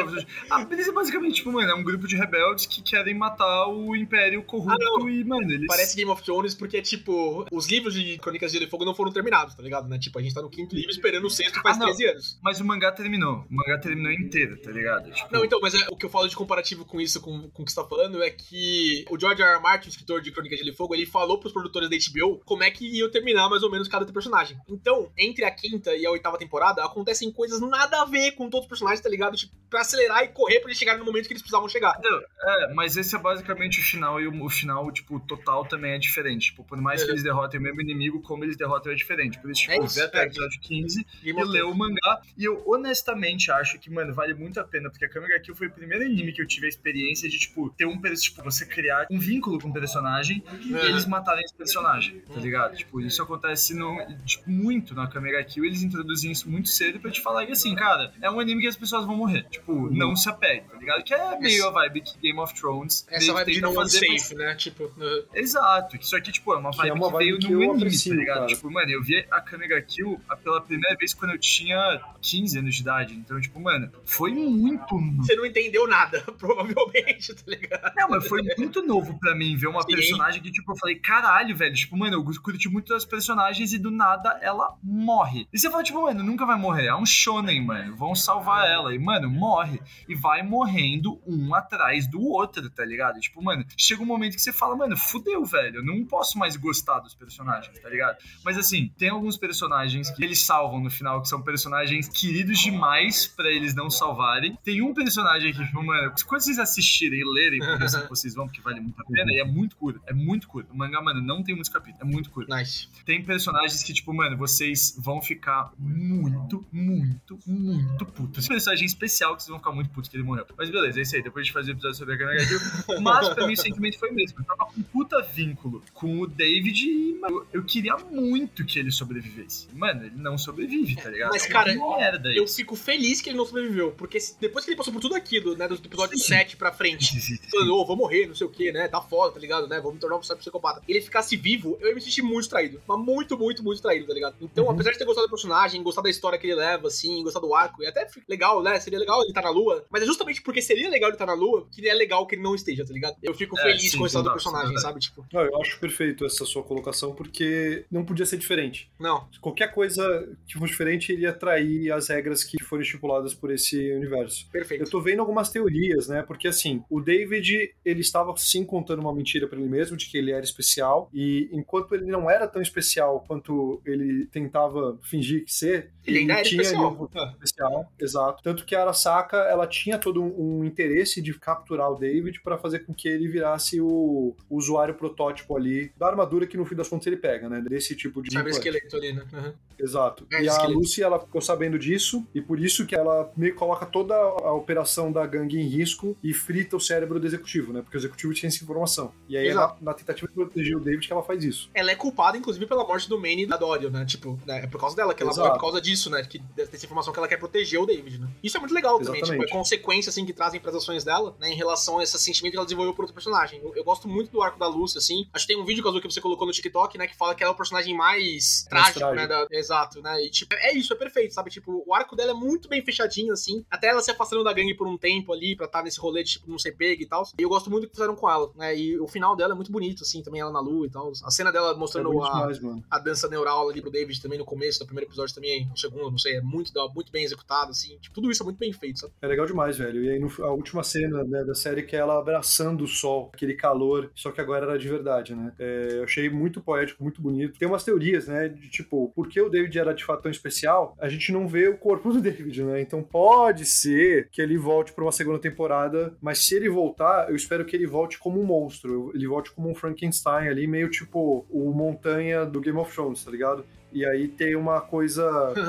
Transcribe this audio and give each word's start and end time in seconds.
a 0.50 0.64
Brisa 0.64 0.90
é 0.90 0.94
basicamente, 0.94 1.36
tipo, 1.36 1.52
mano, 1.52 1.70
é 1.70 1.74
um 1.74 1.82
grupo 1.82 2.06
de 2.06 2.16
rebeldes 2.16 2.66
que 2.66 2.82
querem 2.82 3.14
matar 3.14 3.68
o 3.68 3.94
Império 3.94 4.42
corrupto 4.42 5.06
ah, 5.06 5.10
e, 5.10 5.24
mano, 5.24 5.50
eles. 5.50 5.66
Parece 5.66 5.96
Game 5.96 6.10
of 6.10 6.22
Thrones 6.22 6.54
porque, 6.54 6.82
tipo, 6.82 7.46
os 7.50 7.68
livros 7.68 7.94
de 7.94 8.18
Crônicas 8.18 8.50
de 8.50 8.58
Gelo 8.58 8.68
e 8.68 8.70
Fogo 8.70 8.84
não 8.84 8.94
foram 8.94 9.12
terminados, 9.12 9.54
tá 9.54 9.62
ligado? 9.62 9.88
Né? 9.88 9.98
Tipo, 9.98 10.18
a 10.18 10.22
gente 10.22 10.34
tá 10.34 10.42
no 10.42 10.50
quinto 10.50 10.74
livro 10.74 10.90
esperando 10.90 11.24
o 11.24 11.30
sexto 11.30 11.60
faz 11.62 11.80
ah, 11.80 11.84
13 11.84 12.06
anos. 12.06 12.38
Mas 12.42 12.60
o 12.60 12.64
mangá 12.64 12.92
terminou. 12.92 13.46
O 13.50 13.54
mangá 13.54 13.78
terminou 13.78 14.12
inteiro, 14.12 14.60
tá 14.60 14.70
ligado? 14.70 15.10
Tipo... 15.10 15.32
Não, 15.32 15.44
então, 15.44 15.58
mas 15.60 15.74
é, 15.74 15.86
o 15.90 15.96
que 15.96 16.06
eu 16.06 16.10
falo 16.10 16.28
de 16.28 16.36
comparativo 16.36 16.84
com 16.84 17.00
isso, 17.00 17.20
com, 17.20 17.48
com 17.50 17.62
o 17.62 17.64
que 17.64 17.72
você 17.72 17.80
tá 17.80 17.86
falando, 17.86 18.22
é 18.22 18.30
que 18.30 19.04
o 19.10 19.18
George 19.18 19.42
R. 19.42 19.54
R. 19.54 19.60
Martin, 19.60 19.88
o 19.88 19.90
escritor 19.90 20.20
de 20.20 20.30
Crônicas 20.30 20.58
de 20.58 20.64
Gelo 20.64 20.74
e 20.74 20.76
Fogo, 20.76 20.94
ele 20.94 21.06
falou 21.06 21.38
pros 21.38 21.52
produtores 21.52 21.88
da 21.88 21.96
HBO 21.96 22.40
como 22.44 22.62
é 22.62 22.70
que 22.70 22.86
ia 22.86 23.08
terminar 23.10 23.48
mais 23.48 23.62
ou 23.62 23.70
menos 23.70 23.88
cada 23.88 24.10
personagem. 24.12 24.56
Então, 24.68 25.10
entre 25.16 25.44
a 25.44 25.50
quinta 25.50 25.94
e 25.94 26.04
a 26.06 26.10
oitava 26.10 26.38
temporada, 26.38 26.84
acontecem 26.84 27.30
coisas 27.30 27.59
nada 27.68 28.02
a 28.02 28.04
ver 28.04 28.32
com 28.32 28.48
todos 28.48 28.64
os 28.64 28.68
personagens, 28.68 29.00
tá 29.00 29.08
ligado? 29.08 29.36
Tipo, 29.36 29.54
pra 29.70 29.80
acelerar 29.80 30.24
e 30.24 30.28
correr 30.28 30.58
pra 30.61 30.68
eles 30.68 30.78
chegarem 30.78 30.98
no 30.98 31.06
momento 31.06 31.26
que 31.26 31.32
eles 31.32 31.42
precisavam 31.42 31.68
chegar. 31.68 31.98
É, 32.42 32.74
mas 32.74 32.96
esse 32.96 33.14
é 33.14 33.18
basicamente 33.18 33.80
o 33.80 33.82
final, 33.82 34.20
e 34.20 34.26
o, 34.26 34.44
o 34.44 34.50
final, 34.50 34.90
tipo, 34.90 35.20
total 35.20 35.64
também 35.64 35.92
é 35.92 35.98
diferente. 35.98 36.50
Tipo, 36.50 36.64
por 36.64 36.80
mais 36.80 37.02
é. 37.02 37.04
que 37.04 37.11
eles 37.12 37.22
derrotem 37.22 37.61
o 37.61 37.62
mesmo 37.62 37.80
inimigo, 37.80 38.20
como 38.20 38.44
eles 38.44 38.56
derrotam 38.56 38.92
é 38.92 38.94
diferente. 38.94 39.38
Por 39.38 39.50
isso, 39.50 39.62
tipo, 39.62 39.72
é 39.72 39.86
ver 39.86 40.02
até 40.02 40.20
o 40.20 40.22
episódio 40.22 40.61
15 40.61 41.06
e, 41.22 41.30
e 41.30 41.44
ler 41.44 41.64
o 41.64 41.74
mangá. 41.74 42.20
E 42.36 42.44
eu 42.44 42.62
honestamente 42.66 43.50
acho 43.50 43.78
que, 43.78 43.90
mano, 43.90 44.12
vale 44.12 44.34
muito 44.34 44.58
a 44.58 44.64
pena, 44.64 44.90
porque 44.90 45.04
a 45.04 45.08
Kamega 45.08 45.38
Kill 45.40 45.54
foi 45.54 45.68
o 45.68 45.70
primeiro 45.70 46.04
anime 46.04 46.32
que 46.32 46.42
eu 46.42 46.46
tive 46.46 46.66
a 46.66 46.68
experiência 46.68 47.28
de, 47.28 47.38
tipo, 47.38 47.70
ter 47.70 47.86
um, 47.86 48.00
tipo, 48.14 48.42
você 48.42 48.66
criar 48.66 49.06
um 49.11 49.18
vínculo 49.18 49.61
com 49.61 49.68
o 49.68 49.72
personagem 49.72 50.42
e 50.61 50.74
é. 50.74 50.86
eles 50.86 51.06
matarem 51.06 51.44
esse 51.44 51.54
personagem, 51.54 52.20
tá 52.20 52.40
ligado? 52.40 52.76
Tipo, 52.76 53.00
isso 53.00 53.22
acontece 53.22 53.74
no, 53.74 53.96
tipo, 54.24 54.50
muito 54.50 54.94
na 54.94 55.06
Kamega 55.06 55.42
Kill, 55.44 55.64
eles 55.64 55.82
introduzem 55.82 56.32
isso 56.32 56.50
muito 56.50 56.68
cedo 56.68 56.98
pra 56.98 57.11
te 57.11 57.20
falar, 57.20 57.44
assim, 57.53 57.74
cara, 57.74 58.12
é 58.20 58.30
um 58.30 58.40
anime 58.40 58.61
que 58.62 58.66
as 58.68 58.76
pessoas 58.76 59.05
vão 59.07 59.16
morrer. 59.16 59.44
Tipo, 59.51 59.90
não 59.90 60.14
se 60.16 60.28
apegue, 60.28 60.68
tá 60.68 60.76
ligado? 60.76 61.03
Que 61.03 61.14
é 61.14 61.38
meio 61.38 61.66
a 61.68 61.70
vibe 61.70 62.01
que 62.03 62.18
Game 62.18 62.38
of 62.38 62.55
Thrones. 62.55 63.07
Essa 63.11 63.32
vibe 63.32 63.53
de 63.53 63.61
não 63.61 63.72
fazer, 63.72 63.98
safe, 64.18 64.34
né? 64.34 64.55
Tipo, 64.55 64.90
Exato, 65.34 65.96
isso 65.96 66.16
aqui, 66.16 66.32
tipo, 66.32 66.53
é 66.53 66.59
uma 66.59 66.70
Que 66.70 66.78
vibe 66.78 66.88
é 66.88 66.92
que, 66.92 66.98
uma 66.98 67.11
vibe 67.11 67.24
veio 67.24 67.38
que 67.38 67.48
no 67.48 67.62
eu 67.62 67.70
anime, 67.70 67.84
aprecio, 67.86 68.12
tá 68.12 68.18
ligado? 68.18 68.36
cara. 68.36 68.46
Tipo, 68.46 68.70
mano, 68.70 68.90
eu 68.90 69.03
vi 69.03 69.26
a 69.30 69.40
Kamega 69.40 69.80
Kill 69.82 70.20
pela 70.42 70.61
primeira 70.61 70.96
vez 70.96 71.14
quando 71.14 71.32
eu 71.32 71.38
tinha 71.38 72.01
15 72.20 72.59
anos 72.59 72.74
de 72.74 72.82
idade. 72.82 73.14
Então, 73.14 73.40
tipo, 73.40 73.61
mano, 73.61 73.90
foi 74.05 74.32
muito. 74.32 74.96
você 75.18 75.34
não 75.34 75.46
entendeu 75.46 75.86
nada, 75.88 76.20
provavelmente, 76.38 77.34
tá 77.34 77.42
ligado? 77.46 77.92
Não, 77.96 78.09
mas 78.09 78.26
foi 78.26 78.42
muito 78.59 78.82
novo 78.82 79.18
pra 79.18 79.34
mim 79.34 79.57
ver 79.57 79.68
uma 79.68 79.82
Sim. 79.82 79.94
personagem 79.94 80.42
que, 80.42 80.51
tipo, 80.51 80.72
eu 80.72 80.76
falei, 80.76 80.96
caralho, 80.96 81.57
velho. 81.57 81.74
Tipo, 81.74 81.96
mano, 81.96 82.16
eu 82.16 82.40
curti 82.42 82.68
muito 82.68 82.92
das 82.92 83.05
personagens 83.05 83.72
e 83.72 83.78
do 83.78 83.90
nada 83.90 84.38
ela 84.42 84.76
morre. 84.82 85.46
E 85.53 85.59
você 85.59 85.70
fala, 85.70 85.82
tipo, 85.82 86.03
mano, 86.03 86.22
nunca 86.22 86.46
vai 86.46 86.59
morrer. 86.59 86.86
É 86.86 86.94
um 86.94 87.07
shonen, 87.41 87.64
mano. 87.64 87.97
Vão 87.97 88.14
salvar 88.14 88.68
ela. 88.68 88.95
E, 88.95 88.99
mano, 88.99 89.28
morre. 89.30 89.80
E 90.09 90.14
vai 90.14 90.43
morrendo 90.43 91.20
um 91.26 91.55
atrás 91.55 92.07
do 92.07 92.20
outro, 92.20 92.68
tá 92.70 92.84
ligado? 92.84 93.18
E, 93.18 93.20
tipo, 93.20 93.43
mano, 93.43 93.64
chega 93.76 94.03
um 94.03 94.07
momento 94.07 94.34
que 94.34 94.43
você 94.43 94.53
fala, 94.53 94.76
mano, 94.76 94.97
fudeu, 94.97 95.45
velho. 95.45 95.76
Eu 95.76 95.84
não 95.84 96.05
posso 96.05 96.38
mais 96.38 96.57
gostar 96.57 97.01
dos 97.01 97.14
personagens, 97.14 97.78
tá 97.78 97.88
ligado? 97.88 98.18
Mas 98.45 98.59
assim, 98.59 98.93
tem 98.99 99.09
alguns 99.09 99.36
personagens 99.36 100.11
que 100.11 100.22
eles 100.22 100.45
salvam 100.45 100.80
no 100.80 100.91
final, 100.91 101.22
que 101.22 101.28
são 101.28 101.43
personagens 101.43 102.09
queridos 102.09 102.59
demais 102.59 103.26
pra 103.26 103.51
eles 103.51 103.74
não 103.74 103.91
salvarem. 103.91 104.59
Tem 104.62 104.82
um 104.82 104.93
personagem 104.93 105.53
que, 105.53 105.64
tipo, 105.64 105.82
mano, 105.82 106.12
quando 106.26 106.43
vocês 106.43 106.59
assistirem 106.59 107.20
e 107.20 107.24
lerem, 107.24 107.61
porque 107.61 107.84
vocês 108.09 108.34
vão, 108.34 108.47
porque 108.47 108.61
vale 108.61 108.80
muito 108.80 109.01
a 109.01 109.05
pena, 109.05 109.32
e 109.32 109.41
é 109.41 109.45
muito 109.45 109.76
curto, 109.76 110.01
é 110.07 110.12
muito 110.12 110.49
curto. 110.49 110.72
O 110.72 110.76
mangá, 110.76 111.01
mano, 111.01 111.20
não 111.20 111.43
tem 111.43 111.55
muitos 111.55 111.72
capítulos, 111.72 112.01
é 112.01 112.05
muito 112.05 112.30
curto. 112.30 112.55
Nice. 112.55 112.88
Tem 113.05 113.22
personagens 113.22 113.82
que, 113.82 113.93
tipo, 113.93 114.12
mano, 114.12 114.36
vocês 114.36 114.97
vão 114.99 115.20
ficar 115.20 115.72
muito, 115.78 116.66
muito, 116.72 117.30
muito 117.47 118.05
putos. 118.07 118.47
Personagem 118.49 118.87
especial 118.87 119.37
que 119.37 119.43
vocês 119.43 119.49
vão 119.51 119.59
ficar 119.59 119.72
muito 119.72 119.91
putos 119.91 120.09
que 120.11 120.16
ele 120.16 120.24
morreu. 120.24 120.45
Mas 120.57 120.70
beleza, 120.70 120.99
é 120.99 121.03
isso 121.03 121.16
aí. 121.16 121.22
Depois 121.22 121.47
de 121.47 121.53
fazer 121.53 121.70
o 121.70 121.74
episódio 121.74 121.97
sobre 121.97 122.14
a 122.14 122.18
Kanagawa 122.18 122.47
Kill. 122.87 123.01
Mas 123.01 123.28
pra 123.31 123.47
mim 123.47 123.53
o 123.55 123.57
sentimento 123.57 123.99
foi 123.99 124.11
o 124.11 124.14
mesmo. 124.14 124.39
Eu 124.41 124.45
tava 124.45 124.66
com 124.72 124.81
um 124.81 124.83
puta 124.83 125.20
vínculo 125.22 125.83
com 125.95 126.20
o 126.20 126.26
David 126.26 126.89
e, 126.89 127.18
mano, 127.20 127.47
eu, 127.53 127.62
queria 127.64 127.97
muito 127.97 128.64
que 128.64 128.78
ele 128.78 128.91
sobrevivesse. 128.91 129.68
Mano, 129.74 130.05
ele 130.07 130.16
não 130.16 130.37
sobrevive, 130.39 130.97
tá 130.97 131.11
ligado? 131.11 131.31
Mas, 131.31 131.45
É 131.45 131.49
cara, 131.49 131.74
merda 131.74 132.33
Eu 132.35 132.45
isso. 132.45 132.57
fico 132.57 132.74
feliz 132.76 133.20
que 133.20 133.31
ele 133.31 133.37
não 133.39 133.45
sobreviveu, 133.47 133.93
porque 133.93 134.18
depois 134.41 134.64
que 134.64 134.70
ele 134.70 134.76
passou 134.76 134.93
por 134.93 135.01
tudo 135.01 135.14
aquilo, 135.14 135.57
né, 135.57 135.66
do 135.68 135.74
episódio 135.74 136.18
7 136.18 136.57
pra 136.57 136.72
frente, 136.72 137.39
falando, 137.51 137.74
ô, 137.76 137.85
vou 137.87 137.97
morrer, 137.97 138.26
não 138.26 138.35
sei 138.35 138.47
o 138.47 138.51
que, 138.51 138.72
né, 138.72 138.89
tá 138.89 139.01
foda, 139.01 139.33
tá 139.35 139.41
ligado, 139.41 139.66
né, 139.68 139.81
vou 139.81 139.93
me 139.93 139.99
tornar 139.99 140.16
um 140.16 140.20
psicopata. 140.20 140.83
Ele 140.89 141.01
ficasse 141.01 141.37
vivo, 141.37 141.76
eu 141.81 141.89
ia 141.89 141.95
me 141.95 142.01
sentir 142.01 142.22
muito 142.22 142.49
traído, 142.49 142.81
mas 142.87 142.99
muito, 142.99 143.37
muito, 143.39 143.62
muito 143.62 143.81
traído, 143.83 144.07
tá 144.07 144.14
ligado? 144.14 144.35
Então, 144.41 144.64
Uhum. 144.64 144.70
apesar 144.72 144.91
de 144.93 144.99
ter 144.99 145.05
gostado 145.05 145.26
do 145.26 145.31
personagem, 145.31 145.83
gostar 145.83 146.03
da 146.03 146.11
história 146.11 146.39
que 146.39 146.47
ele 146.47 146.55
leva, 146.57 146.89
assim, 146.89 147.19
gostar 147.24 147.40
do 147.40 147.54
arco, 147.54 147.82
e 147.82 147.86
até 147.86 148.06
legal, 148.28 148.62
né, 148.62 148.78
seria 148.80 148.98
legal 148.98 149.20
ele 149.20 149.30
estar 149.30 149.42
na 149.42 149.50
lua, 149.50 149.84
mas 149.90 150.02
é 150.02 150.06
justamente 150.06 150.42
porque 150.42 150.60
seria 150.62 150.88
legal 150.90 151.08
ele 151.08 151.14
estar 151.14 151.26
na 151.26 151.34
lua 151.34 151.66
que 151.70 151.86
é 151.88 151.94
legal 151.94 152.26
que 152.26 152.34
ele 152.34 152.42
não 152.42 152.54
esteja, 152.54 152.84
tá 152.84 152.92
ligado? 152.92 153.16
Eu 153.22 153.34
fico 153.34 153.58
É, 153.58 153.62
feliz 153.62 153.90
sim, 153.90 153.96
com 153.96 154.02
o 154.02 154.06
resultado 154.06 154.24
do 154.30 154.32
personagem, 154.32 154.76
sim, 154.76 154.82
sabe? 154.82 155.00
Tipo, 155.00 155.26
Não, 155.32 155.40
eu 155.42 155.60
acho 155.60 155.78
perfeito 155.80 156.24
essa 156.24 156.44
sua 156.44 156.62
colocação, 156.62 157.14
porque 157.14 157.84
não 157.90 158.04
podia 158.04 158.26
ser 158.26 158.36
diferente. 158.36 158.90
não, 158.98 159.28
Qualquer 159.40 159.72
coisa 159.72 160.28
que 160.46 160.54
fosse 160.58 160.70
diferente 160.70 161.12
iria 161.12 161.32
trair 161.32 161.90
as 161.92 162.08
regras 162.08 162.44
que 162.44 162.62
foram 162.62 162.82
estipuladas 162.82 163.34
por 163.34 163.50
esse 163.50 163.92
universo. 163.92 164.48
perfeito. 164.50 164.84
Eu 164.84 164.90
tô 164.90 165.00
vendo 165.00 165.20
algumas 165.20 165.50
teorias, 165.50 166.08
né? 166.08 166.22
Porque 166.22 166.48
assim, 166.48 166.82
o 166.90 167.00
David, 167.00 167.74
ele 167.84 168.00
estava 168.00 168.34
sim 168.36 168.64
contando 168.64 169.00
uma 169.00 169.14
mentira 169.14 169.46
pra 169.46 169.58
ele 169.58 169.68
mesmo 169.68 169.96
de 169.96 170.06
que 170.06 170.18
ele 170.18 170.30
era 170.32 170.44
especial, 170.44 171.08
e 171.12 171.48
enquanto 171.52 171.94
ele 171.94 172.06
não 172.06 172.30
era 172.30 172.46
tão 172.46 172.60
especial 172.62 173.24
quanto 173.26 173.80
ele 173.84 174.26
tentava 174.26 174.98
fingir 175.02 175.44
que 175.44 175.52
ser, 175.52 175.90
Ele 176.06 176.20
ainda 176.20 176.34
era 176.34 176.42
tinha 176.42 176.62
especial. 176.62 176.90
Ah. 177.14 177.32
especial, 177.42 177.92
exato. 177.98 178.42
Tanto 178.42 178.64
que 178.64 178.74
a 178.74 178.82
Arasaka, 178.82 179.36
ela 179.36 179.66
tinha 179.66 179.98
todo 179.98 180.22
um, 180.22 180.61
um 180.61 180.64
interesse 180.64 181.20
de 181.20 181.34
capturar 181.34 181.90
o 181.90 181.96
David 181.96 182.40
pra 182.42 182.58
fazer 182.58 182.80
com 182.80 182.94
que 182.94 183.08
ele 183.08 183.28
virasse 183.28 183.80
o, 183.80 184.34
o 184.48 184.56
usuário 184.56 184.94
protótipo 184.94 185.56
ali 185.56 185.92
da 185.96 186.06
armadura 186.06 186.46
que 186.46 186.56
no 186.56 186.64
fim 186.64 186.74
das 186.74 186.88
contas 186.88 187.06
ele 187.06 187.16
pega, 187.16 187.48
né? 187.48 187.61
Desse 187.61 187.96
tipo 187.96 188.22
de 188.22 188.32
Sabe 188.32 188.50
esqueleto 188.50 188.96
ali, 188.96 189.12
né? 189.12 189.24
Uhum. 189.32 189.52
Exato. 189.78 190.26
É, 190.32 190.42
e 190.42 190.48
a 190.48 190.52
esqueleto. 190.52 190.78
Lucy, 190.78 191.02
ela 191.02 191.18
ficou 191.18 191.40
sabendo 191.40 191.78
disso, 191.78 192.26
e 192.34 192.40
por 192.40 192.61
isso 192.61 192.86
que 192.86 192.94
ela 192.94 193.30
meio 193.36 193.54
coloca 193.54 193.86
toda 193.86 194.14
a 194.14 194.52
operação 194.52 195.11
da 195.11 195.26
gangue 195.26 195.58
em 195.58 195.66
risco 195.66 196.16
e 196.22 196.32
frita 196.32 196.76
o 196.76 196.80
cérebro 196.80 197.18
do 197.18 197.26
executivo, 197.26 197.72
né? 197.72 197.82
Porque 197.82 197.96
o 197.96 198.00
executivo 198.00 198.34
tinha 198.34 198.48
essa 198.48 198.62
informação. 198.62 199.12
E 199.28 199.36
aí, 199.36 199.48
ela, 199.48 199.76
na 199.80 199.94
tentativa 199.94 200.28
de 200.28 200.34
proteger 200.34 200.76
o 200.76 200.80
David, 200.80 201.06
que 201.06 201.12
ela 201.12 201.22
faz 201.22 201.42
isso. 201.44 201.70
ela 201.74 201.90
é 201.90 201.96
culpada, 201.96 202.36
inclusive, 202.36 202.66
pela 202.66 202.86
morte 202.86 203.08
do 203.08 203.18
Manny 203.18 203.44
e 203.44 203.46
da 203.46 203.56
Dorio, 203.56 203.90
né? 203.90 204.04
Tipo, 204.04 204.38
né? 204.46 204.64
é 204.64 204.66
por 204.66 204.80
causa 204.80 204.94
dela, 204.94 205.14
que 205.14 205.22
ela 205.22 205.32
Exato. 205.32 205.48
morre 205.48 205.58
por 205.58 205.64
causa 205.64 205.80
disso, 205.80 206.11
né? 206.11 206.22
Que, 206.22 206.38
dessa 206.54 206.84
informação 206.84 206.99
que 207.12 207.18
ela 207.18 207.28
quer 207.28 207.38
proteger 207.38 207.80
o 207.80 207.86
David, 207.86 208.18
né? 208.18 208.28
Isso 208.42 208.57
é 208.57 208.61
muito 208.61 208.74
legal 208.74 208.98
também, 208.98 209.20
Exatamente. 209.20 209.46
tipo, 209.46 209.57
é 209.57 209.59
consequência, 209.59 210.11
assim, 210.11 210.26
que 210.26 210.32
trazem 210.32 210.61
pras 210.61 210.74
ações 210.74 211.05
dela, 211.05 211.34
né? 211.40 211.51
Em 211.51 211.57
relação 211.57 211.98
a 211.98 212.03
esse 212.03 212.18
sentimento 212.18 212.53
que 212.53 212.57
ela 212.59 212.66
desenvolveu 212.66 212.92
por 212.94 213.03
outro 213.03 213.14
personagem. 213.14 213.61
Eu, 213.62 213.74
eu 213.74 213.84
gosto 213.84 214.07
muito 214.09 214.30
do 214.30 214.42
arco 214.42 214.59
da 214.59 214.66
Lucy, 214.66 214.98
assim. 214.98 215.26
Acho 215.32 215.46
que 215.46 215.55
tem 215.55 215.62
um 215.62 215.64
vídeo, 215.64 215.82
Kazu, 215.82 216.01
que 216.01 216.11
você 216.11 216.20
colocou 216.20 216.46
no 216.46 216.53
TikTok, 216.53 216.98
né? 216.98 217.07
Que 217.07 217.16
fala 217.16 217.34
que 217.34 217.42
ela 217.42 217.53
é 217.53 217.55
o 217.55 217.57
personagem 217.57 217.96
mais 217.96 218.64
trágico, 218.68 218.98
trágico. 218.98 219.16
né? 219.16 219.26
da- 219.26 219.46
exato, 219.51 220.03
né? 220.03 220.22
E, 220.24 220.30
tipo, 220.30 220.55
é 220.55 220.74
isso, 220.74 220.92
é 220.92 220.96
perfeito, 220.96 221.32
sabe? 221.34 221.51
Tipo, 221.51 221.82
o 221.86 221.94
arco 221.94 222.14
dela 222.16 222.32
é 222.32 222.34
muito 222.34 222.68
bem 222.68 222.82
fechadinho, 222.84 223.32
assim. 223.32 223.64
Até 223.70 223.88
ela 223.88 224.03
se 224.03 224.11
afastando 224.11 224.44
da 224.44 224.53
gangue 224.53 224.74
por 224.74 224.86
um 224.86 224.98
tempo 224.98 225.32
ali, 225.32 225.55
pra 225.57 225.66
estar 225.66 225.82
nesse 225.82 225.98
rolê 226.01 226.22
de, 226.22 226.32
tipo, 226.32 226.51
não 226.51 226.59
ser 226.59 226.72
pega 226.72 227.03
e 227.03 227.07
tal. 227.07 227.24
E 227.38 227.42
eu 227.42 227.48
gosto 227.48 227.70
muito 227.70 227.84
do 227.84 227.88
que 227.88 227.94
fizeram 227.96 228.16
com 228.16 228.28
ela, 228.28 228.51
né? 228.57 228.76
E 228.76 228.98
o 228.98 229.07
final 229.07 229.36
dela 229.36 229.53
é 229.53 229.57
muito 229.57 229.70
bonito, 229.72 230.03
assim, 230.03 230.22
também 230.22 230.40
ela 230.40 230.51
na 230.51 230.61
lua 230.61 230.86
e 230.86 230.90
tal. 230.90 231.12
A 231.24 231.30
cena 231.30 231.51
dela 231.53 231.72
É 231.72 231.74
mostrando 231.74 232.11
muito 232.12 232.24
a, 232.24 232.51
demais, 232.53 232.82
a 232.90 232.98
dança 232.98 233.28
neural 233.28 233.68
ali 233.68 233.80
pro 233.80 233.90
David 233.90 234.20
também 234.20 234.38
no 234.38 234.44
começo 234.44 234.78
do 234.80 234.86
primeiro 234.86 235.09
episódio 235.09 235.34
também, 235.34 235.66
no 235.68 235.76
segundo, 235.76 236.11
não 236.11 236.18
sei, 236.18 236.36
é 236.36 236.40
muito, 236.40 236.72
da- 236.72 236.80
muito 236.95 237.11
bem 237.12 237.24
executado, 237.24 237.70
assim. 237.70 237.99
Tipo, 237.99 238.14
tudo 238.14 238.31
isso 238.31 238.43
é 238.43 238.45
muito 238.45 238.59
bem 238.59 238.72
feito, 238.72 239.01
sabe? 239.01 239.12
É 239.20 239.26
legal 239.26 239.47
demais, 239.47 239.76
velho. 239.78 240.03
E 240.05 240.11
aí, 240.11 240.18
no- 240.18 240.31
a 240.45 240.53
última 240.53 240.83
cena 240.83 241.22
né, 241.24 241.45
da 241.45 241.55
série 241.55 241.83
que 241.83 241.97
é 241.97 241.99
ela 242.01 242.18
abraçando 242.18 242.85
o 242.85 242.89
sol, 242.89 243.31
aquele 243.35 243.55
calor, 243.55 244.11
só 244.14 244.31
que 244.31 244.41
agora 244.41 244.66
era 244.66 244.78
de 244.78 244.89
verdade, 244.89 245.35
né? 245.35 245.53
É, 245.59 245.89
eu 245.99 246.05
achei 246.05 246.28
muito 246.31 246.61
poético, 246.61 247.03
muito 247.03 247.20
bonito. 247.20 247.59
Tem 247.59 247.68
umas 247.68 247.85
teorias, 247.85 248.26
né, 248.28 248.49
de 248.49 248.68
tipo, 248.68 249.12
por 249.14 249.28
que 249.28 249.41
o 249.41 249.49
David 249.49 249.78
era 249.78 249.93
de 249.95 250.05
fato 250.05 250.22
tão 250.22 250.31
especial? 250.31 250.97
A 250.99 251.09
gente 251.09 251.33
não 251.33 251.47
vê 251.49 251.68
o 251.68 251.76
corpo 251.76 252.12
do 252.12 252.20
David, 252.22 252.62
né? 252.64 252.81
Então 252.81 253.03
pode 253.03 253.64
ser 253.64 254.28
que 254.31 254.41
ele 254.41 254.57
volte 254.57 254.93
pra 254.93 255.05
uma 255.05 255.12
segunda 255.12 255.39
temporada, 255.39 256.14
mas 256.20 256.39
se 256.45 256.55
ele 256.55 256.68
voltar, 256.68 257.28
eu 257.28 257.37
espero 257.37 257.64
que 257.64 257.74
ele 257.76 257.87
volte 257.87 258.18
como 258.18 258.41
um 258.41 258.45
monstro. 258.45 259.11
Ele 259.14 259.26
volte 259.26 259.51
como 259.53 259.68
um 259.70 259.74
Frankenstein 259.74 260.49
ali, 260.49 260.66
meio 260.66 260.89
tipo 260.91 261.47
o 261.51 261.72
Montanha 261.72 262.45
do 262.45 262.61
Game 262.61 262.78
of 262.78 262.93
Thrones, 262.95 263.24
tá 263.24 263.31
ligado? 263.31 263.64
E 263.93 264.05
aí 264.07 264.28
tem 264.28 264.55
uma 264.57 264.80
coisa, 264.80 265.28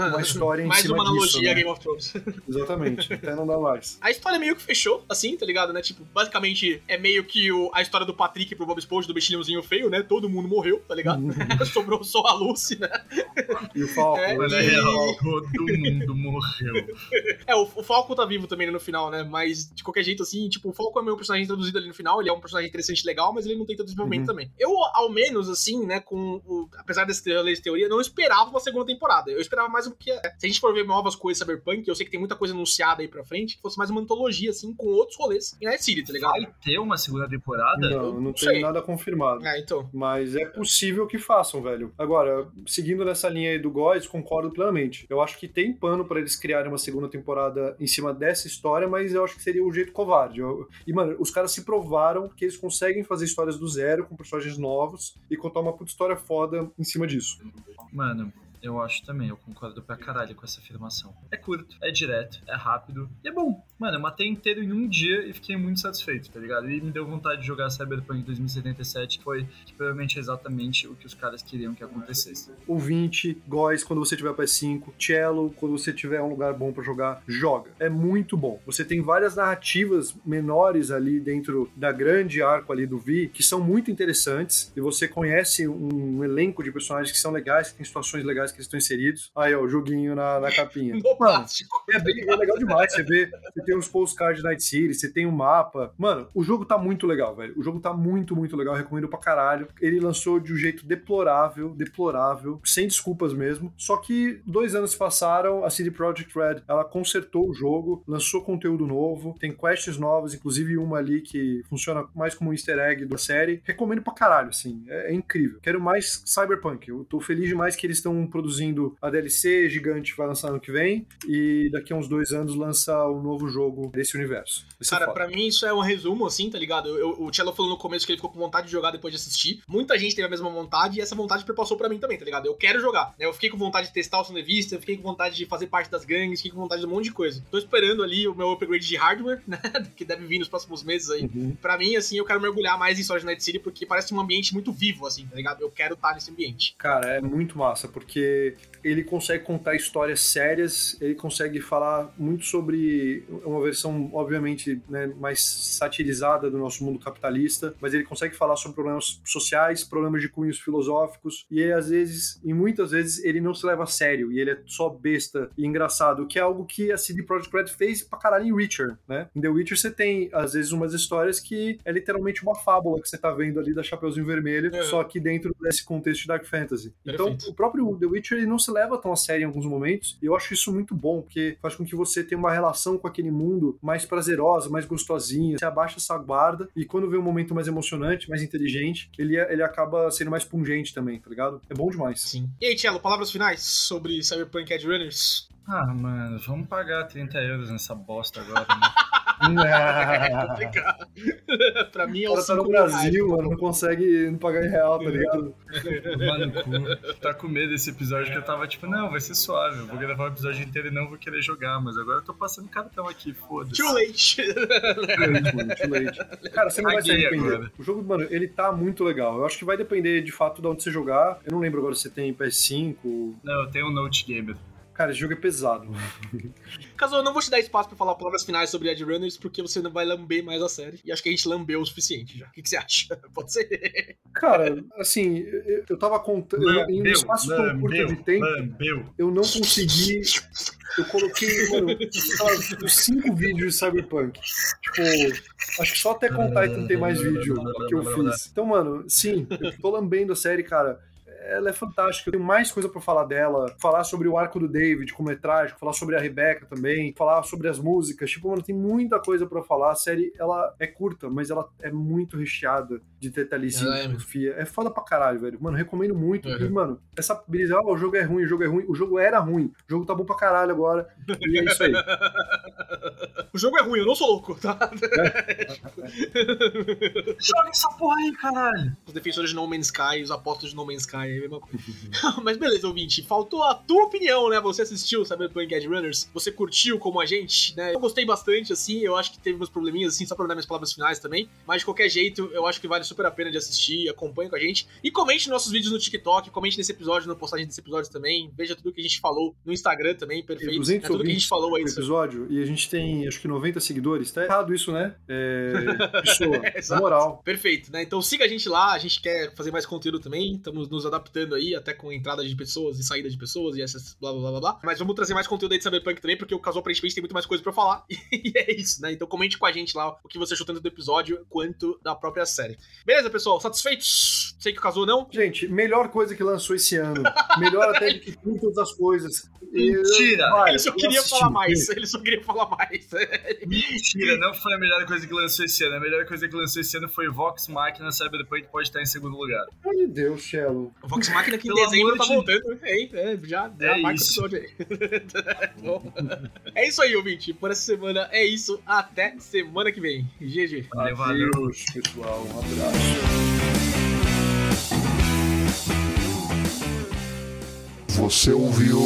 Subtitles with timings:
[0.09, 1.53] uma história em Mais cima uma analogia disso, a né?
[1.55, 2.13] Game of Thrones.
[2.47, 3.97] Exatamente, até não dá mais.
[4.01, 5.82] A história meio que fechou, assim, tá ligado, né?
[5.82, 9.61] Tipo, basicamente é meio que o- a história do Patrick pro Bob Esponja, do bichinhozinho
[9.63, 10.03] feio, né?
[10.03, 11.22] Todo mundo morreu, tá ligado?
[11.74, 12.89] Sobrou só a Lucy, né?
[13.76, 16.95] E o Falco, É, Mano, é ele- real, todo mundo morreu.
[17.47, 19.24] É, o, o Falco tá vivo também no final, né?
[19.24, 22.19] Mas, de qualquer jeito, assim, tipo, o Falco é meu personagem introduzido ali no final,
[22.22, 24.26] ele é um personagem interessante e legal, mas ele não tem tanto desenvolvimento Uhum.
[24.28, 24.51] também.
[24.59, 26.69] Eu, ao menos, assim, né, com o.
[26.78, 29.32] Apesar desse rolê de teoria, não esperava uma segunda temporada.
[29.32, 30.12] Eu esperava mais o que.
[30.14, 33.01] Se a gente for ver novas coisas Cyberpunk, eu sei que tem muita coisa anunciada
[33.01, 35.57] aí pra frente, que fosse mais uma antologia, assim, com outros rolês.
[35.59, 36.32] E Night City, tá ligado?
[36.32, 37.89] Vai ter uma segunda temporada?
[37.89, 39.45] Não, não Não tem nada confirmado.
[39.45, 39.89] É, então.
[39.93, 41.93] Mas é possível que façam, velho.
[41.97, 45.05] Agora, seguindo nessa linha aí do Góis, concordo plenamente.
[45.09, 48.88] Eu acho que tem pano pra eles criarem uma segunda temporada em cima dessa história,
[48.88, 50.39] mas eu acho que seria o jeito covarde.
[50.39, 54.16] Eu- E, mano, os caras se provaram que eles conseguem fazer histórias do zero, com
[54.16, 57.39] personagens novos, e contar uma puta história foda em cima disso.
[58.01, 61.14] Mano, eu acho também, eu concordo pra caralho com essa afirmação.
[61.32, 63.66] É curto, é direto, é rápido e é bom.
[63.80, 66.70] Mano, eu matei inteiro em um dia e fiquei muito satisfeito, tá ligado?
[66.70, 70.95] E me deu vontade de jogar Cyberpunk 2077, que foi que provavelmente é exatamente o
[70.95, 72.51] que os caras queriam que acontecesse.
[72.68, 76.84] O 20, Góis, quando você tiver PS5, Cello, quando você tiver um lugar bom pra
[76.84, 77.72] jogar, joga.
[77.80, 78.62] É muito bom.
[78.66, 83.59] Você tem várias narrativas menores ali dentro da grande arco ali do Vi, que são
[83.59, 88.24] muito interessantes, e você conhece um elenco de personagens que são legais, que tem situações
[88.24, 89.31] legais que eles estão inseridos.
[89.35, 90.95] Aí, ó, o joguinho na, na capinha.
[91.01, 91.45] No Mano,
[91.93, 92.93] é, bem, é legal demais.
[92.93, 95.93] Você vê, você tem os postcards de Night City, você tem o mapa.
[95.97, 97.53] Mano, o jogo tá muito legal, velho.
[97.57, 98.73] O jogo tá muito, muito legal.
[98.73, 99.67] Eu recomendo pra caralho.
[99.79, 103.73] Ele lançou de um jeito deplorável, deplorável, sem desculpas mesmo.
[103.77, 108.85] Só que dois anos passaram, a CD Projekt Red, ela consertou o jogo, lançou conteúdo
[108.87, 113.17] novo, tem quests novas, inclusive uma ali que funciona mais como um easter egg da
[113.17, 113.61] série.
[113.63, 114.83] Recomendo pra caralho, assim.
[114.87, 115.59] É, é incrível.
[115.61, 116.89] Quero mais Cyberpunk.
[116.89, 118.40] Eu tô feliz demais que eles estão produzindo
[119.01, 121.05] a DLC gigante vai lançar ano que vem.
[121.27, 124.65] E daqui a uns dois anos lança um novo jogo desse universo.
[124.89, 125.13] Cara, foda.
[125.13, 126.89] pra mim isso é um resumo, assim, tá ligado?
[126.89, 129.13] Eu- eu- o Cello falou no começo que ele ficou com vontade de jogar depois
[129.13, 129.61] de assistir.
[129.67, 132.45] Muita gente teve a mesma vontade e essa vontade perpassou pra mim também, tá ligado?
[132.45, 133.13] Eu quero jogar.
[133.19, 133.25] né?
[133.25, 135.67] Eu fiquei com vontade de testar o Sound Vista, eu fiquei com vontade de fazer
[135.67, 137.43] parte das gangues, fiquei com vontade de um monte de coisa.
[137.51, 139.59] Tô esperando ali o meu upgrade de hardware, né?
[139.95, 141.23] Que deve vir nos próximos meses aí.
[141.23, 141.55] Uhum.
[141.61, 144.53] Pra mim, assim, eu quero mergulhar mais em Sword Night City porque parece um ambiente
[144.53, 145.61] muito vivo, assim, tá ligado?
[145.61, 146.75] Eu quero estar nesse ambiente.
[146.77, 148.19] Cara, é muito massa, porque
[148.84, 155.41] ele consegue contar histórias sérias, ele consegue falar muito sobre uma versão, obviamente, né, mais
[155.43, 160.59] satirizada do nosso mundo capitalista, mas ele consegue falar sobre problemas sociais, problemas de cunhos
[160.59, 164.39] filosóficos, e aí, às vezes, e muitas vezes, ele não se leva a sério, e
[164.39, 168.01] ele é só besta e engraçado, que é algo que a CD Projekt Red fez
[168.03, 169.27] pra caralho em Witcher, né?
[169.36, 173.07] Em The Witcher você tem, às vezes, umas histórias que é literalmente uma fábula que
[173.07, 174.84] você tá vendo ali da Chapeuzinho Vermelho, É.
[174.84, 176.93] só que dentro desse contexto de Dark Fantasy.
[177.05, 177.51] Então, Perfeito.
[177.51, 180.26] o próprio The Witcher ele não se leva tão a sério em alguns momentos, e
[180.26, 183.32] eu acho isso muito bom, porque faz com que você tenha uma relação com aquele
[183.32, 185.57] mundo mais prazerosa, mais gostosinha.
[185.57, 189.63] Você abaixa essa guarda, e quando vê um momento mais emocionante, mais inteligente, ele, ele
[189.63, 191.61] acaba sendo mais pungente também, tá ligado?
[191.69, 192.22] É bom demais.
[192.22, 192.49] Sim.
[192.59, 195.49] E aí, Cello, palavras finais sobre Cyberpunk Edge Runners?
[195.67, 198.88] Ah, mano, vamos pagar 30 euros nessa bosta agora, né?
[201.91, 202.91] pra mim é O tá no 5 mil reais.
[202.91, 205.55] Brasil, mano, não consegue não pagar em real, tá ligado?
[206.13, 206.61] Tomar no cu.
[207.21, 209.97] Tá com medo desse episódio que eu tava tipo, não, vai ser suave, eu vou
[209.97, 213.07] gravar o episódio inteiro e não vou querer jogar, mas agora eu tô passando cartão
[213.07, 213.81] aqui, foda-se.
[213.81, 214.53] Too late.
[214.53, 216.49] Too late, mano, too late.
[216.51, 217.53] Cara, você não vai se arrepender.
[217.53, 217.71] agora.
[217.77, 219.37] O jogo, mano, ele tá muito legal.
[219.37, 221.39] Eu acho que vai depender de fato de onde você jogar.
[221.45, 222.95] Eu não lembro agora se você tem PS5.
[223.43, 224.55] Não, eu tenho um Note Gamer.
[225.01, 225.87] Cara, esse jogo é pesado.
[226.95, 229.59] Caso eu não vou te dar espaço pra falar palavras finais sobre Edge Runners, porque
[229.59, 230.99] você não vai lamber mais a série.
[231.03, 232.45] E acho que a gente lambeu o suficiente já.
[232.45, 233.19] O que, que você acha?
[233.33, 234.17] Pode ser?
[234.31, 236.69] Cara, assim, eu, eu tava contando.
[236.87, 239.11] Em um espaço tão curto de tempo, lambeu.
[239.17, 240.21] eu não consegui.
[240.95, 241.97] Eu coloquei, mano,
[242.83, 244.39] uns cinco vídeos de Cyberpunk.
[244.39, 245.01] Tipo,
[245.81, 247.55] acho que só até contar e não tem mais vídeo
[247.87, 248.49] que eu fiz.
[248.51, 250.99] Então, mano, sim, eu tô lambendo a série, cara.
[251.43, 252.29] Ela é fantástica.
[252.29, 253.73] Eu tenho mais coisa pra falar dela.
[253.79, 255.79] Falar sobre o arco do David como é trágico.
[255.79, 257.13] Falar sobre a Rebecca também.
[257.17, 258.29] Falar sobre as músicas.
[258.29, 259.91] Tipo, mano, tem muita coisa pra falar.
[259.91, 264.55] A série, ela é curta, mas ela é muito recheada de detalhezinhos, Ela é filosofia.
[264.57, 265.57] É foda pra caralho, velho.
[265.61, 266.47] Mano, recomendo muito.
[266.47, 266.57] Uhum.
[266.57, 268.85] E, mano, essa brisa, ah, o jogo é ruim, o jogo é ruim.
[268.87, 269.73] O jogo era ruim.
[269.87, 271.07] O jogo tá bom pra caralho agora.
[271.41, 271.93] E é isso aí.
[273.53, 274.77] O jogo é ruim, eu não sou louco, tá?
[277.39, 278.97] Joga essa porra aí, caralho.
[279.05, 281.59] Os defensores de No Man's Sky, os apóstolos de No Man's Sky, é a mesma
[281.59, 281.80] coisa.
[282.43, 284.59] Mas beleza, ouvinte, faltou a tua opinião, né?
[284.62, 287.93] Você assistiu Cyberpunk Edge Runners, você curtiu como a gente, né?
[287.93, 290.66] Eu gostei bastante, assim, eu acho que teve umas probleminhas, assim, só pra dar minhas
[290.66, 291.49] palavras finais também.
[291.66, 294.55] Mas de qualquer jeito, eu acho que vale super a pena de assistir, acompanhe com
[294.55, 294.88] a gente.
[295.03, 298.51] E comente nossos vídeos no TikTok, comente nesse episódio, na postagem desse episódio também.
[298.55, 300.78] Veja tudo que a gente falou no Instagram também, perfeito.
[300.78, 301.84] 200 É tudo que a gente ouvintes falou aí.
[301.84, 304.32] no episódio e a gente tem acho que 90 seguidores.
[304.32, 305.16] Tá errado isso, né?
[305.28, 305.74] É,
[306.23, 307.41] pessoa, na moral.
[307.43, 308.01] Perfeito, né?
[308.03, 311.55] Então siga a gente lá, a gente quer fazer mais conteúdo também, estamos nos adaptando
[311.55, 314.51] aí, até com entrada de pessoas e saída de pessoas e essas blá blá blá
[314.51, 314.79] blá blá.
[314.83, 317.33] Mas vamos trazer mais conteúdo aí de Cyberpunk também, porque o Casal aparentemente tem muito
[317.33, 318.03] mais coisa pra falar.
[318.31, 319.11] e é isso, né?
[319.11, 322.15] Então comente com a gente lá o que você achou tanto do episódio quanto da
[322.15, 322.77] própria série.
[323.05, 323.59] Beleza, pessoal?
[323.59, 324.55] Satisfeitos?
[324.59, 325.27] Sei que o Casal não?
[325.31, 327.23] Gente, melhor coisa que lançou esse ano.
[327.57, 329.49] Melhor até do que muitas das coisas.
[329.73, 330.49] E- Mentira!
[330.51, 331.39] Vai, Ele só eu queria assisti.
[331.39, 333.07] falar mais, ele só queria falar mais.
[333.65, 335.90] Mentira, não foi a melhor coisa que lançou esse ano.
[335.95, 339.35] A melhor coisa que lançou esse ano foi Vox Machina Cyberpunk pode estar em segundo
[339.37, 339.65] lugar.
[339.81, 340.93] Pelo amor de Deus, Shello.
[341.03, 343.09] O Vox Machina que dezembro tá de- voltando, hein?
[343.13, 344.45] É, já, já É marca o isso.
[344.45, 344.69] episódio aí.
[346.75, 347.53] É isso aí, ouvinte.
[347.53, 348.81] Por essa semana é isso.
[348.85, 350.29] Até semana que vem.
[350.39, 350.87] GG.
[350.93, 351.47] Valeu, valeu.
[351.49, 352.45] Adeus, pessoal.
[352.45, 353.81] Um abraço.
[358.09, 358.99] Você ouviu